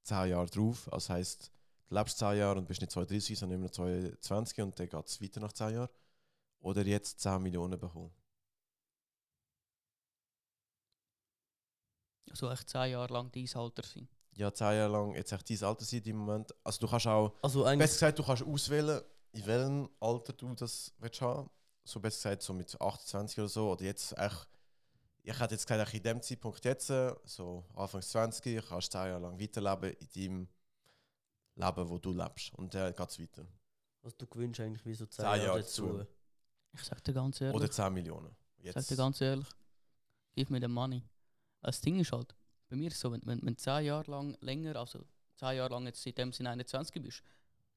10 0.04 0.30
Jahre 0.30 0.46
drauf. 0.46 0.88
Das 0.90 1.10
heisst, 1.10 1.50
du 1.88 1.96
lebst 1.96 2.18
10 2.18 2.38
Jahre 2.38 2.58
und 2.58 2.68
bist 2.68 2.80
nicht 2.80 2.92
32, 2.92 3.38
sondern 3.38 3.58
immer 3.58 3.66
noch 3.66 3.72
22 3.72 4.62
und 4.62 4.78
dann 4.78 4.88
geht 4.88 5.06
es 5.06 5.20
weiter 5.20 5.40
nach 5.40 5.52
10 5.52 5.74
Jahren. 5.74 5.88
Oder 6.66 6.84
jetzt 6.84 7.20
10 7.20 7.40
Millionen 7.40 7.78
bekommen. 7.78 8.12
So 12.32 12.50
echt 12.50 12.68
10 12.68 12.90
Jahre 12.90 13.12
lang 13.12 13.30
dein 13.30 13.48
Alter 13.54 13.84
sein. 13.84 14.08
Ja, 14.32 14.52
10 14.52 14.66
Jahre 14.74 14.90
lang, 14.92 15.14
jetzt 15.14 15.30
echt 15.30 15.48
dein 15.48 15.62
Alter 15.62 15.84
sein 15.84 16.02
im 16.02 16.16
Moment. 16.16 16.52
Also 16.64 16.80
du 16.80 16.88
kannst 16.88 17.06
auch, 17.06 17.32
Also 17.40 17.62
besser 17.62 17.78
gesagt, 17.78 18.18
du 18.18 18.24
kannst 18.24 18.42
auswählen, 18.42 19.00
in 19.30 19.46
welchem 19.46 19.88
Alter 20.00 20.32
du 20.32 20.54
das 20.56 20.92
willst 20.98 21.20
haben. 21.20 21.48
So 21.84 22.00
besser 22.00 22.30
gesagt, 22.30 22.42
so 22.42 22.52
mit 22.52 22.80
28 22.80 23.38
oder 23.38 23.48
so. 23.48 23.70
Oder 23.70 23.84
jetzt 23.84 24.18
echt, 24.18 24.48
ich 25.22 25.38
hätte 25.38 25.54
jetzt 25.54 25.68
gesagt, 25.68 25.94
in 25.94 26.02
dem 26.02 26.20
Zeitpunkt 26.20 26.64
jetzt, 26.64 26.90
äh, 26.90 27.14
so 27.26 27.64
Anfang 27.76 28.02
20, 28.02 28.66
kannst 28.68 28.92
du 28.92 28.98
10 28.98 29.06
Jahre 29.06 29.22
lang 29.22 29.38
weiterleben 29.40 29.92
in 29.92 30.08
deinem 30.12 30.48
Leben, 31.54 31.88
wo 31.88 31.98
du 31.98 32.10
lebst. 32.10 32.52
Und 32.54 32.74
dann 32.74 32.92
geht 32.92 33.08
es 33.08 33.20
weiter. 33.20 33.46
Was 34.02 34.16
du 34.16 34.26
gewünscht 34.26 34.58
eigentlich 34.58 34.84
wie 34.84 34.94
so 34.94 35.06
10 35.06 35.12
Zehn 35.12 35.24
Jahre 35.24 35.44
Jahre 35.44 35.60
dazu. 35.60 36.04
Ich 36.76 36.84
sag 36.84 37.02
dir 37.04 37.12
ganz 37.14 37.40
ehrlich. 37.40 37.56
Oder 37.56 37.70
10 37.70 37.92
Millionen. 37.92 38.34
Ich 38.58 38.66
sag 38.72 38.76
Jetzt. 38.76 38.90
dir 38.90 38.96
ganz 38.96 39.20
ehrlich, 39.20 39.46
gib 40.34 40.50
mir 40.50 40.60
den 40.60 40.72
Money. 40.72 41.02
Das 41.62 41.80
Ding 41.80 41.98
ist 42.00 42.12
halt, 42.12 42.34
bei 42.68 42.76
mir 42.76 42.88
ist 42.88 42.94
es 42.94 43.00
so, 43.00 43.12
wenn, 43.12 43.22
wenn, 43.24 43.40
wenn 43.42 43.54
du 43.54 43.56
10 43.56 43.84
Jahre 43.84 44.10
lang 44.10 44.36
länger, 44.40 44.76
also 44.76 45.00
10 45.36 45.56
Jahre 45.56 45.70
lang 45.72 45.86
jetzt 45.86 46.02
seitdem 46.02 46.30
du 46.30 46.48
21 46.48 47.02
bist, 47.02 47.22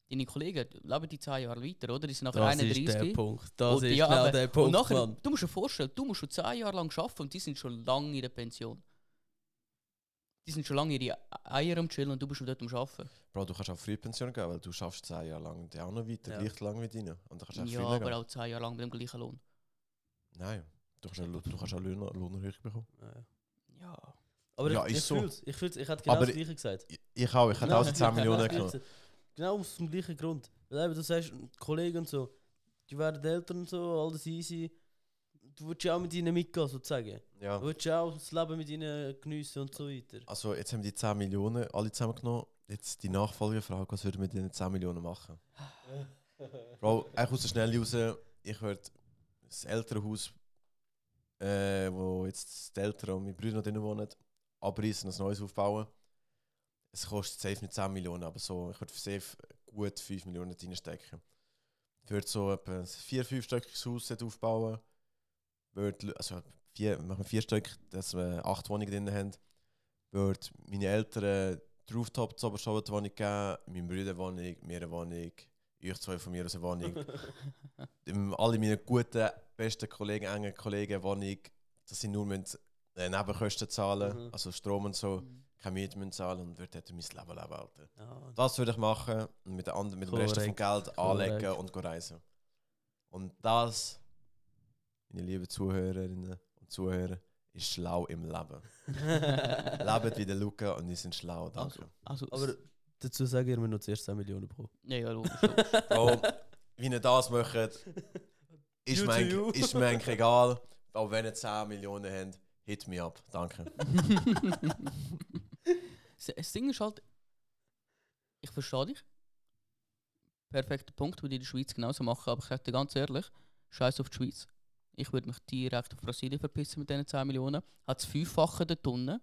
deine 0.09 0.25
Kollegen 0.25 0.67
leben 0.83 1.09
die 1.09 1.19
10 1.19 1.43
Jahre 1.43 1.63
weiter, 1.63 1.93
oder? 1.93 2.07
Die 2.07 2.13
sind 2.13 2.25
nachher 2.25 2.39
Das 2.41 2.59
31. 2.59 2.85
ist 2.87 2.93
der 2.95 3.13
Punkt. 3.13 3.51
Das 3.57 3.77
Und 3.77 3.83
ist 3.85 3.95
ja, 3.95 4.07
genau 4.07 4.19
aber- 4.21 4.31
der 4.31 4.43
und 4.45 4.51
Punkt, 4.51 4.71
nachher, 4.71 4.97
Mann. 5.07 5.17
du 5.21 5.29
musst 5.29 5.43
dir 5.43 5.47
vorstellen, 5.47 5.91
du 5.95 6.05
musst 6.05 6.19
schon 6.19 6.29
10 6.29 6.57
Jahre 6.57 6.75
lang 6.75 6.91
arbeiten 6.97 7.21
und 7.23 7.33
die 7.33 7.39
sind 7.39 7.57
schon 7.57 7.85
lange 7.85 8.15
in 8.15 8.21
der 8.21 8.29
Pension. 8.29 8.81
Die 10.49 10.53
sind 10.53 10.65
schon 10.65 10.77
lange 10.77 10.95
ihre 10.97 11.15
Eier 11.43 11.77
am 11.77 11.87
Chillen 11.87 12.09
und 12.09 12.19
du 12.19 12.25
bist 12.25 12.39
schon 12.39 12.47
dort 12.47 12.59
am 12.59 12.67
Arbeiten. 12.75 13.07
Bro, 13.31 13.45
du 13.45 13.53
kannst 13.53 13.69
auch 13.69 13.77
Frühpension 13.77 14.33
gehen, 14.33 14.49
weil 14.49 14.59
du 14.59 14.71
schaffst 14.71 15.05
10 15.05 15.27
Jahre 15.27 15.43
lang 15.43 15.59
und 15.61 15.77
auch 15.79 15.91
noch 15.91 16.07
weiter, 16.07 16.31
Ja. 16.31 16.39
gleich 16.39 16.59
lang 16.59 16.81
wie 16.81 16.87
deine. 16.87 17.11
Und 17.29 17.39
dann 17.39 17.47
kannst 17.47 17.57
du 17.59 17.61
auch 17.61 17.67
Ja, 17.67 17.87
aber 17.97 17.99
gehen. 18.05 18.13
auch 18.15 18.25
10 18.25 18.49
Jahre 18.49 18.63
lang 18.63 18.75
mit 18.75 18.81
dem 18.81 18.89
gleichen 18.89 19.19
Lohn. 19.19 19.39
Nein, 20.39 20.63
du 21.01 21.09
kannst 21.09 21.21
auch, 21.21 21.41
du 21.51 21.55
kannst 21.57 21.73
auch 21.75 21.79
Lohn, 21.79 21.99
Lohnerhöhung 21.99 22.53
bekommen. 22.63 22.87
Ja, 22.99 23.23
ja. 23.81 24.13
Aber 24.55 24.71
Ja, 24.71 24.85
ich, 24.87 24.93
ist 24.93 24.97
ich 24.97 25.03
so. 25.05 25.19
fühl's. 25.19 25.41
Ich 25.45 25.55
fühl's. 25.55 25.75
Ich 25.77 25.87
hätte 25.87 26.01
genau 26.03 26.15
Aber 26.15 26.25
das 26.25 26.33
gleiche 26.35 26.55
gesagt. 26.55 26.85
Ich, 26.89 26.99
ich 27.13 27.35
auch, 27.35 27.51
ich 27.51 27.61
hätte 27.61 27.77
auch 27.77 27.85
die 27.85 27.93
10 27.93 28.15
Millionen 28.15 28.47
genommen. 28.47 28.81
Genau 29.35 29.59
aus 29.59 29.75
dem 29.77 29.91
gleichen 29.91 30.17
Grund. 30.17 30.49
Weil 30.69 30.85
eben, 30.85 30.95
du 30.95 31.03
sagst, 31.03 31.29
die 31.31 31.57
Kollegen 31.59 31.99
und 31.99 32.07
so, 32.09 32.33
die 32.89 32.97
werden 32.97 33.23
älter 33.23 33.53
und 33.53 33.69
so, 33.69 34.01
alles 34.01 34.25
easy. 34.25 34.71
Du 35.59 35.67
willst 35.67 35.83
ja 35.83 35.95
auch 35.95 35.99
mit 35.99 36.13
ihnen 36.13 36.33
mitgehen, 36.33 36.67
sozusagen. 36.69 37.19
Ja. 37.41 37.59
Du 37.59 37.65
willst 37.65 37.83
ja 37.83 37.99
auch 37.99 38.13
das 38.13 38.31
Leben 38.31 38.57
mit 38.57 38.69
ihnen 38.69 39.19
geniessen 39.19 39.59
und 39.59 39.75
so 39.75 39.89
weiter. 39.89 40.19
Also 40.25 40.55
jetzt 40.55 40.71
haben 40.71 40.81
wir 40.81 40.91
die 40.91 40.95
10 40.95 41.17
Millionen 41.17 41.67
alle 41.73 41.91
zusammengenommen. 41.91 42.45
Jetzt 42.69 43.03
die 43.03 43.09
Nachfolgefrage, 43.09 43.91
was 43.91 44.05
würden 44.05 44.21
wir 44.21 44.21
mit 44.21 44.33
den 44.33 44.51
10 44.51 44.71
Millionen 44.71 45.03
machen? 45.03 45.37
Bro, 46.79 47.09
eigentlich 47.13 47.31
aus 47.31 47.41
der 47.41 47.47
Schnelle 47.49 47.77
raus, 47.77 48.17
ich 48.41 48.61
würde 48.61 48.81
das 49.47 49.65
ältere 49.65 50.01
Haus, 50.01 50.31
äh, 51.39 51.91
wo 51.91 52.25
jetzt 52.25 52.75
die 52.77 52.79
Eltern 52.79 53.15
und 53.15 53.23
meine 53.23 53.33
Brüder 53.33 53.57
noch 53.57 53.63
drin 53.63 53.81
wohnen, 53.81 54.07
abreißen 54.61 55.09
und 55.09 55.15
ein 55.15 55.19
neues 55.25 55.41
aufbauen. 55.41 55.87
Es 56.93 57.05
kostet 57.05 57.41
safe 57.41 57.65
nicht 57.65 57.73
10 57.73 57.91
Millionen, 57.91 58.23
aber 58.23 58.39
so, 58.39 58.71
ich 58.71 58.79
würde 58.79 58.93
safe 58.93 59.35
gut 59.65 59.99
5 59.99 60.25
Millionen 60.25 60.53
reinstecken. 60.53 61.21
Ich 62.05 62.11
würde 62.11 62.27
so 62.27 62.53
etwa 62.53 62.79
ein 62.79 62.85
4-5-stöckiges 62.85 63.85
Haus 63.85 64.11
aufbauen. 64.23 64.79
Würde, 65.73 66.13
also 66.17 66.41
vier, 66.73 66.99
machen 67.01 67.19
wir 67.19 67.25
vier 67.25 67.41
Stück, 67.41 67.69
dass 67.89 68.13
wir 68.13 68.45
acht 68.45 68.69
Wohnungen 68.69 68.89
drin 68.91 69.11
haben. 69.13 69.31
Würde 70.11 70.39
meine 70.67 70.87
Eltern 70.87 71.61
die 71.87 71.93
Rooftop 71.93 72.37
zur 72.39 72.49
obersten 72.49 72.71
Wohnung 72.91 73.11
geben, 73.15 73.57
meinem 73.67 73.87
Bruder 73.87 74.17
Wohnung, 74.17 74.55
mir 74.61 74.77
eine 74.77 74.89
Wohnung, 74.91 75.31
euch 75.83 75.99
zwei 75.99 76.17
von 76.19 76.31
mir 76.31 76.45
aus 76.45 76.55
eine 76.55 76.63
Wohnung. 76.63 76.95
Alle 78.37 78.59
meine 78.59 78.77
guten, 78.77 79.29
besten 79.55 79.87
Kollegen, 79.89 80.25
engen 80.25 80.53
Kollegen 80.55 80.93
eine 80.95 81.03
Wohnung, 81.03 81.37
dass 81.87 81.99
sie 81.99 82.07
nur 82.07 82.25
müssen, 82.25 82.59
äh, 82.95 83.09
Nebenkosten 83.09 83.69
zahlen, 83.69 84.25
Mhm. 84.27 84.29
also 84.33 84.51
Strom 84.51 84.85
und 84.85 84.95
so, 84.95 85.21
Mhm. 85.21 85.45
keine 85.59 85.73
Miete 85.75 85.97
müssen 85.97 86.11
zahlen 86.11 86.41
und 86.41 86.57
würde 86.59 86.71
dort 86.81 86.89
mein 86.91 86.99
Leben 87.01 87.39
leben. 87.39 87.53
Alter. 87.53 87.89
Ja, 87.97 88.31
Das 88.35 88.57
würde 88.57 88.71
ich 88.71 88.77
machen 88.77 89.27
und 89.45 89.55
mit, 89.55 89.67
der 89.67 89.83
mit 89.83 90.09
dem 90.09 90.15
Rest 90.15 90.35
vom 90.35 90.55
Korrekt, 90.55 90.57
Geld 90.85 90.99
anlegen 90.99 91.39
korrekt. 91.39 91.59
und 91.59 91.73
go 91.73 91.79
reisen. 91.79 92.21
Und 93.09 93.33
das, 93.41 93.99
meine 95.09 95.25
lieben 95.25 95.47
Zuhörerinnen 95.49 96.37
und 96.59 96.71
Zuhörer, 96.71 97.19
ist 97.53 97.67
schlau 97.71 98.05
im 98.07 98.23
Leben. 98.25 98.61
Lebt 98.87 100.17
wie 100.17 100.25
der 100.25 100.35
Luca 100.35 100.73
und 100.73 100.87
die 100.87 100.95
sind 100.95 101.15
schlau, 101.15 101.49
danke. 101.49 101.89
Also, 102.05 102.27
Aber 102.31 102.53
dazu 102.99 103.25
sagen 103.25 103.47
wir 103.47 103.67
noch 103.67 103.79
zuerst 103.79 104.05
10 104.05 104.15
Millionen 104.17 104.47
pro. 104.47 104.69
ja, 104.83 104.97
ja, 104.97 105.11
logisch. 105.11 105.31
Bro, 105.89 106.21
wie 106.77 106.87
ihr 106.87 106.99
das 106.99 107.29
macht, 107.29 107.55
ist 108.85 109.05
you. 109.05 109.49
ist 109.51 109.73
mir 109.73 109.87
eigentlich 109.87 110.07
egal. 110.15 110.61
Aber 110.93 111.11
wenn 111.11 111.25
ihr 111.25 111.33
10 111.33 111.67
Millionen 111.67 112.11
habt, 112.11 112.39
hit 112.63 112.87
me 112.87 113.01
up. 113.03 113.21
Danke. 113.31 113.65
Das- 116.17 116.35
Das 116.35 116.51
Ding 116.51 116.69
ist 116.69 116.79
halt, 116.79 117.01
ich 118.41 118.51
verstehe 118.51 118.85
dich. 118.87 119.03
Perfekter 120.49 120.93
Punkt, 120.93 121.21
würde 121.21 121.35
ich 121.35 121.39
in 121.39 121.41
der 121.43 121.47
Schweiz 121.47 121.73
genauso 121.73 122.03
machen, 122.03 122.29
aber 122.29 122.39
ich 122.41 122.45
sage 122.49 122.63
dir 122.63 122.71
ganz 122.71 122.95
ehrlich, 122.95 123.25
scheiß 123.69 123.99
auf 123.99 124.09
die 124.09 124.15
Schweiz. 124.17 124.47
Ich 124.99 125.13
würde 125.13 125.27
mich 125.27 125.39
direkt 125.39 125.93
auf 125.93 126.01
Brasilien 126.01 126.39
verpissen 126.39 126.79
mit 126.79 126.89
diesen 126.89 127.07
10 127.07 127.25
Millionen, 127.25 127.61
hat 127.87 127.99
das 127.99 128.05
Fünffache 128.05 128.65
dort 128.65 128.85
unten 128.85 129.19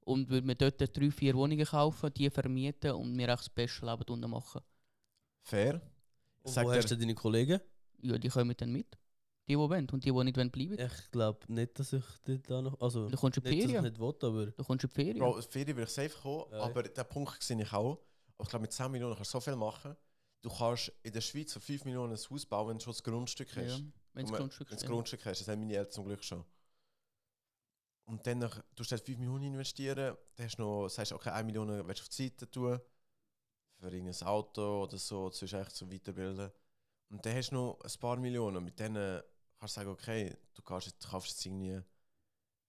und 0.00 0.28
würde 0.30 0.46
mir 0.46 0.54
dort 0.54 0.80
drei, 0.96 1.10
vier 1.10 1.34
Wohnungen 1.34 1.64
kaufen, 1.64 2.12
die 2.14 2.30
vermieten 2.30 2.92
und 2.92 3.14
mir 3.14 3.32
auch 3.32 3.38
das 3.38 3.50
beste 3.50 3.84
Leben 3.84 4.02
unten 4.08 4.30
machen. 4.30 4.62
Fair. 5.42 5.80
Und 6.42 6.52
sag 6.52 6.66
wo 6.66 6.70
dir, 6.72 6.78
hast 6.78 6.90
du 6.90 6.96
deine 6.96 7.14
Kollegen? 7.14 7.60
Ja, 8.02 8.16
die 8.16 8.28
kommen 8.28 8.54
dann 8.56 8.72
mit. 8.72 8.86
Die, 9.46 9.52
die 9.52 9.58
wollen 9.58 9.88
und 9.90 10.04
die, 10.04 10.10
die 10.10 10.24
nicht 10.24 10.36
wollen 10.36 10.50
bleiben. 10.50 10.78
Ich 10.78 11.10
glaube 11.10 11.52
nicht, 11.52 11.78
dass 11.78 11.92
ich 11.92 12.04
dort 12.24 12.48
da 12.50 12.62
noch. 12.62 12.80
Also, 12.80 13.08
Du 13.08 13.16
kommst 13.16 13.38
in 13.38 13.44
die 13.44 13.50
nicht, 13.50 13.62
dass 13.62 13.64
ich 13.64 13.72
Ferien. 13.72 13.92
nicht 13.92 14.00
will, 14.00 14.28
aber. 14.28 14.46
Du 14.46 14.64
kommst 14.64 14.84
in 14.84 14.88
die 14.90 14.94
Ferien. 14.94 15.18
Bro, 15.18 15.42
Ferien 15.42 15.76
würde 15.76 15.82
ich 15.82 15.90
safe 15.90 16.10
kommen, 16.22 16.44
Ja. 16.52 16.60
aber 16.60 16.82
der 16.84 17.04
Punkt 17.04 17.42
sehe 17.42 17.60
ich 17.60 17.72
auch. 17.72 17.98
Aber 18.38 18.44
ich 18.44 18.48
glaube, 18.48 18.62
mit 18.62 18.72
10 18.72 18.90
Millionen 18.90 19.14
kannst 19.16 19.34
du 19.34 19.38
so 19.38 19.40
viel 19.40 19.56
machen. 19.56 19.96
Du 20.42 20.48
kannst 20.48 20.90
in 21.02 21.12
der 21.12 21.20
Schweiz 21.20 21.52
für 21.52 21.60
5 21.60 21.84
Millionen 21.84 22.14
ein 22.14 22.18
Haus 22.18 22.46
bauen, 22.46 22.68
wenn 22.68 22.78
du 22.78 22.84
schon 22.84 22.92
das 22.92 23.02
Grundstück 23.02 23.54
ja, 23.54 23.62
hast. 23.62 23.68
Grundstück 23.68 23.99
Wenn 24.12 24.26
du 24.26 24.32
ist. 24.74 24.82
das 24.82 24.84
Grundstück 24.84 25.24
hast, 25.24 25.40
das 25.40 25.48
haben 25.48 25.60
meine 25.60 25.74
Eltern 25.76 25.92
zum 25.92 26.04
Glück 26.04 26.22
schon. 26.24 26.44
Und 28.06 28.26
dann 28.26 28.38
nach- 28.38 28.62
du 28.74 28.82
hast 28.82 29.04
5 29.04 29.18
Millionen 29.18 29.44
investieren, 29.44 30.16
dann 30.36 30.46
hast 30.46 30.56
du 30.58 30.62
noch, 30.62 30.88
sagst 30.88 31.12
du, 31.12 31.16
okay, 31.16 31.30
1 31.30 31.46
Million 31.46 31.68
willst 31.86 32.00
du 32.00 32.02
auf 32.04 32.08
die 32.08 32.24
Seite 32.24 32.50
tun, 32.50 32.80
für 33.78 33.90
irgendein 33.92 34.26
Auto 34.26 34.82
oder 34.84 34.98
so, 34.98 35.28
das 35.28 35.42
ist 35.42 35.52
echt 35.52 35.72
so 35.76 35.90
weiterbilden. 35.90 36.50
Und 37.08 37.24
dann 37.24 37.36
hast 37.36 37.50
du 37.50 37.54
noch 37.54 37.80
ein 37.80 38.00
paar 38.00 38.16
Millionen, 38.16 38.56
und 38.58 38.64
mit 38.64 38.78
denen 38.78 39.22
kannst 39.58 39.76
du 39.76 39.80
sagen, 39.80 39.90
okay, 39.90 40.36
du 40.54 40.62
kannst 40.62 40.86
jetzt, 40.88 41.08
kaufst 41.08 41.30
jetzt 41.30 41.46
irgendwie 41.46 41.80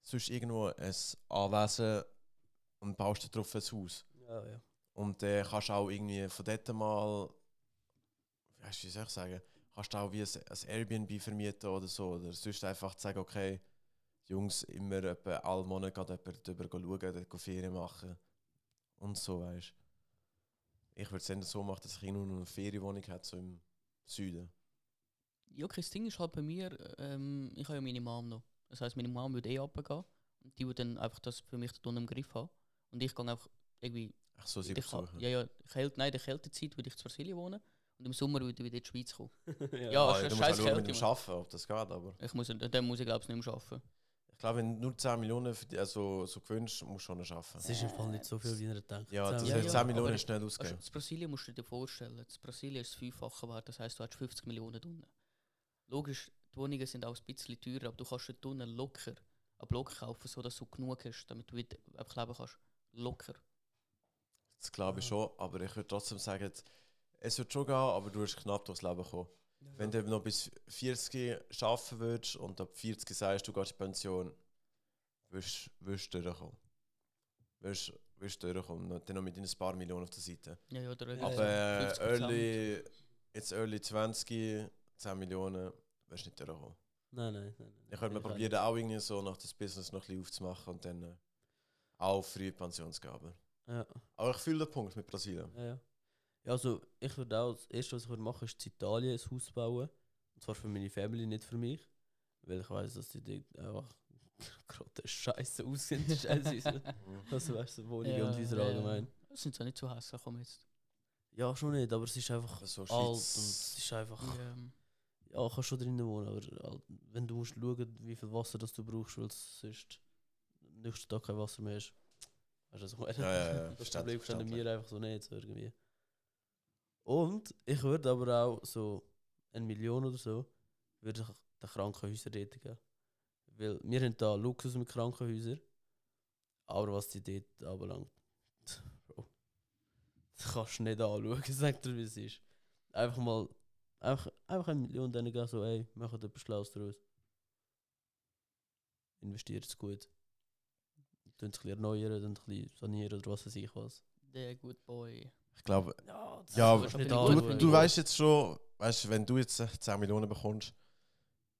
sonst 0.04 0.30
irgendwo 0.30 0.68
ein 0.68 0.96
Anwesen 1.30 2.04
und 2.80 2.98
baust 2.98 3.24
da 3.24 3.28
drauf 3.30 3.54
ein 3.56 3.62
Haus. 3.62 4.06
Ja, 4.28 4.46
ja. 4.48 4.62
Und 4.94 5.22
dann 5.22 5.46
kannst 5.46 5.70
du 5.70 5.74
auch 5.74 5.90
irgendwie 5.90 6.28
von 6.30 6.46
dort 6.46 6.68
mal, 6.74 7.30
weißt 8.60 8.84
du, 8.84 8.88
wie 8.88 8.92
soll 8.92 9.04
ich 9.04 9.10
sagen, 9.10 9.42
kannst 9.74 9.94
du 9.94 9.98
auch 9.98 10.12
wie 10.12 10.22
ein, 10.22 10.28
ein 10.28 10.68
Airbnb 10.68 11.22
vermieten 11.22 11.70
oder 11.70 11.88
so. 11.88 12.12
Oder 12.12 12.34
sonst 12.34 12.64
einfach 12.64 12.98
sagen, 12.98 13.20
okay, 13.20 13.62
die 14.28 14.34
Jungs 14.34 14.64
immer 14.64 15.04
etwa 15.04 15.38
alle 15.38 15.64
Monate 15.64 15.94
geht 15.94 16.10
jemand 16.10 16.48
drüber 16.48 17.00
schauen, 17.00 17.26
dort 17.30 17.42
Ferien 17.42 17.74
machen. 17.74 18.18
Und 18.98 19.18
so, 19.18 19.42
weißt 19.42 19.70
du. 19.70 21.02
Ich 21.02 21.08
würde 21.10 21.18
es 21.18 21.28
dann 21.28 21.42
so 21.42 21.64
machen, 21.64 21.80
dass 21.84 21.96
ich 21.98 22.04
noch 22.12 22.22
eine 22.22 22.46
Ferienwohnung 22.46 23.04
hätte, 23.04 23.28
so 23.28 23.38
im 23.38 23.60
Süden. 24.06 24.52
Ja, 25.56 25.66
okay, 25.66 25.82
das 25.82 25.90
Ding 25.90 26.06
ist 26.06 26.20
halt 26.20 26.32
bei 26.34 26.42
mir, 26.42 26.78
ähm, 27.00 27.52
ich 27.56 27.66
habe 27.66 27.76
ja 27.76 27.82
meine 27.82 28.02
Mom 28.02 28.30
noch. 28.30 28.44
Das 28.70 28.82
heisst, 28.82 28.96
meine 28.96 29.08
Mom 29.08 29.34
würde 29.34 29.50
eh 29.50 29.58
runtergehen. 29.58 30.04
Und 30.44 30.58
die 30.58 30.66
würde 30.66 30.86
dann 30.86 30.98
einfach 30.98 31.20
das 31.20 31.40
für 31.40 31.58
mich 31.58 31.72
dort 31.74 31.88
unten 31.88 32.02
im 32.04 32.08
Griff 32.08 32.34
haben. 32.34 32.50
Und 32.92 33.02
ich 33.02 33.14
gehe 33.14 33.28
einfach 33.28 33.50
irgendwie. 33.80 34.14
Ach 34.38 34.48
so, 34.48 34.62
sie 34.62 34.74
besuchen. 34.74 35.20
ja, 35.20 35.30
ja, 35.30 35.48
Kälte, 35.68 35.98
nein, 35.98 36.08
in 36.08 36.12
der 36.14 36.22
Kältezeit 36.22 36.78
würde 36.78 36.90
ich 36.90 36.96
zu 36.96 37.04
Brasilien 37.04 37.38
wohnen. 37.38 37.62
Und 38.02 38.08
im 38.08 38.14
Sommer 38.14 38.40
würde 38.40 38.52
ich 38.54 38.58
wieder 38.66 38.76
in 38.76 38.84
die 38.84 38.88
Schweiz 38.88 39.14
kommen. 39.16 39.30
ja. 39.74 39.92
Ja, 39.92 40.18
es 40.18 40.24
ist 40.24 40.32
du 40.32 40.36
musst 40.44 40.62
auch 40.62 40.76
mit 40.76 40.88
dem. 40.88 41.04
Arbeiten, 41.04 41.32
ob 41.32 41.50
das 41.52 41.68
geht, 41.68 41.78
aber... 41.78 42.16
Ich 42.20 42.34
muss, 42.34 42.48
dann 42.48 42.86
muss 42.86 43.00
ich 43.00 43.06
glaube 43.06 43.22
ich 43.22 43.30
nicht 43.30 43.46
mehr 43.46 43.54
arbeiten. 43.54 43.82
Ich 44.32 44.38
glaube, 44.40 44.58
wenn 44.58 44.74
du 44.74 44.82
nur 44.82 44.98
10 44.98 45.20
Millionen 45.20 45.54
für 45.54 45.68
die, 45.68 45.78
also, 45.78 46.26
so 46.26 46.40
gewünscht, 46.42 46.82
musst 46.82 47.08
du 47.08 47.24
schon 47.24 47.38
arbeiten. 47.38 47.58
Es 47.60 47.70
ist 47.70 47.84
im 47.84 47.92
Fall 47.92 48.08
nicht 48.10 48.26
so 48.26 48.40
viel, 48.40 48.58
wie 48.58 48.64
ihr 48.64 48.82
denkt. 48.82 49.12
Ja, 49.12 49.30
das 49.30 49.44
Zehn 49.44 49.52
Ja, 49.52 49.58
ja, 49.58 49.70
10 49.70 49.86
Millionen 49.86 50.16
ist 50.16 50.22
schnell 50.22 50.38
Also, 50.38 50.48
ausgegeben. 50.48 50.78
das 50.80 50.90
Brasilien 50.90 51.30
musst 51.30 51.48
du 51.48 51.52
dir 51.52 51.64
vorstellen. 51.64 52.18
Das 52.26 52.40
Brasilien 52.40 52.82
ist 52.82 52.94
das 52.94 52.98
Fünffache 52.98 53.48
wert, 53.48 53.70
das 53.70 53.80
heisst, 53.80 54.00
du 54.00 54.04
hast 54.04 54.16
50 54.16 54.48
Millionen 54.48 54.82
unten. 54.84 55.06
Logisch, 55.90 56.32
die 56.52 56.58
Wohnungen 56.58 56.88
sind 56.88 57.06
auch 57.06 57.16
ein 57.16 57.24
bisschen 57.36 57.62
teurer, 57.62 57.90
aber 57.90 57.98
du 57.98 58.04
kannst 58.04 58.30
dort 58.30 58.44
unten 58.48 58.68
locker 58.70 59.14
einen 59.60 59.68
Block 59.68 59.96
kaufen, 60.00 60.28
sodass 60.28 60.56
du 60.56 60.66
genug 60.66 61.06
hast, 61.06 61.28
damit 61.28 61.52
du 61.52 61.56
wieder 61.56 61.78
einfach 61.98 62.16
leben 62.16 62.34
kannst. 62.36 62.58
Locker. 62.94 63.34
Das 64.60 64.72
glaube 64.72 65.02
ich 65.02 65.06
schon, 65.06 65.30
aber 65.38 65.62
ich 65.62 65.76
würde 65.76 65.88
trotzdem 65.88 66.18
sagen, 66.18 66.52
es 67.22 67.38
wird 67.38 67.54
schon 67.54 67.66
gehen, 67.66 67.76
aber 67.76 68.10
du 68.10 68.20
wirst 68.20 68.38
knapp 68.38 68.66
durchs 68.66 68.82
Leben 68.82 69.04
kommen. 69.04 69.28
Wenn 69.78 69.92
du 69.92 70.02
noch 70.04 70.22
bis 70.22 70.52
40 70.68 71.40
arbeiten 71.64 72.00
würdest 72.00 72.36
und 72.36 72.60
ab 72.60 72.76
40 72.76 73.16
sagst, 73.18 73.48
du 73.48 73.54
gehst 73.54 73.72
in 73.72 73.78
Pension, 73.78 74.34
wirst 75.30 75.70
wirst 75.80 76.14
du 76.14 76.22
durchkommen. 76.22 76.58
Wirst 77.60 77.94
wirst 78.18 78.44
du 78.44 78.54
durchkommen, 78.54 79.02
dann 79.06 79.16
noch 79.16 79.22
mit 79.24 79.38
ein 79.38 79.48
paar 79.58 79.76
Millionen 79.76 80.04
auf 80.04 80.10
der 80.10 80.20
Seite. 80.20 80.58
Ja, 80.70 80.82
ja, 80.82 80.96
der 80.96 81.16
Ja, 81.16 81.26
Aber 81.26 81.38
äh, 81.38 81.88
50%. 81.88 82.02
early, 82.02 82.84
jetzt 83.34 83.52
early 83.52 83.82
20, 83.82 84.70
10 84.98 85.18
Millionen, 85.20 85.72
wirst 86.08 86.26
du 86.26 86.30
nicht 86.30 86.40
durchkommen. 86.40 86.76
Nein, 87.12 87.34
nein, 87.34 87.44
nein. 87.44 87.54
nein. 87.60 87.74
Ich 87.92 88.02
würde 88.02 88.14
mal 88.16 88.22
probieren, 88.22 88.56
auch 88.56 88.76
irgendwie 88.76 89.00
so 89.00 89.22
nach 89.22 89.38
das 89.38 89.54
Business 89.54 89.92
noch 89.92 90.02
ein 90.02 90.08
bisschen 90.08 90.22
aufzumachen 90.22 90.74
und 90.74 90.86
dann 90.86 91.04
äh, 91.04 91.16
auch 91.98 92.24
früh 92.24 92.52
Pensionsgabe. 92.52 93.28
nicht. 93.28 93.38
Ja, 93.68 93.86
Aber 94.16 94.32
ich 94.32 94.38
fühle 94.38 94.66
den 94.66 94.72
Punkt 94.72 94.96
mit 94.96 95.06
Brasilien. 95.06 95.52
ja, 95.56 95.64
ja. 95.64 95.80
Ja, 96.44 96.54
also 96.54 96.82
ich 97.00 97.16
würde 97.18 97.40
auch, 97.40 97.54
das 97.54 97.68
erste, 97.68 97.96
was 97.96 98.04
ich 98.04 98.10
würde 98.10 98.22
machen, 98.22 98.46
ist 98.46 98.66
in 98.66 98.72
Italien 98.72 99.20
ein 99.20 99.32
Haus 99.32 99.52
bauen. 99.52 99.90
Und 100.36 100.42
zwar 100.42 100.56
für 100.56 100.68
meine 100.68 100.90
Family, 100.90 101.26
nicht 101.28 101.44
für 101.44 101.58
mich. 101.58 101.88
Weil 102.44 102.62
ich 102.62 102.70
weiß, 102.70 102.96
dass 102.96 103.10
die 103.10 103.22
dort 103.22 103.60
einfach 103.60 103.96
gerade 104.68 105.08
scheiße 105.08 105.66
aussehen. 105.66 106.08
teilweise. 106.08 106.82
also 107.30 107.56
weißt 107.56 107.78
du, 107.78 107.82
so 107.84 107.90
Wohnungen 107.90 108.18
Ja, 108.18 108.28
und 108.28 108.38
Häuser 108.38 108.58
ja, 108.58 108.64
ja. 108.64 108.70
allgemein. 108.70 109.08
Das 109.30 109.42
sind 109.42 109.54
so 109.56 109.64
nicht 109.64 109.78
so 109.78 109.94
hässlich, 109.94 110.22
komm 110.24 110.40
jetzt. 110.40 110.68
Ja, 111.34 111.56
schon 111.56 111.74
nicht, 111.74 111.94
aber 111.94 112.04
es 112.04 112.18
ist 112.18 112.30
einfach 112.32 112.66
so 112.66 112.82
alt 112.82 112.92
und 112.92 113.18
es 113.18 113.78
ist 113.78 113.94
einfach... 113.94 114.38
Ja. 114.38 114.56
Ja, 115.34 115.48
kannst 115.48 115.70
schon 115.70 115.80
drinnen 115.80 116.06
wohnen, 116.06 116.28
aber 116.28 116.42
halt, 116.42 116.82
wenn 117.14 117.26
du 117.26 117.36
musst 117.36 117.54
schauen, 117.54 117.98
wie 118.02 118.18
viel 118.18 118.32
Wasser 118.34 118.58
das 118.58 118.74
du 118.74 118.84
brauchst, 118.84 119.18
weil 119.18 119.28
es 119.28 119.62
sonst 119.62 120.02
am 120.62 120.82
nächsten 120.82 121.08
Tag 121.08 121.24
kein 121.24 121.38
Wasser 121.38 121.62
mehr 121.62 121.78
ist. 121.78 121.94
Weißt 122.72 122.82
du, 122.82 122.86
was 122.86 122.94
ich 122.94 123.00
meine? 123.00 123.18
Ja, 123.18 123.34
ja, 123.34 123.56
ja, 123.56 123.72
Das 123.72 123.90
Problem 123.90 124.20
verstanden 124.20 124.54
wir 124.54 124.70
einfach 124.70 124.90
so 124.90 125.00
nicht, 125.00 125.24
so 125.24 125.36
irgendwie. 125.36 125.72
Und 127.04 127.54
ich 127.66 127.82
würde 127.84 128.10
aber 128.10 128.44
auch 128.44 128.66
so 128.66 129.04
eine 129.52 129.66
Million 129.66 130.06
oder 130.06 130.18
so, 130.18 130.46
würde 131.02 131.22
ich 131.22 131.28
den 131.28 131.70
Krankenhäusern 131.70 132.34
dort 132.34 132.62
geben. 132.62 132.78
Weil 133.58 133.80
wir 133.84 134.02
haben 134.02 134.18
da 134.18 134.36
Luxus 134.36 134.76
mit 134.76 134.88
Krankenhäusern, 134.88 135.60
aber 136.68 136.94
was 136.94 137.10
die 137.10 137.22
dort 137.22 137.64
anbelangt, 137.64 138.12
Bro, 139.08 139.28
das 140.36 140.54
kannst 140.54 140.80
du 140.80 140.84
nicht 140.84 141.02
anschauen, 141.02 141.44
sagt 141.48 141.86
er, 141.86 141.96
wie 141.96 142.04
es 142.04 142.18
ist. 142.18 142.42
Einfach 142.94 143.18
mal, 143.18 143.50
einfach, 144.00 144.32
einfach 144.48 144.68
eine 144.70 144.82
Million 144.82 145.12
denen 145.12 145.32
geben, 145.32 145.48
so, 145.48 145.64
ey, 145.64 145.86
macht 145.96 146.24
etwas 146.24 146.42
Schlaues 146.42 146.72
daraus. 146.72 146.96
Investiert 149.22 149.66
es 149.66 149.78
gut. 149.78 150.10
Es 151.26 151.44
ein 151.44 151.52
bisschen 151.52 151.70
erneuern, 151.70 152.22
dann 152.22 152.32
ein 152.32 152.34
bisschen 152.34 152.72
sanieren 152.80 153.20
oder 153.20 153.32
was 153.32 153.46
weiß 153.46 153.56
ich 153.56 153.76
was. 153.76 154.04
Der 154.34 154.56
good 154.56 154.84
boy. 154.86 155.32
Ich 155.56 155.64
glaube, 155.64 155.96
Ja, 156.08 156.42
das 156.46 156.56
Ja, 156.56 156.76
ist 156.76 156.96
aber 156.96 157.04
nicht 157.04 157.12
du- 157.12 157.42
du, 157.42 157.58
du 157.58 157.72
weißt 157.72 157.98
jetzt 157.98 158.16
schon, 158.16 158.58
weißt, 158.78 159.10
wenn 159.10 159.26
du 159.26 159.38
jetzt 159.38 159.60
äh, 159.60 159.68
10 159.80 160.00
Millionen 160.00 160.28
bekommst, 160.28 160.74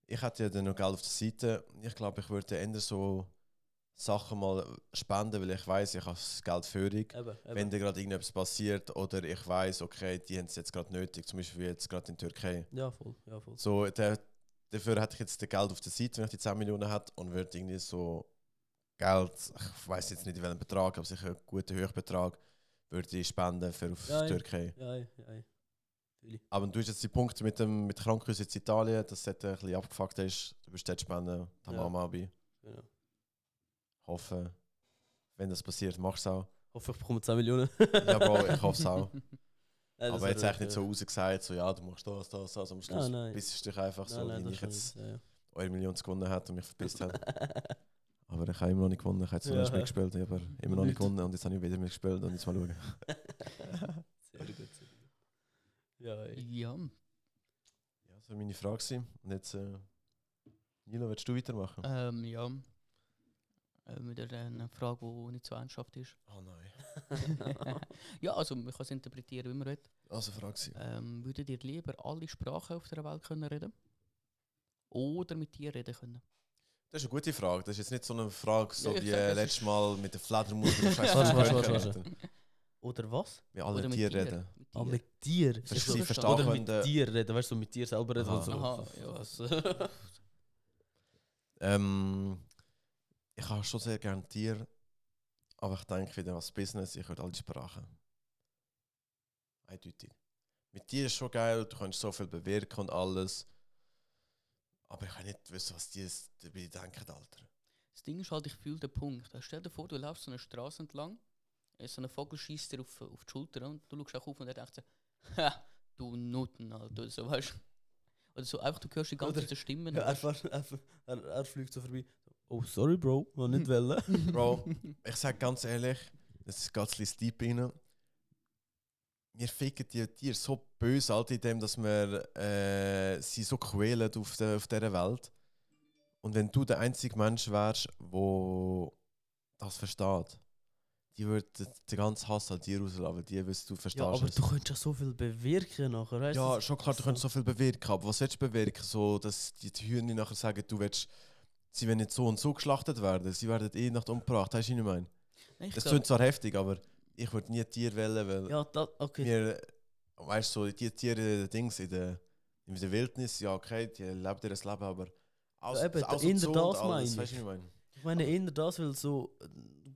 ich 0.08 0.22
hätte 0.22 0.44
ja 0.44 0.50
dann 0.50 0.66
noch 0.66 0.76
Geld 0.76 0.90
auf 0.94 1.02
der 1.02 1.10
Seite. 1.10 1.64
Ich 1.82 1.96
glaube, 1.96 2.22
ich 2.22 2.30
würde 2.30 2.56
eher 2.58 2.80
so 2.80 3.26
Sachen 3.96 4.40
mal 4.40 4.66
spenden, 4.94 5.42
weil 5.42 5.52
ich 5.52 5.68
weiß, 5.68 5.96
ich 5.96 6.06
habe 6.06 6.16
das 6.18 6.42
Geld. 6.44 6.76
Eben, 6.76 6.98
eben. 7.16 7.38
Wenn 7.46 7.70
da 7.70 7.78
gerade 7.78 8.00
irgendetwas 8.00 8.32
passiert 8.32 8.96
oder 8.96 9.24
ich 9.24 9.48
weiß, 9.48 9.82
okay, 9.84 10.20
die 10.20 10.38
haben 10.40 10.48
es 10.48 10.56
jetzt 10.56 10.74
gerade 10.74 10.92
nötig, 10.92 11.28
zum 11.28 11.38
Beispiel 11.38 11.68
jetzt 11.68 11.90
gerade 11.90 12.12
in 12.12 12.18
Türkei. 12.18 12.66
Ja, 12.72 12.92
voll. 12.92 13.16
Ja, 13.26 13.40
voll. 13.40 13.58
So, 13.58 13.86
der, 13.90 14.20
dafür 14.72 15.00
hätte 15.02 15.14
ich 15.14 15.20
jetzt 15.20 15.42
das 15.42 15.50
Geld 15.50 15.72
auf 15.72 15.80
der 15.82 15.92
Seite, 15.92 16.18
wenn 16.18 16.26
ich 16.26 16.32
die 16.32 16.38
10 16.40 16.58
Millionen 16.58 16.92
hätte 16.92 17.12
und 17.16 17.32
würde 17.32 17.58
irgendwie 17.58 17.80
so 17.80 18.26
Geld, 18.98 19.34
ich 19.78 19.88
weiß 19.88 20.10
jetzt 20.12 20.26
nicht 20.26 20.38
in 20.38 20.44
welchem 20.44 20.60
Betrag, 20.60 20.98
aber 20.98 21.06
sicher 21.06 21.28
einen 21.28 21.38
guten 21.46 21.76
Höchstbetrag, 21.76 22.38
würde 22.92 23.18
ich 23.18 23.28
spenden 23.28 23.74
für 23.74 23.92
auf 23.92 24.08
Ja, 24.10 24.22
ja. 24.22 24.28
Türkei. 24.28 24.74
Ja, 24.78 24.96
ja, 24.96 25.06
ja. 26.24 26.38
Aber 26.52 26.68
du 26.68 26.80
hast 26.80 26.88
jetzt 26.88 27.02
die 27.02 27.08
Punkte 27.08 27.44
mit 27.44 27.58
dem 27.58 27.88
mit 27.88 27.98
Krankenhaus 27.98 28.38
jetzt 28.38 28.56
in 28.56 28.62
Italien, 28.62 29.04
dass 29.08 29.24
dort 29.24 29.44
ein 29.44 29.54
bisschen 29.54 29.76
abgefuckt 29.76 30.20
ist. 30.20 30.56
Du 30.66 30.72
wirst 30.72 30.88
dort 30.88 31.02
spenden, 31.02 31.48
da 31.64 31.72
Ja. 31.72 31.78
Mama 31.78 32.06
bei. 32.08 32.30
Genau. 32.62 32.84
Hoffe, 34.06 34.54
wenn 35.38 35.50
das 35.50 35.64
passiert, 35.64 35.98
machst 35.98 36.26
du 36.26 36.30
es 36.30 36.36
auch. 36.36 36.48
Hoffe, 36.74 36.92
ich 36.92 36.98
bekomme 36.98 37.22
10 37.22 37.36
Millionen. 37.38 37.70
Ja, 37.80 38.20
Bro, 38.20 38.46
ich 38.46 38.62
hoffe 38.62 38.80
es 38.82 38.86
auch. 38.86 39.10
Ja, 39.98 40.08
das 40.08 40.16
Aber 40.16 40.30
jetzt 40.30 40.42
echt 40.44 40.60
nicht 40.60 40.72
so 40.72 40.84
rausgesagt, 40.84 41.44
so 41.44 41.54
ja, 41.54 41.72
du 41.72 41.84
machst 41.84 42.08
das, 42.08 42.28
das, 42.28 42.54
das. 42.54 42.72
Am 42.72 42.82
Schluss 42.82 43.04
Nein, 43.04 43.12
nein. 43.12 43.34
bist 43.34 43.64
du 43.64 43.70
dich 43.70 43.80
einfach 43.80 44.08
so, 44.08 44.18
Nein, 44.26 44.28
nein, 44.30 44.40
wie 44.40 44.44
das 44.46 44.54
ich 44.54 44.62
jetzt 44.62 44.96
ja, 44.96 45.06
ja. 45.12 45.20
eure 45.52 45.70
Million 45.70 45.94
gewonnen 45.94 46.28
hat 46.28 46.50
und 46.50 46.56
mich 46.56 46.66
verpisst 46.66 47.02
hat. 47.02 47.22
Aber 48.32 48.48
ich 48.48 48.60
habe 48.62 48.72
immer 48.72 48.82
noch 48.84 48.90
nicht 48.90 49.00
gewonnen. 49.00 49.22
Ich 49.24 49.32
habe 49.32 49.42
zwar 49.42 49.56
Ja. 49.56 49.62
nicht 49.64 49.74
mitgespielt, 49.74 50.16
aber 50.16 50.38
immer 50.62 50.76
noch 50.76 50.84
nicht 50.86 50.92
Nicht. 50.92 50.98
gewonnen 50.98 51.20
und 51.20 51.32
jetzt 51.34 51.44
habe 51.46 51.56
ich 51.56 51.62
wieder 51.62 51.78
mitgespielt 51.78 52.24
und 52.24 52.32
jetzt 52.32 52.46
mal 52.48 52.54
schauen. 52.56 52.76
Sehr 54.32 54.46
gut, 54.46 54.56
sehr 54.56 54.88
gut. 54.88 54.98
Ja, 56.00 56.16
ey. 56.24 56.40
Ja, 56.42 56.76
Ja, 56.76 58.16
das 58.16 58.30
war 58.30 58.38
meine 58.38 58.54
Frage. 58.54 58.78
gewesen. 58.78 59.08
Und 59.24 59.32
jetzt, 59.32 59.54
äh, 59.54 59.78
Nilo, 60.86 61.10
willst 61.10 61.28
du 61.28 61.36
weitermachen? 61.36 61.84
ähm, 61.86 62.24
ja. 62.24 62.48
Äh, 63.86 64.00
wieder 64.00 64.32
eine 64.38 64.70
Frage, 64.70 65.00
die 65.02 65.32
nicht 65.34 65.46
so 65.46 65.56
ernsthaft 65.56 65.96
ist. 65.98 66.16
Oh 66.28 66.40
nein. 66.42 66.72
ja, 68.22 68.34
also 68.34 68.56
man 68.56 68.72
kann 68.72 68.82
es 68.84 68.92
interpretieren, 68.92 69.52
wie 69.52 69.58
man 69.58 69.68
will. 69.68 69.80
Also 70.10 70.32
Frage. 70.32 70.54
gewesen. 70.54 70.74
Ähm, 70.78 71.26
würdet 71.26 71.50
ihr 71.50 71.60
lieber 71.60 71.94
alle 72.06 72.28
Sprachen 72.28 72.78
auf 72.78 72.88
der 72.88 73.04
Welt 73.04 73.24
können 73.24 73.44
reden? 73.44 73.74
Oder 74.90 75.36
mit 75.36 75.58
dir 75.58 75.74
reden 75.76 75.94
können? 75.94 76.22
Das 76.92 77.02
ist 77.02 77.06
eine 77.08 77.12
gute 77.12 77.32
Frage. 77.34 77.64
Das 77.64 77.72
ist 77.72 77.78
jetzt 77.80 77.92
nicht 77.92 78.04
so 78.04 78.14
eine 78.14 78.30
Frage, 78.30 78.76
so 78.76 78.94
wie 79.02 79.12
äh, 79.12 79.34
letztes 79.34 79.62
Mal 79.62 79.96
mit 79.98 80.14
der 80.14 80.20
Fledermaus. 80.20 80.74
Warte, 80.98 81.72
warte. 81.72 82.04
Oder 82.82 83.12
was? 83.12 83.42
Wie 83.54 83.62
alle 83.62 83.76
Oder 83.80 83.88
mit 83.90 83.94
Tiere 83.98 84.10
dir? 84.12 84.26
reden. 84.26 84.48
Mit 84.58 84.68
Ah, 84.74 84.84
dir. 85.24 85.54
mit 85.54 85.68
so 85.68 85.76
verstanden. 85.76 86.06
verstehen 86.06 86.30
Oder 86.30 86.52
mit 86.52 86.70
reden, 87.16 87.36
weißt 87.36 87.52
du, 87.52 87.56
so 87.56 87.60
mit 87.60 87.74
dir 87.74 87.88
selber 87.88 88.16
reden. 88.16 88.30
Aha. 88.30 88.36
und 88.38 88.46
so. 88.46 88.52
Aha, 88.52 88.88
ja. 89.00 89.20
Was? 89.20 89.90
Ähm, 91.62 92.40
ich 93.36 93.48
habe 93.48 93.64
schon 93.64 93.80
sehr 93.80 94.00
gerne 94.00 94.28
Tiere, 94.28 94.68
aber 95.58 95.76
ich 95.76 95.84
denke 95.86 96.18
wieder 96.18 96.34
als 96.36 96.52
Business, 96.52 96.96
ich 96.96 97.08
würde 97.08 97.22
alle 97.22 97.36
Sprachen. 97.36 97.86
Eindeutig. 99.68 100.10
Mit 100.72 100.92
dir 100.92 101.06
ist 101.06 101.14
schon 101.14 101.30
geil, 101.30 101.66
du 101.66 101.78
kannst 101.78 102.00
so 102.00 102.12
viel 102.12 102.28
bewirken 102.28 102.80
und 102.82 102.90
alles. 102.90 103.46
Aber 104.92 105.06
ich 105.06 105.12
kann 105.14 105.26
nicht 105.26 105.52
wissen, 105.52 105.76
was 105.76 105.90
die 105.90 106.08
dabei 106.42 106.68
denken, 106.68 107.10
Alter. 107.10 107.40
Das 107.94 108.04
Ding 108.04 108.20
ist 108.20 108.30
halt, 108.32 108.46
ich 108.48 108.54
fühle 108.56 108.80
den 108.80 108.92
Punkt. 108.92 109.30
Stell 109.40 109.62
dir 109.62 109.70
vor, 109.70 109.88
du 109.88 109.98
läufst 109.98 110.24
so 110.26 110.32
eine 110.32 110.38
Straße 110.40 110.84
entlang, 110.84 111.18
äh, 111.78 111.88
so 111.88 112.02
ein 112.02 112.10
Vogel 112.10 112.38
schießt 112.38 112.72
dir 112.74 112.82
auf, 112.82 113.02
auf 113.02 113.24
die 113.24 113.32
Schulter 113.32 113.68
und 113.70 113.82
du 113.90 113.98
schaust 114.04 114.16
auch 114.18 114.28
auf 114.28 114.40
und 114.42 114.48
er 114.50 114.54
denkt 114.54 114.76
so, 114.76 114.82
ha, 115.38 115.66
du 115.96 116.16
Nutten, 116.18 116.72
Alter, 116.74 116.92
oder 117.04 117.10
so, 117.10 117.30
weißt. 117.30 117.54
Oder 118.34 118.46
so, 118.46 118.60
einfach, 118.60 118.80
du 118.82 118.90
hörst 118.94 119.12
die 119.12 119.18
ganze 119.18 119.40
Oder- 119.40 119.48
Zeit 119.48 119.58
Stimmen. 119.58 119.96
Ja, 119.96 120.06
einfach, 120.06 120.44
einfach, 120.52 120.80
er, 121.06 121.24
er 121.24 121.46
fliegt 121.46 121.72
so 121.74 121.80
vorbei. 121.82 122.06
Oh, 122.50 122.64
sorry, 122.64 122.98
Bro, 122.98 123.28
war 123.36 123.48
nicht 123.48 123.68
wollen. 123.70 124.02
Bro, 124.34 124.66
ich 125.06 125.16
sag 125.16 125.40
ganz 125.40 125.64
ehrlich, 125.64 126.00
das 126.44 126.68
ein 126.68 126.98
bisschen 126.98 127.18
deep 127.20 127.42
rein. 127.42 127.72
Wir 129.34 129.48
ficken 129.48 129.86
die 129.92 130.06
Tiere 130.08 130.36
so 130.36 130.62
böse, 130.78 131.14
Alter, 131.14 131.36
in 131.36 131.42
dem, 131.42 131.60
dass 131.60 131.78
wir 131.78 132.36
äh, 132.38 133.22
sie 133.22 133.44
so 133.44 133.58
quälen 133.58 134.12
auf, 134.16 134.36
der, 134.38 134.58
auf 134.58 134.68
dieser 134.68 134.92
Welt. 134.94 135.32
Und 136.22 136.36
wenn 136.36 136.52
du 136.52 136.66
der 136.66 136.80
einzige 136.80 137.18
Mensch 137.18 137.50
wärst, 137.50 137.88
der 138.00 138.92
das 139.58 139.78
versteht, 139.78 140.40
die 141.18 141.26
würde 141.26 141.48
den 141.90 141.98
ganzen 141.98 142.28
Hass 142.28 142.52
an 142.52 142.60
dir 142.60 142.80
rauslassen, 142.82 143.16
weil 143.16 143.24
die 143.24 143.46
wissen, 143.46 143.68
du 143.70 143.76
verstehst 143.76 144.02
Ja, 144.04 144.12
aber 144.12 144.26
es. 144.28 144.36
du 144.36 144.42
könntest 144.42 144.70
ja 144.70 144.76
so 144.76 144.94
viel 144.94 145.14
bewirken 145.14 145.92
nachher, 145.92 146.20
weißt 146.22 146.38
du? 146.38 146.42
Ja, 146.42 146.56
Das- 146.56 146.64
schon 146.66 146.78
klar, 146.78 146.96
du 146.96 147.04
könntest 147.04 147.22
so 147.24 147.30
viel 147.30 147.44
bewirken, 147.44 147.92
aber 147.92 148.06
was 148.06 148.20
willst 148.22 148.36
du 148.36 148.40
bewirken? 148.48 148.84
So, 148.84 149.18
dass 149.20 149.54
die 149.56 149.70
Hühner 149.88 150.14
nachher 150.14 150.36
sagen, 150.36 150.64
du 150.68 150.80
willst, 150.80 151.08
sie 151.72 151.88
werden 151.88 152.00
nicht 152.00 152.12
so 152.12 152.28
und 152.28 152.40
so 152.40 152.54
geschlachtet 152.54 153.02
werden, 153.02 153.32
sie 153.34 153.48
werden 153.48 153.70
eh 153.74 153.90
nicht 153.90 154.10
umgebracht, 154.10 154.54
weißt 154.54 154.70
du, 154.70 154.74
was 154.74 154.80
ich 154.80 154.86
meine? 154.86 155.06
Nein, 155.60 155.70
ich 155.70 155.76
Das 155.76 155.84
klingt 155.86 156.06
zwar 156.06 156.20
heftig, 156.20 156.56
aber 156.56 156.78
ich 157.16 157.32
würde 157.34 157.52
nie 157.52 157.64
Tier 157.66 157.96
wählen, 157.96 158.28
weil 158.28 158.50
Ja, 158.50 158.64
das, 158.64 158.90
okay. 159.00 159.26
wir, 159.26 159.62
weißt 160.16 160.56
du, 160.56 160.66
so 160.66 160.72
die 160.72 160.92
Tiere, 160.92 161.48
Dings 161.48 161.80
in 161.80 161.90
der, 161.90 162.20
in 162.66 162.76
der 162.76 162.92
Wildnis, 162.92 163.40
ja, 163.40 163.54
okay, 163.54 163.88
die 163.88 164.04
leben 164.04 164.40
ihr 164.44 164.50
Leben, 164.50 164.84
aber 164.84 165.08
auch 165.60 165.76
Ja, 165.76 165.86
eben, 165.86 166.04
auch 166.04 166.24
eher 166.24 166.38
Zoo 166.38 166.48
und 166.48 166.56
das 166.56 166.78
alles, 166.78 166.82
meine 166.82 167.04
ich. 167.06 167.18
Weißt 167.18 167.32
du, 167.32 167.36
was 167.36 167.40
ich 167.40 167.44
meine? 167.46 167.72
Ich 167.94 168.04
meine 168.04 168.24
eher 168.24 168.52
das, 168.52 168.80
weil 168.80 168.94
so 168.94 169.36
äh, 169.42 169.48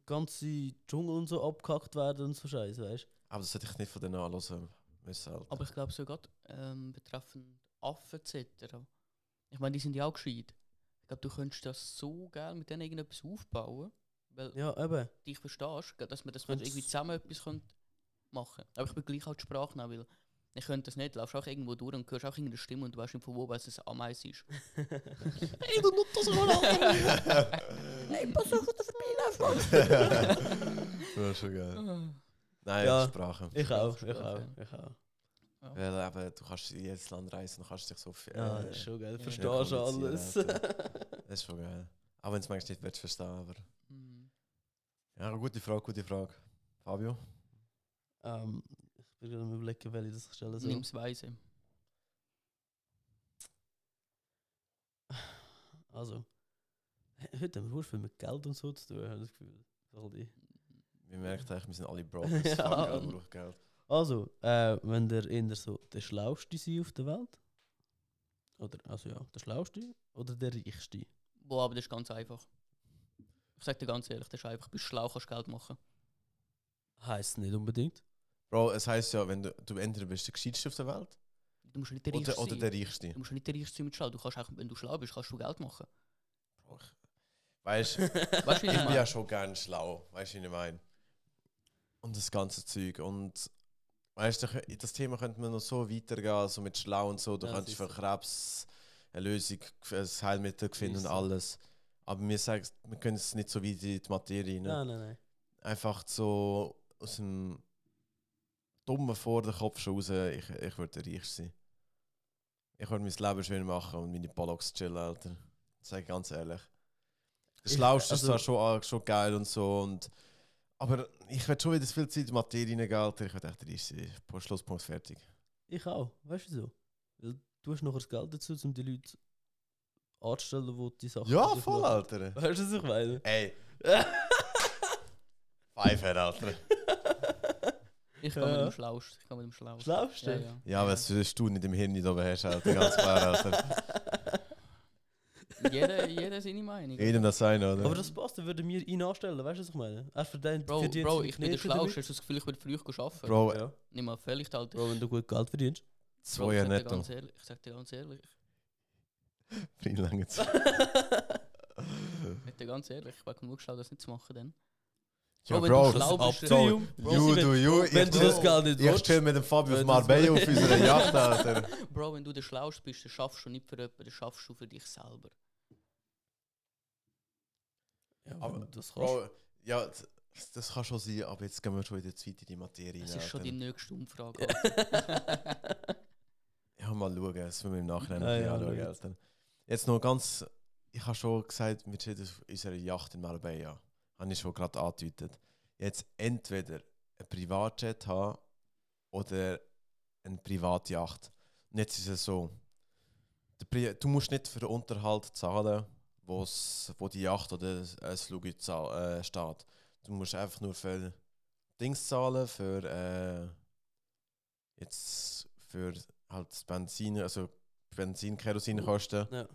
ganze 0.06 0.74
Dschungel 0.88 1.16
und 1.16 1.28
so 1.28 1.44
abgehackt 1.44 1.96
werden 1.96 2.26
und 2.26 2.36
so 2.36 2.48
Scheiße, 2.48 2.82
weißt 2.82 3.04
du? 3.04 3.08
Aber 3.30 3.42
das 3.42 3.54
hätte 3.54 3.66
ich 3.70 3.78
nicht 3.78 3.92
von 3.92 4.02
denen 4.02 4.16
anhören 4.16 4.70
müssen. 5.04 5.34
Alter. 5.34 5.46
Aber 5.50 5.64
ich 5.64 5.72
glaube 5.72 5.92
sogar 5.92 6.20
ähm, 6.46 6.92
betreffend 6.92 7.60
Affen 7.82 8.20
etc. 8.20 8.76
Ich 9.50 9.60
meine, 9.60 9.74
die 9.74 9.80
sind 9.80 9.96
ja 9.96 10.06
auch 10.06 10.14
gescheit. 10.14 10.54
Ich 11.02 11.08
glaube, 11.08 11.22
du 11.22 11.30
könntest 11.30 11.66
das 11.66 11.98
so 11.98 12.30
geil 12.30 12.56
mit 12.56 12.70
denen 12.70 12.82
irgendetwas 12.82 13.24
aufbauen, 13.24 13.92
weil 14.36 14.52
Ja, 14.56 14.76
eben. 14.84 15.10
dich 15.28 15.38
verstehst, 15.40 15.94
dass 15.98 16.26
man 16.26 16.34
das 16.34 16.46
Und- 16.46 16.62
irgendwie 16.62 16.84
zusammen 16.84 17.12
etwas 17.12 17.44
könnte 17.44 17.66
machen 18.32 18.64
Aber 18.76 18.88
ich 18.88 18.94
bin 18.94 19.06
gleich 19.06 19.24
Sprache 19.42 19.78
nehmen, 19.78 19.92
weil 20.00 20.06
ich 20.58 20.66
könnte 20.66 20.86
das 20.86 20.96
nicht. 20.96 21.16
Du 21.16 21.20
laufst 21.20 21.36
auch 21.36 21.46
irgendwo 21.48 21.76
durch 21.76 21.94
und 21.96 22.10
hörst 22.10 22.24
auch 22.26 22.30
irgendeine 22.32 22.58
Stimme 22.58 22.86
und 22.86 22.96
du 22.96 22.98
weißt 23.00 23.14
nicht, 23.16 23.24
von 23.24 23.36
wo 23.36 23.48
was 23.50 23.68
es 23.68 23.80
Ameis 23.80 24.24
ist. 24.24 24.44
Ey, 24.78 25.82
du 25.82 25.90
nutzt 25.92 26.16
das 26.16 26.30
mal 26.30 26.48
Hey, 28.10 28.28
pass 28.28 28.54
auf, 28.54 28.66
dass 28.66 28.88
ja, 31.16 31.34
schon 31.36 31.54
geil. 31.54 31.76
du 31.76 32.14
Nein, 32.64 32.86
Ja. 32.88 33.06
Sprache. 33.08 33.50
Ich 33.54 33.72
auch, 33.72 33.96
ich 34.02 34.10
Sprache. 34.18 34.48
auch, 34.58 34.62
ich 34.62 34.74
auch. 34.74 34.92
Weil 35.76 36.08
eben, 36.08 36.36
du 36.36 36.46
kannst 36.46 36.72
in 36.72 36.84
jedes 36.86 37.10
Land 37.10 37.34
reisen 37.34 37.62
und 37.62 37.68
kannst 37.70 37.90
dich 37.90 37.98
so 37.98 38.14
viel. 38.14 38.36
Ja, 38.36 38.60
äh, 38.60 38.66
das 38.68 38.76
ist 38.78 38.84
schon 38.84 39.00
geil. 39.00 39.12
ja. 39.14 39.24
Verstehst 39.24 39.72
du 39.72 39.78
alles? 39.80 40.34
Das 41.28 41.40
ist 41.40 41.44
schon 41.46 41.58
geil. 41.60 41.88
Auch 42.22 42.32
wenn 42.32 42.40
es 42.40 42.48
manchmal 42.50 42.78
nicht 42.82 42.98
verstehen, 42.98 43.26
aber. 43.26 43.56
Ja, 45.18 45.34
gute 45.36 45.62
Frage, 45.62 45.82
gute 45.82 46.04
Frage. 46.04 46.34
Fabio? 46.84 47.18
ähm, 48.24 48.62
ich 48.98 49.06
bin 49.20 49.32
gerade 49.32 49.44
am 49.44 49.54
überlegen, 49.54 49.94
welche 49.94 50.12
das 50.12 50.28
ich 50.28 50.34
stellen 50.34 50.60
soll. 50.60 50.74
Nimm's 50.74 50.94
weise. 50.94 51.36
Also, 55.94 56.26
heute 57.40 57.62
haben 57.62 57.74
wir 57.74 57.84
viel 57.84 58.00
mit 58.00 58.20
Geld 58.20 58.46
und 58.46 58.54
so 58.54 58.74
zu 58.74 58.88
tun, 58.88 59.10
habe 59.10 59.16
ich 59.16 59.30
das 59.30 59.32
Gefühl. 59.32 59.64
All 59.94 60.10
die. 60.10 60.28
Wir 61.08 61.18
merken 61.18 61.50
eigentlich, 61.50 61.68
wir 61.68 61.74
sind 61.74 61.86
alle 61.86 62.04
broke. 62.12 62.42
Ja. 62.46 63.00
brauchen 63.00 63.30
Geld. 63.30 63.56
Also, 63.88 64.30
äh, 64.42 64.78
wenn 64.84 65.08
der 65.08 65.30
eher 65.30 65.56
so 65.56 65.80
der 65.94 66.02
Schlauste 66.02 66.58
sein 66.58 66.82
auf 66.82 66.92
der 66.92 67.06
Welt, 67.06 67.40
oder, 68.58 68.78
also 68.90 69.10
ja, 69.10 69.26
der 69.34 69.40
Schlauste 69.40 69.96
oder 70.14 70.36
der 70.36 70.54
Reichste? 70.54 71.08
Boah, 71.42 71.64
aber 71.64 71.76
das 71.76 71.86
ist 71.86 71.90
ganz 71.90 72.12
einfach. 72.12 72.46
Ich 73.58 73.66
sag 73.66 73.78
dir 73.80 73.86
ganz 73.86 74.10
ehrlich, 74.10 74.30
das 74.30 74.40
ist 74.40 74.46
einfach, 74.46 74.70
bist 74.70 74.86
schlau, 74.86 75.10
kannst 75.10 75.28
Geld 75.28 75.48
machen. 75.48 75.78
Heißt 77.06 77.38
nicht 77.38 77.54
unbedingt. 77.54 78.04
Bro, 78.50 78.72
es 78.72 78.88
heisst 78.88 79.14
ja, 79.14 79.28
wenn 79.28 79.44
du, 79.44 79.54
du 79.66 79.78
entweder 79.78 80.06
bist 80.08 80.28
der 80.28 80.32
Gescheiteste 80.34 80.70
auf 80.70 80.76
der 80.76 80.88
Welt 80.88 81.18
Du 81.74 81.80
musst 81.80 81.92
nicht 81.92 82.06
der 82.06 82.14
Reichste 82.14 82.34
oder, 82.34 82.40
oder 82.40 82.56
sein. 82.56 82.60
der 82.60 82.74
Reichste. 82.74 83.14
Du 83.14 83.20
musst 83.20 83.32
nicht 83.32 83.46
der 83.48 83.54
Reichste 83.56 83.78
sein 83.78 83.86
mit 83.86 83.96
schlau. 83.96 84.10
Du 84.10 84.18
kannst 84.18 84.38
auch, 84.38 84.50
wenn 84.56 84.68
du 84.68 84.76
schlau 84.76 84.98
bist, 84.98 85.14
kannst 85.14 85.30
du 85.32 85.38
Geld 85.38 85.60
machen. 85.60 85.86
Bro, 86.66 86.78
ich- 86.82 86.94
Weißt 87.64 87.98
du, 87.98 88.02
Weißt 88.44 88.64
du, 88.64 88.68
wie 88.68 88.72
ich 88.72 88.78
ich 88.78 88.84
bin 88.86 88.94
ja 88.96 89.06
meine? 89.06 89.08
schon 89.08 89.28
gern 89.28 89.56
schlau, 89.56 90.08
weißt 90.12 90.36
du, 90.36 90.42
wie 90.42 90.46
ich 90.46 90.52
meine? 90.52 90.80
Und 92.02 92.16
das 92.16 92.30
ganze 92.32 92.64
Zeug. 92.66 93.00
Und 93.00 93.50
weißt 94.16 94.44
du, 94.44 94.48
das 94.78 94.94
Thema 94.94 95.18
könnte 95.18 95.42
man 95.42 95.52
noch 95.52 95.60
so 95.60 95.90
weitergehen, 95.90 96.32
also 96.34 96.62
mit 96.62 96.78
schlau 96.78 97.10
und 97.10 97.20
so. 97.22 97.38
Du 97.38 97.48
Ja, 97.48 97.54
könntest 97.54 97.78
für. 97.78 97.88
Krebs 97.88 98.68
eine 99.14 99.24
Lösung, 99.30 99.60
ein 99.92 100.06
Heilmittel 100.22 100.70
finden 100.74 100.98
und 101.00 101.04
Sicher. 101.04 101.16
alles. 101.16 101.60
Aber 102.06 102.28
wir, 102.28 102.38
sagen, 102.38 102.68
wir 102.88 102.98
können 102.98 103.18
es 103.18 103.34
nicht 103.34 103.50
so 103.50 103.64
weit 103.64 103.82
in 103.84 104.00
die 104.00 104.10
Materie 104.10 104.56
rein. 104.56 104.64
Nein, 104.64 104.88
nein, 104.88 105.00
nein. 105.00 105.18
Einfach 105.62 106.04
so 106.08 106.76
aus 107.00 107.16
dem 107.16 107.62
dummen 108.86 109.16
vor 109.16 109.42
den 109.42 109.54
Kopf 109.54 109.80
schon 109.80 109.96
raus, 109.96 110.10
ich, 110.10 110.50
ich 110.50 110.78
würde 110.78 111.04
reich 111.06 111.26
sein. 111.26 111.52
Ich 112.78 112.90
würde 112.90 113.04
mein 113.04 113.14
Leben 113.14 113.44
schön 113.44 113.66
machen 113.66 114.00
und 114.00 114.12
meine 114.12 114.30
Bollocks 114.30 114.72
chillen, 114.74 114.98
Alter. 114.98 115.36
Das 115.80 115.90
sage 115.90 116.04
ich 116.04 116.08
ganz 116.08 116.30
ehrlich. 116.30 116.62
Das 117.64 117.74
Schlauste 117.74 118.14
also- 118.14 118.24
ist 118.24 118.28
zwar 118.28 118.40
schon, 118.40 118.58
ah, 118.58 118.84
schon 118.84 119.04
geil 119.04 119.34
und 119.34 119.48
so, 119.48 119.82
und, 119.82 120.10
Aber 120.78 121.08
ich 121.30 121.48
werde 121.48 121.62
schon 121.62 121.74
wieder 121.74 121.86
viel 121.86 122.08
Zeit 122.08 122.22
in 122.22 122.28
die 122.28 122.34
Materie 122.34 122.78
reingehen, 122.78 123.00
Alter. 123.00 123.26
Ich 123.26 123.34
werde 123.34 123.48
echt 123.48 123.66
riesig. 123.66 124.12
Schlusspunkt 124.40 124.84
fertig. 124.84 125.18
Ich 125.68 125.86
auch, 125.88 126.12
weißt 126.24 126.50
du 126.50 126.62
so? 126.62 126.72
Du 127.64 127.74
hast 127.74 127.82
noch 127.82 127.94
das 127.94 128.08
Geld 128.08 128.32
dazu, 128.32 128.56
um 128.64 128.74
die 128.74 128.84
Leute 128.84 129.18
anzustellen, 130.20 130.76
die 130.78 130.98
die 131.02 131.08
Sachen 131.10 131.32
Ja, 131.32 131.56
voll, 131.56 131.82
machen. 131.82 131.94
Alter. 131.94 132.36
Weißt 132.36 132.60
du, 132.60 132.66
was 132.66 132.72
ich 132.74 132.82
meine? 132.84 133.22
Ey. 133.24 133.54
Pfeife, 135.76 136.20
Alter. 136.22 136.54
Ich 138.22 138.34
gehe 138.34 138.46
mit 138.46 138.60
dem 138.60 138.72
Schlausten. 138.72 139.18
Ich 139.22 139.28
gehe 139.28 139.38
mit 139.38 139.46
dem 139.46 139.52
Schlausten. 139.52 139.84
Schlauste? 139.84 140.32
Ja, 140.32 140.38
ja. 140.40 140.62
Ja, 140.66 140.88
was 140.88 141.08
du 141.08 141.50
nicht 141.50 141.64
im 141.64 141.74
Hirn 141.74 141.92
nicht 141.92 142.06
oben 142.08 142.24
hast, 142.24 142.46
Alter. 142.46 142.74
Ganz 142.74 142.96
klar, 142.96 143.22
Alter. 143.22 143.64
jeder, 145.72 146.08
jeder 146.08 146.42
seine 146.42 146.64
Meinung. 146.64 146.98
Jedem 146.98 147.24
das 147.24 147.38
sein, 147.38 147.62
oder? 147.64 147.86
Aber 147.86 147.96
das 147.96 148.12
passt, 148.12 148.38
dann 148.38 148.46
würden 148.46 148.68
wir 148.68 148.88
ihn 148.88 149.02
anstellen, 149.04 149.38
weißt 149.44 149.58
du, 149.60 149.62
was 149.62 149.70
ich 149.70 149.76
meine? 149.76 150.10
Er 150.14 150.26
verdient, 150.26 150.66
Bro, 150.66 150.80
verdient 150.80 151.06
Bro, 151.08 151.24
ich 151.24 151.38
bin 151.38 151.52
der. 151.52 151.58
Schlauste. 151.58 152.00
Hast 152.00 152.10
du 152.10 152.14
das 152.14 152.22
Gefühl, 152.22 152.38
ich 152.38 152.46
würde 152.46 152.60
früh 152.60 152.78
arbeiten? 152.98 153.28
Bro, 153.28 153.54
Ja. 153.54 153.72
Nicht 153.92 154.04
mal 154.04 154.18
völlig, 154.18 154.54
Alter. 154.54 154.78
Bro, 154.78 154.90
wenn 154.92 155.00
du 155.00 155.08
gut 155.08 155.28
Geld 155.28 155.50
verdienst. 155.50 155.84
Zwei 156.22 156.54
ich 156.54 156.58
Jahre 156.58 156.68
sag 156.68 156.68
dir 156.70 156.84
netto. 156.84 156.90
ganz 156.96 157.10
ehrlich, 157.10 157.34
Ich 157.38 157.44
sag 157.44 157.62
dir 157.62 157.74
ganz 157.74 157.94
ehrlich. 157.94 158.22
Für 159.78 159.90
ihn 159.90 159.96
lange 159.98 160.28
Zeit. 160.28 160.48
Ich 161.78 162.44
sag 162.46 162.58
dir 162.58 162.66
ganz 162.66 162.90
ehrlich, 162.90 163.16
ich 163.18 163.26
war 163.26 163.34
genug 163.34 163.62
schlau, 163.62 163.76
das 163.76 163.92
nicht 163.92 164.02
zu 164.02 164.10
machen 164.12 164.34
dann. 164.36 164.54
Ja, 165.48 165.62
wenn 165.62 165.70
Bro, 165.72 165.92
du 165.92 165.98
schlau 165.98 166.16
ab. 166.18 166.36
Bro, 166.98 167.14
You 167.14 167.36
wenn- 167.36 167.44
do 167.46 167.54
you. 167.56 167.82
Wenn 167.92 168.08
Ich 168.08 168.14
du 168.16 168.20
das 168.20 168.42
Geld 168.42 168.66
nicht 168.66 168.80
Ich 168.80 169.02
chill 169.04 169.22
mit 169.22 169.36
dem 169.36 169.44
Fabio 169.44 169.74
auf 169.74 169.80
das- 169.80 169.86
Marbella 169.86 170.32
auf 170.34 170.48
unserer 170.48 170.78
Yacht, 170.78 171.14
Alter. 171.16 171.68
Bro, 171.92 172.14
wenn 172.16 172.24
du 172.24 172.34
der 172.34 172.42
Schlauste 172.42 172.82
bist, 172.82 173.06
dann 173.06 173.12
schaffst 173.12 173.46
du 173.46 173.50
nicht 173.52 173.68
für 173.68 173.76
jemanden, 173.78 173.96
dann 174.04 174.12
schaffst 174.12 174.50
du 174.50 174.56
für 174.56 174.68
dich 174.68 174.84
selber. 174.86 175.30
Ja, 178.28 178.36
Aber, 178.40 178.58
du 178.60 178.66
das 178.66 178.92
kannst. 178.92 178.96
Bro, 178.96 179.30
ja, 179.64 179.86
das- 179.86 180.08
das 180.54 180.74
kann 180.74 180.84
schon 180.84 181.00
sein, 181.00 181.24
aber 181.24 181.44
jetzt 181.44 181.62
gehen 181.62 181.74
wir 181.76 181.84
schon 181.84 181.98
wieder 182.04 182.14
zu 182.16 182.28
weit 182.28 182.42
in 182.42 182.46
die 182.48 182.56
Materie 182.58 183.02
Das 183.02 183.16
ist 183.16 183.24
schon 183.28 183.44
die 183.44 183.52
Alter. 183.52 183.66
nächste 183.68 183.94
Umfrage. 183.94 184.48
Alter. 184.66 185.96
Ja, 186.80 186.92
mal 186.94 187.14
schauen, 187.16 187.34
das 187.36 187.64
müssen 187.64 187.74
wir 187.74 187.80
im 187.82 187.86
Nachhinein 187.86 188.24
ein 188.24 188.44
ja, 188.44 188.58
bisschen 188.58 188.68
anschauen, 188.70 188.78
schau 188.82 188.88
Alter. 189.08 189.16
Jetzt 189.68 189.88
noch 189.88 190.00
ganz, 190.00 190.46
ich 190.92 191.04
habe 191.06 191.16
schon 191.16 191.42
gesagt, 191.48 191.86
wir 191.88 192.00
sind 192.00 192.22
auf 192.22 192.42
unserer 192.48 192.76
Yacht 192.76 193.16
in 193.16 193.22
Marbella. 193.22 193.80
Habe 194.20 194.32
ich 194.32 194.40
schon 194.40 194.54
gerade 194.54 194.80
angedeutet. 194.80 195.40
Jetzt 195.80 196.06
entweder 196.18 196.82
ein 197.18 197.28
Privatjet 197.28 198.06
haben 198.06 198.38
oder 199.10 199.60
eine 200.24 200.38
Privatjacht. 200.38 201.32
Und 201.72 201.80
jetzt 201.80 201.98
ist 201.98 202.08
es 202.08 202.24
so, 202.26 202.52
du 203.60 204.08
musst 204.08 204.30
nicht 204.30 204.48
für 204.48 204.60
den 204.60 204.70
Unterhalt 204.70 205.26
zahlen, 205.36 205.84
wo's, 206.24 206.94
wo 207.00 207.10
die 207.10 207.22
Yacht 207.22 207.52
oder 207.52 207.84
ein 208.04 208.18
Flug 208.18 208.46
äh, 208.46 209.24
steht. 209.24 209.66
Du 210.04 210.12
musst 210.12 210.36
einfach 210.36 210.62
nur 210.62 210.76
für 210.76 211.12
Dings 211.82 212.08
zahlen, 212.08 212.48
für 212.48 212.84
äh, 212.84 213.48
jetzt 214.80 215.50
für 215.70 215.92
halt 216.30 216.52
das 216.52 216.64
Benzin, 216.64 217.20
also 217.20 217.50
Benzin, 217.96 218.38
Kerosinkosten, 218.38 219.28
Ja. 219.32 219.48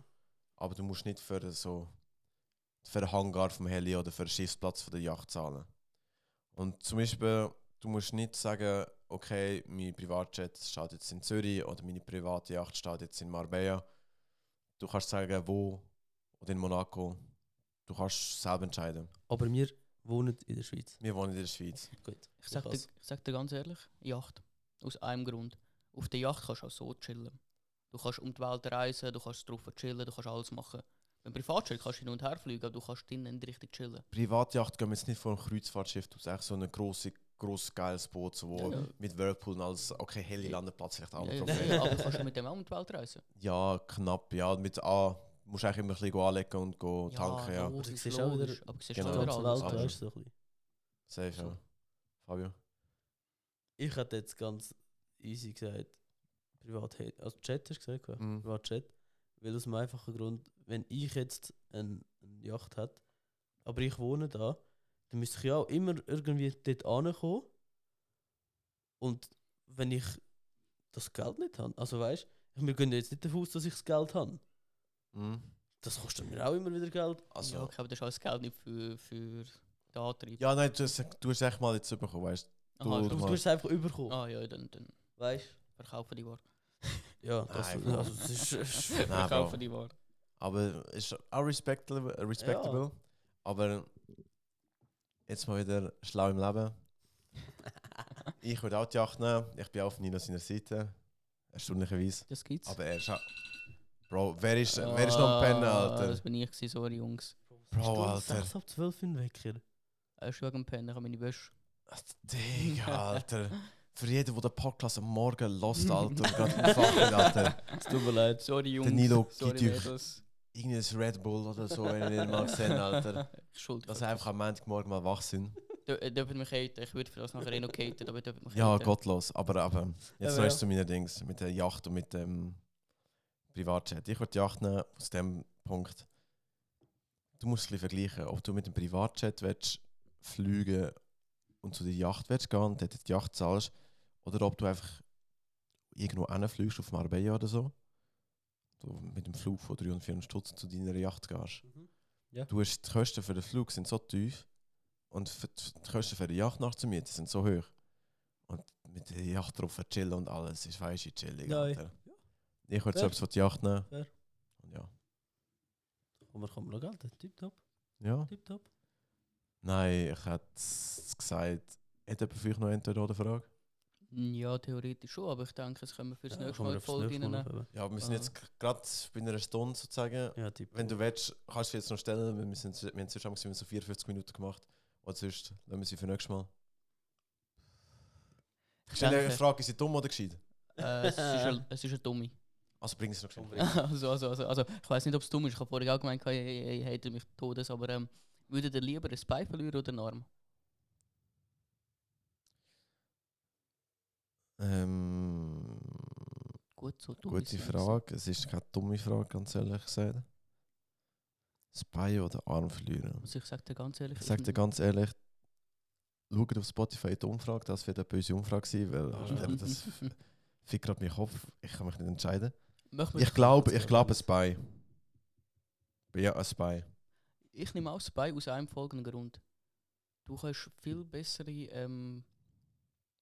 aber 0.57 0.75
du 0.75 0.83
musst 0.83 1.05
nicht 1.05 1.19
für 1.19 1.51
so 1.51 1.87
für 2.83 2.99
den 2.99 3.11
Hangar 3.11 3.49
vom 3.51 3.67
Heli 3.67 3.95
oder 3.95 4.11
für 4.11 4.25
den 4.25 4.29
Schiffsplatz 4.29 4.81
von 4.81 4.91
der 4.91 5.01
Yacht 5.01 5.29
zahlen. 5.29 5.63
Und 6.53 6.81
zum 6.83 6.97
Beispiel, 6.97 7.49
du 7.79 7.87
musst 7.89 8.11
nicht 8.13 8.35
sagen, 8.35 8.85
okay, 9.07 9.63
mein 9.67 9.93
Privatjet 9.93 10.57
steht 10.57 10.93
jetzt 10.93 11.11
in 11.11 11.21
Zürich 11.21 11.63
oder 11.63 11.83
meine 11.83 11.99
private 11.99 12.53
Yacht 12.53 12.75
steht 12.75 13.01
jetzt 13.01 13.21
in 13.21 13.29
Marbella. 13.29 13.85
Du 14.79 14.87
kannst 14.87 15.09
sagen, 15.09 15.45
wo 15.47 15.81
oder 16.39 16.51
in 16.53 16.57
Monaco. 16.57 17.17
Du 17.85 17.93
kannst 17.93 18.41
selber 18.41 18.63
entscheiden. 18.63 19.07
Aber 19.27 19.51
wir 19.51 19.67
wohnen 20.03 20.35
in 20.47 20.55
der 20.55 20.63
Schweiz. 20.63 20.97
Wir 20.99 21.13
wohnen 21.13 21.33
in 21.33 21.39
der 21.39 21.47
Schweiz. 21.47 21.89
Gut. 22.03 22.29
Ich 22.39 22.47
sag, 22.47 22.63
dir, 22.63 22.73
ich 22.73 22.87
sag 23.01 23.23
dir 23.23 23.31
ganz 23.33 23.51
ehrlich, 23.51 23.77
Yacht. 23.99 24.41
Aus 24.81 24.97
einem 24.97 25.23
Grund. 25.25 25.57
Auf 25.93 26.09
der 26.09 26.19
Yacht 26.21 26.43
kannst 26.47 26.63
du 26.63 26.67
auch 26.67 26.71
so 26.71 26.93
chillen. 26.95 27.29
Du 27.91 27.97
kannst 27.97 28.19
um 28.19 28.33
die 28.33 28.41
Welt 28.41 28.65
reisen, 28.71 29.11
du 29.11 29.19
kannst 29.19 29.47
drauf 29.49 29.61
chillen, 29.75 29.97
du 29.99 30.05
kannst 30.11 30.27
alles 30.27 30.51
machen. 30.51 30.81
Beim 31.23 31.33
Privatjet 31.33 31.79
kannst 31.81 31.99
du 31.99 32.03
hin 32.03 32.09
und 32.09 32.21
her 32.21 32.37
fliegen, 32.37 32.65
aber 32.65 32.71
du 32.73 32.81
kannst 32.81 33.09
drinnen 33.09 33.35
nicht 33.35 33.47
richtig 33.47 33.71
chillen. 33.73 34.01
Privatjacht 34.09 34.77
gehen 34.77 34.89
wir 34.89 34.95
jetzt 34.95 35.07
nicht 35.07 35.19
vor 35.19 35.33
einem 35.37 35.41
Kreuzfahrtschiff 35.45 36.07
aus, 36.15 36.25
echt 36.25 36.43
so 36.43 36.55
ein 36.55 36.71
grosses, 36.71 37.11
grosses, 37.37 37.75
geiles 37.75 38.07
Boot, 38.07 38.35
so, 38.35 38.49
wo 38.49 38.57
Ja, 38.71 38.79
ja. 38.79 38.87
mit 38.97 39.15
Whirlpool 39.17 39.55
und 39.55 39.61
alles, 39.61 39.91
okay, 39.99 40.23
helle 40.23 40.47
Landeplatz 40.49 40.95
vielleicht 40.95 41.13
auch 41.13 41.27
Ja, 41.27 41.33
ja, 41.33 41.63
ja, 41.65 41.81
aber 41.81 41.89
du 41.95 42.01
kannst 42.03 42.17
ja 42.17 42.23
mit 42.23 42.35
dem 42.35 42.45
auch 42.47 42.53
um 42.53 42.63
die 42.65 42.71
Welt 42.71 42.93
reisen. 42.93 43.21
Ja, 43.39 43.79
knapp, 43.87 44.33
ja. 44.33 44.55
Mit 44.55 44.81
A 44.83 45.15
musst 45.45 45.63
du 45.63 45.67
eigentlich 45.67 45.77
immer 45.79 45.93
ein 45.93 45.99
bisschen 45.99 46.19
anlegen 46.19 46.57
und 46.57 46.79
go 46.79 47.09
tanken, 47.13 47.53
ja. 47.53 47.67
logisch, 47.67 47.79
Aber 47.87 47.91
du 47.91 47.97
siehst 47.97 48.19
auch 48.19 48.33
wieder- 48.33 48.67
aber 48.67 48.77
du 48.79 48.85
siehst 48.85 48.95
Genau. 48.99 49.09
Auch 49.09 49.21
wieder 49.21 49.33
alles. 49.35 49.61
Welt, 49.61 49.73
aber- 49.73 49.83
weißt 49.83 50.01
du, 50.01 50.05
so 50.05 50.05
ein 50.15 50.23
bisschen. 50.23 50.31
Safe, 51.07 51.37
ja. 51.43 51.57
Fabio? 52.25 52.53
Ich 53.77 53.95
hätte 53.95 54.15
jetzt 54.15 54.37
ganz 54.37 54.73
easy 55.19 55.51
gesagt, 55.53 55.85
Privat, 56.61 56.95
also 57.19 57.37
Chat 57.39 57.69
hast 57.69 57.79
du 57.87 57.91
gesagt, 57.97 58.07
ja? 58.07 58.15
Mhm. 58.15 58.41
Privatjet. 58.41 58.89
Weil 59.41 59.55
aus 59.55 59.63
dem 59.63 59.73
einfachen 59.73 60.15
Grund, 60.15 60.51
wenn 60.67 60.85
ich 60.89 61.13
jetzt 61.15 61.53
ein- 61.71 62.03
eine 62.21 62.39
Yacht 62.47 62.77
hätte, 62.77 62.99
aber 63.63 63.81
ich 63.81 63.97
wohne 63.97 64.29
da, 64.29 64.57
dann 65.09 65.19
müsste 65.19 65.37
ich 65.39 65.43
ja 65.45 65.57
auch 65.57 65.67
immer 65.67 65.95
irgendwie 66.07 66.51
dort 66.63 66.85
ankommen. 66.85 67.43
Und 68.99 69.29
wenn 69.65 69.91
ich 69.91 70.03
das 70.91 71.11
Geld 71.11 71.39
nicht 71.39 71.57
habe, 71.57 71.73
also 71.77 71.99
weißt 71.99 72.27
du, 72.55 72.65
wir 72.67 72.73
gehen 72.73 72.91
jetzt 72.91 73.11
nicht 73.11 73.23
davon 73.25 73.41
aus, 73.41 73.51
dass 73.51 73.65
ich 73.65 73.73
das 73.73 73.83
Geld 73.85 74.13
habe. 74.13 74.39
Mhm. 75.13 75.41
Das 75.81 75.99
kostet 75.99 76.29
mir 76.29 76.45
auch 76.47 76.53
immer 76.53 76.71
wieder 76.73 76.89
Geld. 76.89 77.23
Also, 77.31 77.55
ja, 77.55 77.63
okay, 77.63 77.75
aber 77.79 77.87
das 77.87 77.97
ist 77.97 78.03
alles 78.03 78.19
Geld 78.19 78.41
nicht 78.43 78.55
für, 78.55 78.97
für 78.99 79.43
den 79.43 80.01
Antrieb. 80.01 80.39
ja, 80.39 80.53
nein, 80.53 80.71
du 80.71 80.83
hast, 80.83 81.03
du 81.19 81.29
hast 81.29 81.41
echt 81.41 81.59
mal 81.59 81.73
jetzt 81.75 81.89
bekommen, 81.89 82.23
weißt 82.23 82.47
Aha, 82.77 82.83
du- 82.99 83.05
ist 83.05 83.11
Du 83.11 83.17
mal- 83.17 83.29
musst 83.29 83.45
es 83.45 83.47
einfach 83.47 83.69
überkommen. 83.69 84.11
ah 84.11 84.27
ja, 84.27 84.45
dann, 84.45 84.69
dann 84.69 84.87
Weißt 85.15 85.45
verkaufen 85.75 86.15
die 86.15 86.25
Ware. 86.25 86.39
Ja, 87.21 87.45
das, 87.45 87.75
Nein, 87.75 87.95
also, 87.95 88.11
das 88.11 88.29
ist. 88.29 88.51
ist 88.53 88.91
Nein, 88.91 89.07
verkaufen 89.07 89.59
die 89.59 89.71
Ware. 89.71 89.89
Aber 90.39 90.85
ist 90.93 91.15
auch 91.29 91.41
respectable, 91.41 92.13
äh, 92.15 92.21
respectable. 92.23 92.91
Aber 93.43 93.85
jetzt 95.27 95.47
mal 95.47 95.59
wieder 95.59 95.93
schlau 96.01 96.29
im 96.29 96.39
Leben. 96.39 96.71
ich 98.41 98.61
würde 98.61 98.77
auch 98.79 98.85
die 98.87 98.97
Yacht 98.97 99.19
nehmen. 99.19 99.45
Ich 99.55 99.69
bin 99.71 99.81
auch 99.81 99.87
auf 99.87 99.99
Nino 99.99 100.17
seiner 100.17 100.39
Seite. 100.39 100.93
Erstaunlicherweise. 101.51 102.25
Das 102.29 102.43
gibt's. 102.43 102.69
Aber 102.69 102.85
er 102.85 102.95
ist 102.97 103.09
auch. 103.09 103.21
Bro, 104.09 104.37
wer 104.39 104.59
ist, 104.59 104.77
wer 104.77 105.07
ist 105.07 105.17
noch 105.17 105.29
am 105.29 105.41
Pennen, 105.43 105.63
Ah, 105.63 105.89
Alter? 105.89 106.07
Das 106.07 106.21
bin 106.21 106.33
ich, 106.33 106.51
gewesen, 106.51 106.67
sorry 106.69 106.95
Jungs. 106.97 107.37
Bro, 107.69 108.03
Alter. 108.03 108.41
6 108.41 108.55
ab 108.57 108.67
12 108.67 109.03
in 109.03 109.17
Wecker. 109.17 109.53
Er 110.17 110.27
ist 110.27 110.41
wegen 110.41 110.51
dem 110.51 110.65
Pennen, 110.65 110.89
ich 110.89 110.95
habe 110.95 111.01
meine 111.01 111.19
Wäsche. 111.19 111.51
Digga, 112.23 113.11
Alter. 113.11 113.49
Für 113.93 114.07
jeden, 114.07 114.33
der 114.33 114.41
den 114.41 114.55
Podcast 114.55 114.97
am 114.97 115.05
Morgen 115.05 115.59
lost, 115.59 115.89
Alter, 115.91 116.23
und 116.23 116.23
gerade 116.23 116.65
aufwacht, 116.77 117.13
Alter. 117.13 117.57
Es 117.77 117.85
tut 117.85 118.03
mir 118.03 118.11
leid. 118.11 118.41
Sorry 118.41 118.69
Jungs. 118.69 118.91
Nilo 118.91 119.27
sorry 119.29 119.57
gibt 119.59 119.85
euch-. 119.87 120.21
Irgendein 120.53 120.97
Red 120.97 121.23
Bull 121.23 121.47
oder 121.47 121.67
so, 121.67 121.85
wenn 121.85 122.03
ich 122.03 122.19
nicht 122.19 122.29
mal 122.29 122.45
gesehen 122.45 122.71
Alter. 122.73 123.29
Ich 123.53 123.59
schuld. 123.61 123.87
Dass 123.87 123.99
sie 123.99 124.07
einfach 124.07 124.27
am 124.27 124.37
Montagmorgen 124.37 124.89
mal 124.89 125.03
wach 125.03 125.21
sind. 125.21 125.51
Dürfen 125.87 126.37
mich 126.37 126.51
haten. 126.51 126.81
Ich 126.83 126.93
würde 126.93 127.11
für 127.11 127.19
das 127.21 127.33
nachher 127.33 127.51
eh 127.53 127.59
noch 127.59 127.71
haten, 127.77 128.07
aber 128.07 128.21
dürfen 128.21 128.43
mich 128.45 128.55
Ja, 128.55 128.67
haten. 128.73 128.83
gottlos. 128.85 129.33
Aber, 129.35 129.55
aber 129.61 129.93
jetzt 130.19 130.37
ja. 130.37 130.45
ist 130.45 130.59
zu 130.59 130.65
meinen 130.65 130.85
Dings. 130.87 131.23
Mit 131.25 131.39
der 131.41 131.51
Yacht 131.51 131.87
und 131.87 131.93
mit 131.93 132.13
dem 132.13 132.55
Privatjet. 133.53 134.07
Ich 134.07 134.19
würde 134.19 134.31
die 134.31 134.37
Yacht 134.37 134.61
nehmen 134.61 134.83
aus 134.95 135.09
dem 135.09 135.43
Punkt. 135.65 136.05
Du 137.39 137.47
musst 137.47 137.65
es 137.65 137.69
ein 137.71 137.73
bisschen 137.79 137.89
vergleichen, 137.89 138.25
ob 138.25 138.43
du 138.43 138.53
mit 138.53 138.67
dem 138.67 138.73
Privatjet 138.73 139.41
willst 139.41 139.79
fliegen 140.21 140.91
und 141.61 141.73
zu 141.75 141.83
der 141.83 141.93
Yacht 141.93 142.29
willst 142.29 142.49
gehen 142.49 142.61
und 142.61 142.81
dort 142.81 143.07
die 143.07 143.11
Yacht 143.11 143.35
zahlst. 143.35 143.71
Oder 144.23 144.45
ob 144.45 144.57
du 144.57 144.65
einfach 144.65 145.01
irgendwo 145.91 146.27
hinfliegst 146.27 146.79
auf 146.79 146.91
Marbella 146.91 147.35
oder 147.35 147.47
so. 147.47 147.71
Du 148.79 148.99
mit 149.13 149.27
dem 149.27 149.33
Flug 149.33 149.61
von 149.61 149.75
300, 149.75 150.03
400 150.03 150.25
Stutz 150.25 150.55
zu 150.55 150.67
deiner 150.67 150.95
Yacht 150.95 151.27
gehst. 151.27 151.63
Ja. 152.31 152.45
Du 152.45 152.59
hast 152.59 152.85
die 152.85 152.91
Kosten 152.91 153.21
für 153.21 153.33
den 153.33 153.43
Flug 153.43 153.71
sind 153.71 153.87
so 153.87 153.97
tief 153.97 154.47
und 155.09 155.29
die 155.43 155.91
Kosten 155.91 156.15
für 156.15 156.27
die 156.27 156.35
Yacht 156.35 156.59
nachzumieten 156.59 157.11
sind 157.11 157.29
so 157.29 157.45
hoch. 157.45 157.65
Und 158.47 158.63
mit 158.87 159.09
der 159.09 159.23
Yacht 159.23 159.59
drauf 159.59 159.79
chillen 159.89 160.13
und 160.13 160.29
alles 160.29 160.65
ist 160.65 160.79
weißt 160.79 161.05
du 161.05 161.11
chillig. 161.11 161.49
Ja. 161.49 161.67
Ich 162.67 162.85
würde 162.85 162.99
selbst 162.99 163.35
die 163.35 163.39
Yacht 163.39 163.61
nehmen. 163.63 163.83
Fair. 163.83 164.07
Und 164.63 164.71
ja. 164.71 164.89
Und 166.31 166.41
wir 166.41 166.47
kommen 166.47 166.69
noch 166.69 166.79
Geld. 166.79 167.19
Tipptopp, 167.19 167.53
ja. 167.99 168.25
tipptopp. 168.25 168.61
Nein, 169.61 170.11
ich 170.13 170.25
hätte 170.25 170.45
es 170.55 171.15
gesagt. 171.17 171.77
Hat 172.09 172.19
jemand 172.19 172.37
vielleicht 172.39 172.59
noch 172.59 172.69
entweder 172.69 173.03
oder 173.03 173.13
Frage? 173.15 173.43
Ja, 174.13 174.57
theoretisch 174.57 175.11
schon, 175.11 175.29
aber 175.29 175.43
ich 175.43 175.53
denke, 175.53 175.79
das 175.79 175.95
können 175.95 176.09
wir 176.09 176.15
fürs 176.17 176.35
Ja, 176.35 176.45
nächste 176.45 176.63
Mal 176.63 176.77
Mal 176.79 177.07
reinnehmen. 177.07 177.67
Ja, 177.73 177.83
aber 177.85 177.93
wir 177.95 178.01
sind 178.01 178.11
Ah. 178.11 178.15
jetzt 178.15 178.33
gerade 178.59 178.81
bei 179.13 179.21
einer 179.21 179.39
Stunde 179.39 179.77
sozusagen. 179.79 180.31
Ja. 180.35 180.51
Wenn 180.73 180.87
du 180.87 180.99
willst, 180.99 181.33
kannst 181.47 181.71
du 181.73 181.77
jetzt 181.77 181.89
noch 181.89 181.97
stellen. 181.97 182.37
weil 182.37 182.47
Wir, 182.49 182.55
sind, 182.55 182.81
wir 182.83 182.89
haben 182.91 183.35
wir 183.37 183.53
so 183.55 183.65
54 183.65 184.07
Minuten 184.09 184.33
gemacht. 184.33 184.67
Oder 185.05 185.15
sonst, 185.15 185.53
lassen 185.67 185.79
wir 185.79 185.85
sie 185.85 185.95
für 185.95 186.07
nächstes 186.07 186.27
Mal. 186.29 186.45
Ich 188.89 188.97
stelle 188.97 189.11
eine 189.13 189.21
denke- 189.21 189.37
Frage, 189.37 189.59
ist 189.61 189.65
sie 189.67 189.77
dumm 189.77 189.95
oder 189.95 190.07
gescheit? 190.09 190.37
Äh, 190.77 191.07
es, 191.07 191.13
ist 191.13 191.19
ein, 191.19 191.65
es 191.69 191.83
ist 191.83 191.93
ein 191.93 192.03
Dummi. 192.03 192.29
Also 192.79 192.97
bring 192.97 193.11
es 193.11 193.23
noch 193.23 193.31
schnell. 193.31 193.47
also, 193.59 194.09
also, 194.09 194.29
also, 194.29 194.45
also, 194.45 194.61
ich 194.83 194.89
weiß 194.89 195.05
nicht, 195.05 195.15
ob 195.15 195.21
es 195.21 195.29
dumm 195.29 195.45
ist. 195.45 195.53
Ich 195.53 195.59
habe 195.59 195.69
vorher 195.69 195.95
auch 195.95 195.99
gemeint, 195.99 196.21
ich 196.21 196.25
hey, 196.25 196.81
hey, 196.83 197.11
mich 197.11 197.23
todes, 197.37 197.69
aber 197.71 197.87
ähm, 197.89 198.09
Würdet 198.51 198.75
ihr 198.75 198.81
lieber 198.81 199.09
ein 199.09 199.19
Bein 199.27 199.47
verlieren 199.47 199.75
oder 199.75 199.89
einen 199.89 199.99
Arm? 199.99 200.25
Ähm, 204.59 205.79
Gut 206.75 206.99
so, 206.99 207.13
dumme 207.13 207.39
gute 207.39 207.57
Frage. 207.57 208.13
Es 208.13 208.27
ist 208.27 208.49
keine 208.49 208.63
dumme 208.73 208.97
Frage, 208.97 209.29
ganz 209.29 209.55
ehrlich 209.55 209.81
gesagt. 209.81 210.21
Das 211.71 211.85
Bein 211.85 212.19
oder 212.19 212.45
Arm 212.45 212.69
verlieren? 212.69 213.19
Also 213.21 213.39
ich 213.39 213.45
sage 213.45 213.63
dir 213.63 213.73
ganz 213.73 214.01
ehrlich. 214.01 214.19
Ich 214.19 214.25
sage 214.25 214.43
dir 214.43 214.53
ganz 214.53 214.79
ehrlich, 214.79 215.09
schau 216.29 216.45
auf 216.57 216.65
Spotify 216.65 217.15
die 217.15 217.25
Umfrage, 217.25 217.63
das 217.63 217.87
wird 217.87 217.99
eine 217.99 218.05
böse 218.05 218.35
Umfrage 218.35 218.67
sein, 218.67 218.91
weil 218.91 219.13
also, 219.15 219.55
das 219.55 219.83
fickt 220.65 220.85
gerade 220.85 220.99
meinen 220.99 221.15
Kopf. 221.15 221.47
Ich 221.61 221.71
kann 221.71 221.85
mich 221.85 221.97
nicht 221.97 222.07
entscheiden. 222.09 222.51
Ich 223.17 223.33
glaube, 223.33 223.71
ich 223.71 223.87
glaube 223.87 224.13
ein 224.13 224.25
Bein. 224.25 224.67
Ja, 226.15 226.35
ein 226.35 226.45
Bein. 226.57 226.90
Ich 227.53 227.73
nehme 227.73 227.91
auch 227.91 227.99
Spy 228.01 228.31
aus 228.35 228.47
einem 228.47 228.67
folgenden 228.67 229.03
Grund. 229.03 229.41
Du 230.25 230.35
kannst 230.35 230.69
viel 230.79 231.03
bessere 231.03 231.51
ähm, 231.51 232.23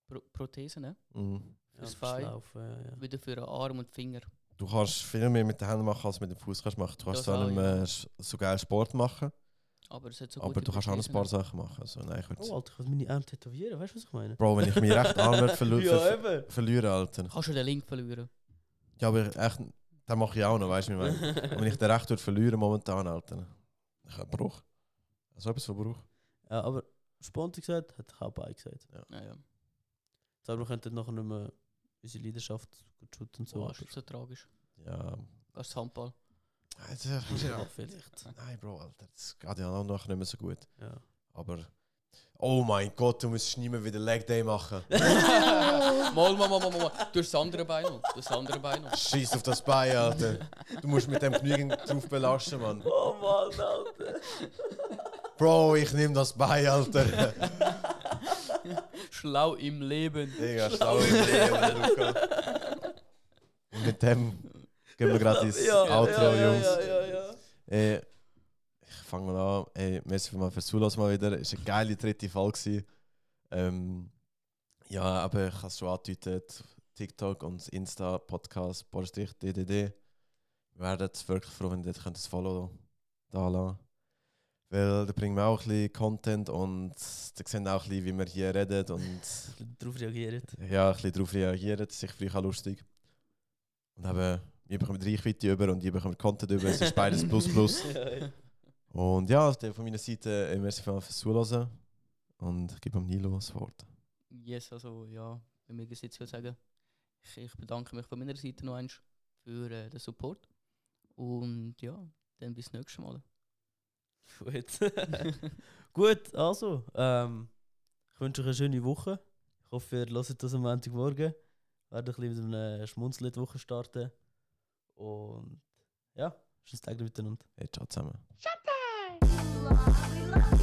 Pro 0.07 0.19
Prothesen 0.33 0.81
ne? 0.83 0.95
Mhm. 1.13 1.55
fürs 1.75 1.93
fürs 1.93 1.99
Bein, 1.99 2.23
Laufen, 2.23 2.61
ja, 2.61 2.91
ja. 2.91 3.01
wieder 3.01 3.17
für 3.19 3.35
den 3.35 3.43
Arm 3.45 3.79
und 3.79 3.89
Finger. 3.89 4.21
Du 4.57 4.67
kannst 4.67 5.03
viel 5.03 5.29
mehr 5.29 5.45
mit 5.45 5.59
den 5.61 5.67
Händen 5.67 5.85
machen, 5.85 6.05
als 6.05 6.19
mit 6.19 6.29
dem 6.29 6.37
Fuß 6.37 6.61
kannst 6.61 6.77
machen. 6.77 6.95
Du 6.99 7.05
kannst 7.05 7.23
so, 7.23 7.33
auch, 7.33 7.41
einem, 7.41 7.55
ja. 7.57 7.85
so 7.85 8.37
geil 8.37 8.59
Sport 8.59 8.93
machen, 8.93 9.31
Aber, 9.87 10.09
es 10.09 10.19
hat 10.19 10.31
so 10.31 10.41
aber 10.41 10.59
du 10.61 10.71
kannst 10.71 10.87
auch 10.89 10.95
noch 10.95 11.05
ein 11.05 11.11
paar? 11.13 11.25
Sachen 11.25 11.57
machen. 11.57 11.81
Also, 11.81 12.01
nein, 12.01 12.19
ich 12.19 12.37
Oh, 12.39 12.55
Alter, 12.55 12.71
ich 12.71 12.77
kann 12.77 12.89
meine 12.89 13.09
Arme 13.09 13.25
tätowieren, 13.25 13.79
weißt 13.79 13.93
du, 13.93 13.95
was 13.97 14.03
ich 14.03 14.11
meine? 14.13 14.35
Bro, 14.35 14.57
wenn 14.57 14.69
ich 14.69 14.75
mich 14.75 14.91
recht 14.91 15.17
Arm 15.17 15.39
würde 15.39 15.55
verlu 15.55 15.81
ver 15.81 16.43
verlieren, 16.49 16.91
Alter. 16.91 17.23
Kannst 17.23 17.47
du 17.47 17.53
den 17.53 17.65
Link 17.65 17.85
verlieren? 17.85 18.29
Ja, 18.99 19.07
aber 19.07 19.27
ich- 19.29 19.35
echt, 19.37 19.59
den 19.59 20.19
mache 20.19 20.37
ich 20.39 20.45
auch 20.45 20.59
noch, 20.59 20.69
weißt 20.69 20.89
du, 20.89 20.99
wie 20.99 21.07
ich 21.07 21.21
meine? 21.21 21.41
Und 21.55 21.61
wenn 21.61 21.67
ich 21.67 21.77
den 21.77 21.89
recht 21.89 22.09
würde 22.09 22.21
verlieren 22.21 22.59
momentan, 22.59 23.07
Alter. 23.07 23.47
Ich 24.09 24.17
habe 24.17 24.35
Bruch. 24.37 24.61
Also 25.35 25.49
etwas 25.51 25.65
von 25.65 25.77
Bruch. 25.77 25.99
ja, 26.49 26.61
aber 26.63 26.83
spontan 27.21 27.61
gesagt, 27.61 27.97
hat 27.97 28.11
ich 28.11 28.21
auch 28.21 28.31
bei 28.31 28.51
gesagt. 28.53 28.87
Ja, 28.91 29.23
ja. 29.23 29.33
Ich 30.39 30.43
glaube, 30.43 30.61
wir 30.63 30.65
könnten 30.67 30.93
nachher 30.93 31.11
nicht 31.11 31.23
mehr 31.25 31.51
unsere 32.01 32.23
Leidenschaft 32.23 32.85
gut 32.99 33.15
schützen 33.15 33.41
und 33.41 33.49
so. 33.49 33.61
Aber- 33.63 33.71
ist 33.71 33.81
nicht 33.81 33.91
so 33.93 34.01
tragisch. 34.01 34.47
Ja. 34.85 35.17
Gehst 35.53 35.75
Handball. 35.75 36.13
Also, 36.87 37.09
ja, 37.09 37.65
vielleicht. 37.65 38.25
Nein, 38.37 38.57
Bro, 38.59 38.79
Alter, 38.79 39.07
das 39.13 39.37
geht 39.37 39.57
ja 39.57 39.69
auch 39.69 39.83
noch 39.83 40.07
nicht 40.07 40.15
mehr 40.17 40.25
so 40.25 40.37
gut. 40.37 40.59
Ja. 40.79 41.01
Aber. 41.33 41.65
Oh 42.41 42.63
mein 42.63 42.89
Gott, 42.95 43.21
du 43.21 43.27
musst 43.27 43.57
nie 43.57 43.67
mehr 43.67 43.83
wieder 43.83 43.99
Leg 43.99 44.25
Day 44.25 44.41
machen. 44.41 44.81
mal, 44.89 46.13
mal, 46.13 46.35
mal, 46.37 46.47
mal, 46.47 46.71
mal. 46.71 46.91
Du 47.11 47.19
hast 47.19 47.33
das 47.33 47.35
andere 47.35 47.65
Bein 47.65 47.83
noch. 47.83 47.99
Du 47.99 48.15
hast 48.15 48.29
das 48.29 48.37
andere 48.37 48.59
Bein 48.59 48.81
noch. 48.81 48.95
Scheiß 48.95 49.33
auf 49.33 49.43
das 49.43 49.61
Bein, 49.61 49.93
Alter. 49.93 50.37
Du 50.81 50.87
musst 50.87 51.09
mit 51.09 51.21
dem 51.21 51.33
genügend 51.33 51.77
drauf 51.85 52.07
belasten, 52.07 52.61
Mann. 52.61 52.81
Oh 52.85 53.13
Mann, 53.21 53.51
Alter. 53.59 54.21
Bro, 55.37 55.75
ich 55.75 55.91
nehme 55.91 56.13
das 56.13 56.31
Bein, 56.31 56.65
Alter. 56.65 57.05
Schlau 59.11 59.55
im 59.55 59.81
Leben. 59.81 60.33
Digga, 60.39 60.69
schlau 60.69 60.97
im 60.97 61.13
Leben, 61.13 61.89
Luca. 61.89 62.13
Und 63.73 63.85
mit 63.85 64.01
dem 64.01 64.39
gehen 64.97 65.11
wir 65.11 65.19
gerade 65.19 65.45
ins 65.45 65.69
Outro, 65.69 66.21
ja, 66.21 66.51
Jungs. 66.53 66.65
Ja, 66.65 66.81
ja, 66.81 67.05
ja. 67.05 67.77
Äh, 67.77 68.01
ich 69.09 69.11
fange 69.11 69.25
mal 69.25 69.59
an. 69.59 69.65
Ey, 69.73 70.01
merci 70.05 70.37
mal 70.37 70.51
fürs 70.51 70.67
Zulassen 70.67 70.99
mal 70.99 71.11
wieder. 71.11 71.31
Es 71.39 71.51
war 71.51 71.57
eine 71.57 71.65
geile 71.65 71.95
dritte 71.95 72.29
gewesen. 72.29 72.85
Ähm, 73.49 74.11
ja, 74.87 75.01
aber 75.01 75.47
ich 75.47 75.55
habe 75.55 75.67
es 75.67 75.79
schon 75.79 75.87
angedeutet. 75.87 76.63
TikTok 76.93 77.41
und 77.41 77.59
das 77.59 77.69
Insta-Podcast 77.69 78.91
Borstrich-DDD. 78.91 79.67
Wir 79.67 79.93
werden 80.77 81.09
wirklich 81.25 81.51
froh, 81.51 81.71
wenn 81.71 81.83
ihr 81.83 81.91
dort 81.91 82.05
ein 82.05 82.15
Follow 82.15 82.69
da 83.31 83.47
lassen 83.47 83.79
Weil 84.69 85.07
da 85.07 85.11
bringen 85.11 85.35
wir 85.35 85.45
auch 85.45 85.61
ein 85.61 85.69
bisschen 85.69 85.93
Content 85.93 86.49
und 86.49 86.93
da 86.93 87.43
sehen 87.47 87.67
auch 87.67 87.83
ein 87.85 87.89
bisschen, 87.89 88.05
wie 88.05 88.15
wir 88.15 88.25
hier 88.25 88.53
reden 88.53 88.91
und 88.91 89.21
Darauf 89.79 89.99
reagiert. 89.99 90.43
ja, 90.69 90.89
ein 90.89 90.93
bisschen 90.93 91.13
darauf 91.13 91.33
reagieren. 91.33 91.87
Das 91.87 92.03
ist 92.03 92.15
sicher 92.19 92.41
lustig. 92.43 92.85
Und 93.95 94.05
eben, 94.05 94.39
wir 94.65 94.77
bekommen 94.77 95.01
Reichweite 95.01 95.51
über 95.51 95.71
und 95.71 95.83
ihr 95.83 95.91
bekommt 95.91 96.19
Content 96.19 96.51
über. 96.51 96.69
Es 96.69 96.79
ist 96.79 96.93
beides 96.93 97.27
plus 97.27 97.47
plus. 97.47 97.83
ja, 97.93 98.09
ja. 98.17 98.29
Und 98.91 99.29
ja, 99.29 99.45
also 99.45 99.73
von 99.73 99.83
meiner 99.83 99.97
Seite, 99.97 100.47
äh, 100.49 100.57
merci 100.57 100.81
vielmals 100.81 101.05
fürs 101.05 101.17
Zuhören. 101.19 101.69
Und 102.37 102.71
ich 102.71 102.81
gebe 102.81 102.97
dem 102.97 103.07
Nilo 103.07 103.35
das 103.35 103.53
Wort. 103.53 103.85
Yes, 104.29 104.71
also 104.71 105.05
ja, 105.05 105.39
bei 105.67 105.73
mir 105.73 105.89
ist 105.89 106.01
jetzt 106.01 106.17
sagen, 106.17 106.55
ich, 107.21 107.37
ich 107.37 107.57
bedanke 107.57 107.95
mich 107.95 108.05
von 108.05 108.17
meiner 108.17 108.35
Seite 108.35 108.65
noch 108.65 108.75
einmal 108.75 108.95
für 109.43 109.69
äh, 109.71 109.89
den 109.89 109.99
Support. 109.99 110.49
Und 111.15 111.81
ja, 111.81 111.99
dann 112.39 112.53
bis 112.53 112.71
nächstes 112.71 112.97
Mal. 112.99 113.21
Gut. 114.39 114.79
Gut, 115.93 116.35
also, 116.35 116.85
ähm, 116.93 117.49
ich 118.13 118.19
wünsche 118.19 118.41
euch 118.41 118.47
eine 118.47 118.55
schöne 118.55 118.83
Woche. 118.83 119.19
Ich 119.65 119.71
hoffe, 119.71 119.97
ihr 119.97 120.13
hört 120.13 120.43
das 120.43 120.53
am 120.53 120.61
Montagmorgen. 120.61 121.33
Wir 121.33 121.35
werden 121.91 122.15
ein 122.15 122.21
bisschen 122.21 122.49
mit 122.49 122.55
einer 122.55 122.87
Schmunzel 122.87 123.27
in 123.27 123.33
die 123.33 123.39
Woche 123.39 123.59
starten. 123.59 124.11
Und 124.95 125.61
ja, 126.15 126.35
schönes 126.63 126.81
Tag 126.81 126.99
miteinander. 126.99 127.45
Hey, 127.55 127.67
ciao 127.71 127.85
zusammen. 127.85 128.13
We 128.29 128.58
love 129.69 130.17
you, 130.17 130.25
love 130.31 130.53
you. 130.53 130.58